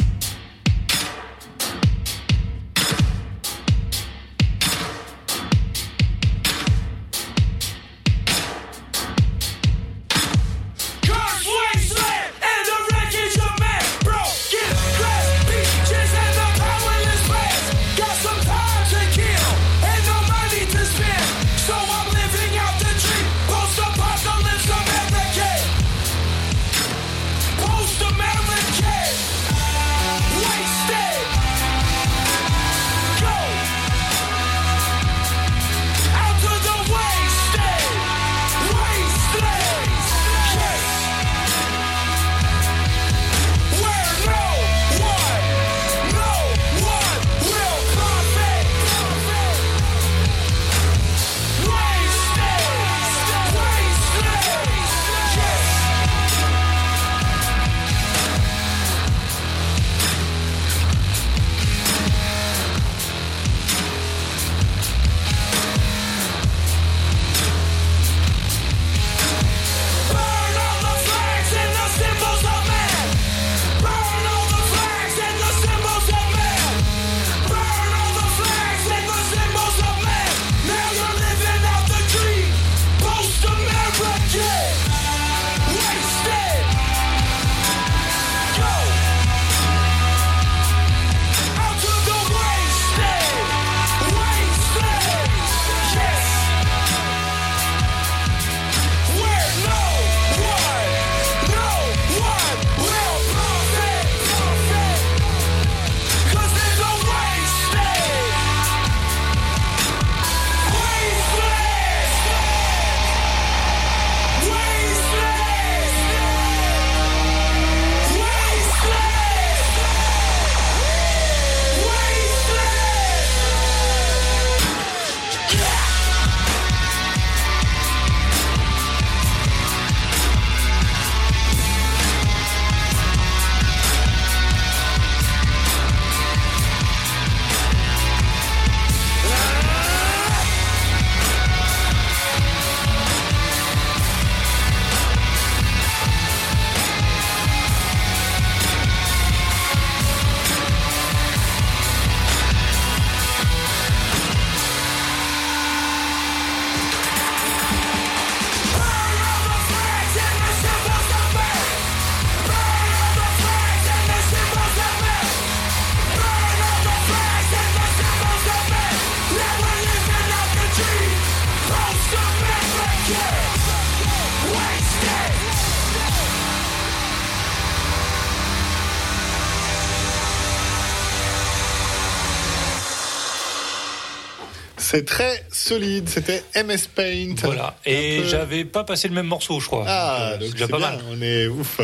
C'est 184.92 185.06
très 185.06 185.46
solide. 185.52 186.10
C'était 186.10 186.44
MS 186.56 186.88
Paint. 186.96 187.36
Voilà. 187.44 187.78
Et 187.86 188.22
peu- 188.22 188.28
j'avais 188.28 188.66
pas 188.66 188.84
passé 188.84 189.08
le 189.08 189.14
même 189.14 189.28
morceau, 189.28 189.60
je 189.60 189.68
crois. 189.68 189.86
Ah, 189.88 190.32
Donc, 190.40 190.50
donc 190.50 190.58
c'est 190.58 190.68
pas 190.68 190.78
bien, 190.78 190.90
mal. 190.92 191.00
on 191.12 191.22
est 191.22 191.46
ouf. 191.48 191.80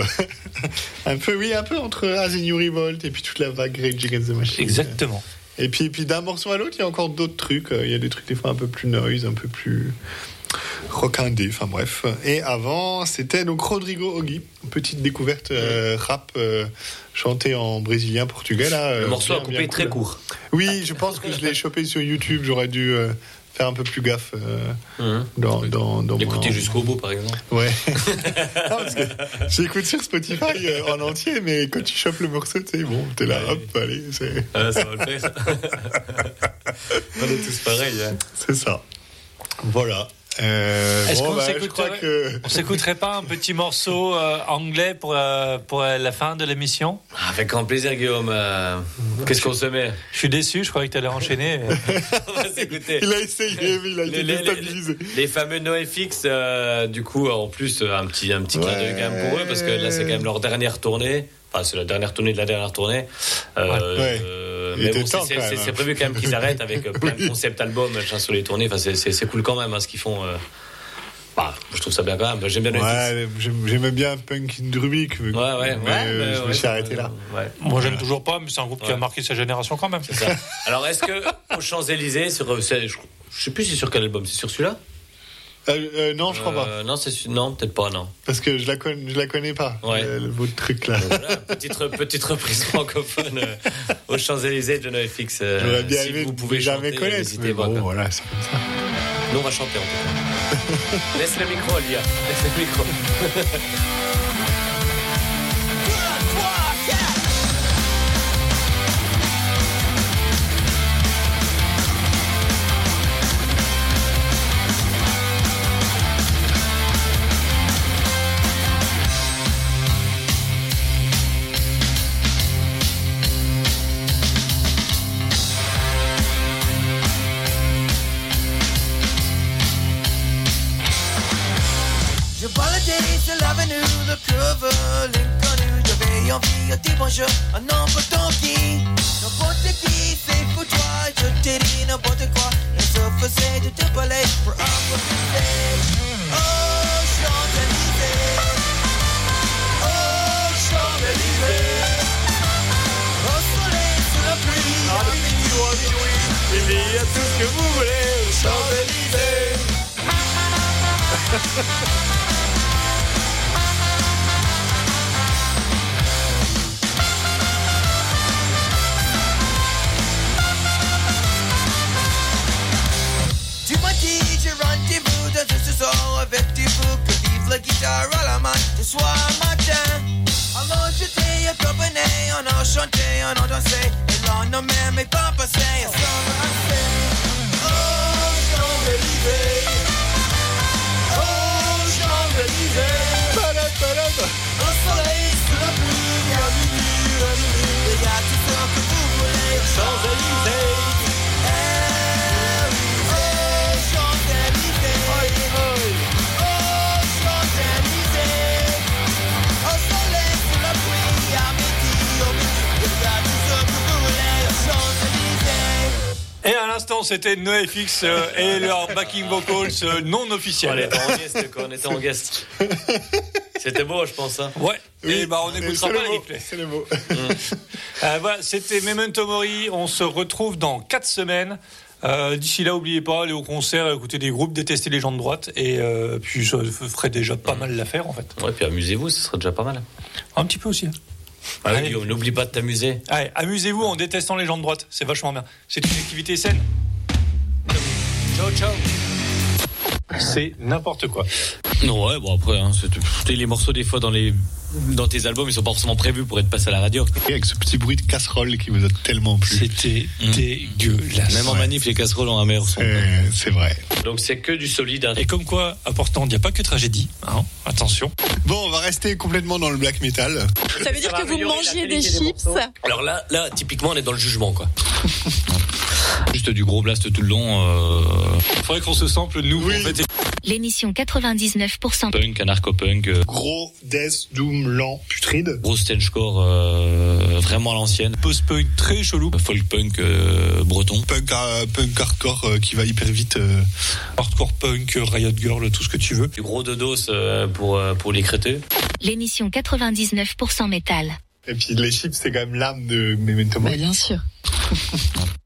un 1.06 1.18
peu, 1.18 1.36
oui, 1.36 1.54
un 1.54 1.62
peu 1.64 1.78
entre 1.78 2.08
As 2.08 2.30
New 2.36 2.58
Revolt 2.58 3.04
et 3.06 3.12
puis 3.12 3.22
toute 3.22 3.38
la 3.40 3.52
vague 3.52 3.78
Rage 3.80 4.04
Against 4.06 4.28
the 4.30 4.36
Machine. 4.36 4.64
Exactement. 4.64 5.24
Et 5.60 5.70
puis, 5.70 5.90
puis 5.90 6.06
d'un 6.06 6.22
morceau 6.22 6.52
à 6.52 6.58
l'autre, 6.58 6.72
il 6.78 6.80
y 6.80 6.82
a 6.82 6.88
encore 6.88 7.10
d'autres 7.10 7.36
trucs. 7.38 7.68
Il 7.72 7.90
y 7.90 7.94
a 7.94 8.00
des 8.00 8.10
trucs 8.10 8.26
des 8.28 8.36
fois 8.36 8.50
un 8.52 8.56
peu 8.56 8.68
plus 8.68 8.88
noise, 8.90 9.26
un 9.26 9.34
peu 9.34 9.48
plus 9.48 9.94
rock 10.92 11.20
indé, 11.20 11.48
enfin 11.50 11.68
bref. 11.68 12.06
Et 12.24 12.42
avant, 12.42 13.06
c'était 13.06 13.46
donc 13.46 13.62
Rodrigo 13.62 14.16
Ogui, 14.18 14.42
petite 14.72 15.02
découverte 15.02 15.52
euh, 15.52 15.98
rap 16.00 16.32
euh, 16.38 16.66
chanté 17.14 17.56
en 17.56 17.80
brésilien 17.82 18.26
portugais. 18.28 18.70
Là, 18.70 19.00
Le 19.00 19.06
euh, 19.06 19.08
morceau 19.08 19.34
a 19.34 19.38
bien, 19.38 19.46
coupé 19.46 19.58
bien 19.60 19.68
très 19.68 19.84
cool. 19.84 19.92
court. 20.04 20.20
Oui, 20.52 20.84
je 20.86 20.94
pense 20.94 21.20
que 21.20 21.32
je 21.32 21.40
l'ai 21.46 21.54
chopé 21.54 21.86
sur 21.86 22.02
YouTube. 22.02 22.42
J'aurais 22.44 22.68
dû 22.68 22.94
euh, 22.94 23.12
faire 23.54 23.68
un 23.68 23.74
peu 23.74 23.84
plus 23.84 24.02
gaffe 24.02 24.34
euh, 24.36 25.22
dans, 25.38 25.62
dans, 25.62 26.04
dans 26.04 26.18
L'écouter 26.18 26.50
mon- 26.50 26.54
jusqu'au 26.56 26.82
bout, 26.84 26.96
par 26.98 27.12
exemple. 27.12 27.38
Ouais. 27.52 27.72
Non, 28.70 28.78
parce 28.78 28.96
que 28.96 29.04
J'écoute 29.50 29.86
sur 29.86 30.02
Spotify 30.02 30.44
euh, 30.68 30.84
en 30.94 31.00
entier, 31.02 31.40
mais 31.42 31.68
quand 31.70 31.82
tu 31.84 31.96
chopes 31.96 32.20
le 32.20 32.28
morceau, 32.28 32.60
tu 32.60 32.80
sais, 32.80 32.84
bon, 32.84 33.06
t'es 33.16 33.26
là, 33.26 33.40
hop, 33.50 33.60
allez, 33.76 34.04
c'est 34.12 34.46
Ah, 34.54 34.72
ça 34.72 34.84
va 34.84 35.06
le 35.06 35.20
faire. 35.20 35.32
On 37.22 37.26
est 37.26 37.38
tous 37.46 37.60
pareils. 37.64 38.02
hein. 38.04 38.16
c'est 38.36 38.56
ça. 38.56 38.82
Voilà. 39.64 40.08
Euh, 40.42 41.08
Est-ce 41.08 41.22
bon, 41.22 41.30
qu'on 41.30 41.36
bah, 41.36 41.46
s'écouterait 41.46 41.70
crois 41.88 41.98
que... 41.98 42.40
on 42.44 42.50
s'écouterait 42.50 42.96
pas 42.96 43.16
un 43.16 43.24
petit 43.24 43.54
morceau 43.54 44.16
euh, 44.16 44.38
anglais 44.48 44.94
pour, 44.94 45.14
euh, 45.16 45.58
pour 45.60 45.82
euh, 45.82 45.98
la 45.98 46.12
fin 46.12 46.36
de 46.36 46.44
l'émission? 46.44 47.00
Ah, 47.16 47.30
Avec 47.30 47.48
grand 47.48 47.64
plaisir, 47.64 47.96
Guillaume. 47.96 48.30
euh, 48.30 48.78
Qu'est-ce 49.26 49.42
qu'on 49.42 49.54
se 49.54 49.66
met? 49.68 49.92
Je 50.12 50.18
suis 50.18 50.30
déçu, 50.30 50.64
je 50.66 50.70
croyais 50.70 50.88
que 50.90 50.94
tu 50.94 50.98
allais 50.98 51.08
enchaîner. 51.08 51.62
On 52.28 52.34
va 52.34 52.50
s'écouter. 52.54 53.00
Il 53.02 53.14
a 53.14 53.20
essayé, 53.22 53.80
mais 53.82 53.92
il 53.92 54.00
a 54.00 54.04
été 54.06 54.18
Les- 54.18 54.24
les- 54.24 54.38
déstabilisé. 54.38 54.98
Les 55.16 55.28
fameux 55.28 55.60
NoFX, 55.60 56.24
euh, 56.26 56.88
du 56.88 57.04
coup, 57.04 57.30
en 57.30 57.48
plus, 57.48 57.82
un 57.82 58.06
petit, 58.06 58.34
un 58.34 58.42
petit 58.42 58.60
clin 58.60 58.74
d'œil 58.74 58.96
quand 59.00 59.10
même 59.12 59.30
pour 59.30 59.40
eux, 59.40 59.46
parce 59.48 59.62
que 59.62 59.72
là, 59.72 59.90
c'est 59.92 60.02
quand 60.04 60.10
même 60.10 60.24
leur 60.26 60.40
dernière 60.42 60.80
tournée. 60.80 61.30
Enfin, 61.56 61.64
c'est 61.64 61.78
la 61.78 61.86
dernière 61.86 62.14
tournée 62.14 62.34
de 62.34 62.38
la 62.38 62.46
dernière 62.46 62.72
tournée. 62.74 63.06
Euh, 63.58 63.98
Ouais. 63.98 64.22
euh, 64.26 64.76
mais 64.78 64.92
bon, 64.92 65.06
c'est- 65.06 65.38
hein. 65.38 65.52
c'est 65.56 65.72
prévu 65.72 65.96
quand 65.96 66.04
même 66.10 66.16
qu'ils 66.16 66.36
arrêtent 66.36 66.60
avec 66.60 66.86
euh, 66.86 66.92
plein 67.00 67.14
de 67.14 67.28
concept 67.30 67.62
albums 67.62 67.94
machin, 67.94 68.20
sur 68.20 68.34
les 68.34 68.44
tournées. 68.44 68.66
Enfin, 68.68 68.78
c'est- 68.78 68.96
c'est 68.96 69.14
c'est 69.14 69.26
cool 69.26 69.42
quand 69.42 69.56
même 69.60 69.74
hein, 69.74 69.80
ce 69.80 69.88
qu'ils 69.88 70.00
font. 70.02 70.22
euh. 70.26 70.36
Bah, 71.38 71.54
je 71.74 71.80
trouve 71.82 71.94
ça 71.94 72.02
bien 72.04 72.18
quand 72.18 72.36
même. 72.38 72.48
J'aime 72.50 72.64
bien. 72.64 72.74
Ouais, 72.74 73.28
j'aime- 73.40 73.68
j'aimais 73.68 73.92
bien 73.92 74.18
Punk 74.18 74.56
in 74.62 74.80
Rubik, 74.80 75.20
mais, 75.22 75.32
Ouais, 75.32 75.42
ouais, 75.44 75.78
mais, 75.78 75.90
ouais, 75.92 75.98
euh, 76.06 76.26
mais 76.30 76.36
je 76.36 76.42
me 76.42 76.48
ouais, 76.48 76.54
suis 76.54 76.68
arrêté 76.68 76.96
là. 76.96 77.12
Ouais. 77.34 77.50
Moi, 77.62 77.82
j'aime 77.82 77.98
toujours 77.98 78.24
pas, 78.24 78.40
mais 78.40 78.48
c'est 78.50 78.62
un 78.62 78.66
groupe 78.68 78.84
qui 78.84 78.92
a 78.92 78.98
marqué 78.98 79.22
sa 79.22 79.34
génération 79.36 79.76
quand 79.78 79.90
même. 79.90 80.02
C'est 80.04 80.14
ça. 80.16 80.28
Alors, 80.66 80.86
est-ce 80.88 81.04
que 81.04 81.24
aux 81.58 81.62
Champs-Élysées, 81.62 82.30
sur, 82.32 82.62
c'est- 82.64 82.88
je, 82.88 82.98
je 83.38 83.44
sais 83.46 83.52
plus 83.52 83.64
c'est 83.66 83.76
sur 83.78 83.90
quel 83.90 84.04
album, 84.04 84.26
c'est 84.26 84.36
sur 84.38 84.50
celui-là? 84.50 84.78
Euh, 85.68 85.88
euh, 85.96 86.14
non, 86.14 86.32
je 86.34 86.42
crois 86.42 86.54
pas, 86.54 86.68
Euh, 86.68 86.84
Non, 86.84 86.96
c'est 86.96 87.28
non, 87.28 87.52
peut-être 87.54 87.74
pas, 87.74 87.90
non. 87.90 88.08
parce 88.26 88.40
que 88.40 88.58
je 88.60 88.68
la, 88.68 88.78
connais, 88.78 89.10
je 89.12 89.18
la 89.18 89.26
connais 89.26 89.54
pas, 89.54 89.80
Ouais. 89.84 90.04
le, 90.04 90.28
votre 90.30 90.54
truc 90.56 90.86
là. 90.88 91.00
Donc 91.00 91.08
voilà, 91.10 91.38
petite, 91.38 91.74
petite 91.98 92.24
reprise 92.24 92.64
francophone 92.72 93.40
euh, 93.40 93.56
aux 94.08 94.18
Champs-Élysées 94.20 94.78
de 94.80 94.90
NoFX. 94.92 95.40
euh, 95.42 95.60
J'aurais 95.64 95.84
bien 95.84 96.02
si 96.02 96.10
aimé 96.10 96.24
vous 96.24 96.34
pouvez 96.34 96.62
jamais 96.62 96.90
chanter, 96.94 97.00
connaître, 97.00 97.32
mais 97.40 97.54
pas. 97.54 97.66
bon, 97.66 97.72
quoi. 97.74 97.82
voilà, 97.82 98.12
c'est 98.12 98.22
comme 98.22 98.42
ça. 98.42 98.58
Nous, 99.34 99.40
on 99.40 99.44
va 99.44 99.52
chanter 99.52 99.80
en 99.80 99.82
tout 99.82 100.92
cas. 100.94 101.18
Laisse 101.20 101.40
le 101.40 101.46
micro, 101.48 101.80
Lia. 101.90 101.98
Laisse 102.00 102.44
le 102.44 102.62
micro. 102.64 102.84
c'était 217.16 217.36
NoFX 217.38 218.02
euh, 218.04 218.28
et 218.38 218.60
leur 218.60 218.88
backing 218.94 219.26
vocals 219.28 219.72
euh, 219.84 220.02
non 220.02 220.26
On 220.28 220.32
officiels. 220.32 220.80
était 220.80 220.98
en 220.98 221.16
guest, 221.18 221.52
quoi. 221.52 221.64
On 221.68 221.72
était 221.72 221.88
en 221.88 222.00
guest. 222.00 222.46
C'était 223.58 223.84
beau, 223.84 224.06
je 224.06 224.14
pense. 224.14 224.40
Hein. 224.40 224.52
Ouais. 224.58 224.80
et 225.04 225.26
bah, 225.26 225.42
on 225.46 225.56
écoutera 225.56 225.88
c'est 225.88 225.94
pas 225.94 226.00
le 226.02 226.04
le 226.04 226.08
mot, 226.10 226.14
replay. 226.20 226.40
C'est 226.40 226.56
le 226.58 226.68
mot. 226.68 226.86
Euh, 228.04 228.18
voilà, 228.20 228.42
c'était 228.42 228.82
Memento 228.82 229.26
Mori. 229.26 229.70
On 229.72 229.88
se 229.88 230.04
retrouve 230.04 230.58
dans 230.58 230.82
4 230.82 231.06
semaines. 231.06 231.58
Euh, 232.04 232.36
D'ici 232.36 232.64
là, 232.66 232.74
n'oubliez 232.74 233.00
pas, 233.02 233.24
aller 233.24 233.32
au 233.32 233.42
concert, 233.42 233.90
écouter 233.92 234.20
des 234.20 234.30
groupes, 234.30 234.52
détester 234.54 234.90
les 234.90 235.00
gens 235.00 235.14
de 235.14 235.18
droite. 235.18 235.50
Et 235.56 235.80
euh, 235.80 236.20
puis, 236.20 236.46
ça 236.46 236.58
ferait 236.90 237.10
déjà 237.10 237.38
pas 237.38 237.56
mal 237.56 237.72
l'affaire, 237.76 238.08
en 238.08 238.14
fait. 238.14 238.28
Ouais, 238.44 238.52
puis 238.52 238.66
amusez-vous, 238.66 239.10
ce 239.10 239.22
serait 239.22 239.38
déjà 239.38 239.54
pas 239.54 239.64
mal. 239.64 239.82
Un 240.36 240.46
petit 240.46 240.58
peu 240.60 240.70
aussi. 240.70 240.88
hein. 240.88 240.92
Ah 241.64 241.72
oui, 241.82 241.90
n'oublie 242.06 242.32
pas 242.34 242.46
de 242.46 242.52
t'amuser. 242.52 243.02
Allez, 243.08 243.32
amusez-vous 243.36 243.84
en 243.84 243.96
détestant 243.96 244.36
les 244.36 244.46
gens 244.46 244.58
de 244.58 244.62
droite. 244.62 244.86
C'est 244.90 245.06
vachement 245.06 245.32
bien. 245.32 245.46
C'est 245.70 245.84
une 245.86 245.94
activité 245.98 246.36
saine. 246.36 246.62
Ciao, 248.36 248.52
ciao. 248.52 248.72
C'est 250.20 250.54
n'importe 250.60 251.08
quoi. 251.08 251.26
Non, 251.84 252.08
ouais, 252.08 252.20
bon 252.20 252.36
après, 252.36 252.60
hein, 252.60 252.72
les 253.28 253.46
morceaux 253.46 253.74
des 253.74 253.84
fois 253.84 254.00
dans 254.00 254.10
les 254.12 254.34
dans 254.90 255.08
tes 255.08 255.26
albums, 255.26 255.48
ils 255.48 255.54
sont 255.54 255.64
pas 255.64 255.72
forcément 255.72 255.96
prévus 255.96 256.26
pour 256.26 256.38
être 256.38 256.50
passés 256.50 256.68
à 256.68 256.72
la 256.72 256.82
radio. 256.82 257.06
Et 257.30 257.32
avec 257.32 257.46
ce 257.46 257.56
petit 257.56 257.78
bruit 257.78 257.96
de 257.96 258.02
casserole 258.02 258.58
qui 258.58 258.72
vous 258.72 258.84
a 258.84 258.90
tellement 259.04 259.38
plu. 259.38 259.58
C'était 259.58 260.06
dégueulasse. 260.20 261.34
Même 261.34 261.48
en 261.48 261.56
manif, 261.56 261.86
les 261.86 261.94
casseroles 261.94 262.28
ont 262.28 262.40
un 262.40 262.46
meilleur 262.46 262.68
son. 262.68 262.82
Euh, 262.82 263.22
C'est 263.34 263.52
vrai. 263.52 263.76
Donc 264.04 264.20
c'est 264.20 264.38
que 264.40 264.52
du 264.52 264.68
solide. 264.68 265.06
hein. 265.06 265.14
Et 265.16 265.26
comme 265.26 265.46
quoi, 265.46 265.78
important, 265.86 266.26
il 266.26 266.30
n'y 266.30 266.36
a 266.36 266.40
pas 266.40 266.52
que 266.52 266.62
tragédie. 266.62 267.08
Hein 267.26 267.46
Attention. 267.66 268.12
Bon, 268.46 268.66
on 268.68 268.70
va 268.70 268.80
rester 268.80 269.16
complètement 269.16 269.60
dans 269.60 269.70
le 269.70 269.78
black 269.78 270.02
metal. 270.02 270.46
Ça 270.84 270.92
veut 270.92 271.00
dire 271.00 271.14
que 271.14 271.24
vous 271.26 271.38
mangez 271.40 271.88
des 271.88 272.02
chips. 272.02 272.46
Alors 272.84 273.02
là, 273.02 273.24
là, 273.30 273.50
typiquement, 273.56 273.90
on 273.92 273.96
est 273.96 274.02
dans 274.02 274.12
le 274.12 274.18
jugement, 274.18 274.52
quoi. 274.52 274.68
Juste 276.34 276.50
du 276.50 276.66
gros 276.66 276.82
blast 276.82 277.12
tout 277.12 277.22
le 277.22 277.28
long. 277.28 277.46
Euh... 277.68 278.40
Faudrait 278.64 278.82
qu'on 278.82 278.94
se 278.94 279.08
sample, 279.08 279.42
nous, 279.42 279.64
Oui. 279.64 279.76
en 279.76 279.80
fait. 279.80 280.04
L'émission 280.44 280.92
99% 280.92 282.12
Punk, 282.12 282.40
anarcho-punk, 282.40 283.08
euh, 283.08 283.24
Gros, 283.26 283.74
death, 283.84 284.28
doom, 284.34 284.68
lent, 284.70 285.02
putride. 285.10 285.60
gros 285.64 285.76
stenchcore 285.76 286.40
euh, 286.44 287.40
vraiment 287.42 287.72
à 287.72 287.74
l'ancienne. 287.74 288.16
Post-punk 288.22 288.68
très 288.76 289.02
chelou. 289.04 289.32
Folk 289.44 289.64
punk 289.68 289.98
euh, 289.98 290.64
breton. 290.64 291.02
Punk, 291.02 291.32
euh, 291.32 291.66
punk 291.74 292.00
hardcore 292.00 292.46
euh, 292.46 292.60
qui 292.60 292.76
va 292.76 292.86
hyper 292.86 293.08
vite. 293.08 293.38
euh. 293.38 293.62
Hardcore 294.18 294.54
punk, 294.54 295.00
Riot 295.02 295.32
Girl, 295.36 295.72
tout 295.72 295.84
ce 295.84 295.90
que 295.90 295.98
tu 295.98 296.14
veux. 296.14 296.28
Du 296.28 296.44
gros 296.44 296.62
dodos 296.62 297.10
euh, 297.10 297.48
pour, 297.48 297.78
euh, 297.78 297.96
pour 297.96 298.14
les 298.14 298.22
créteux. 298.22 298.62
L'émission 299.02 299.50
99% 299.50 300.68
métal. 300.70 301.12
Et 301.48 301.56
puis 301.56 301.74
les 301.74 301.92
chips, 301.92 302.14
c'est 302.14 302.32
quand 302.32 302.40
même 302.40 302.54
l'âme 302.56 302.86
de 302.86 303.16
Memento 303.20 303.60
Mori. 303.60 303.78
bien 303.78 303.94
sûr. 303.94 304.20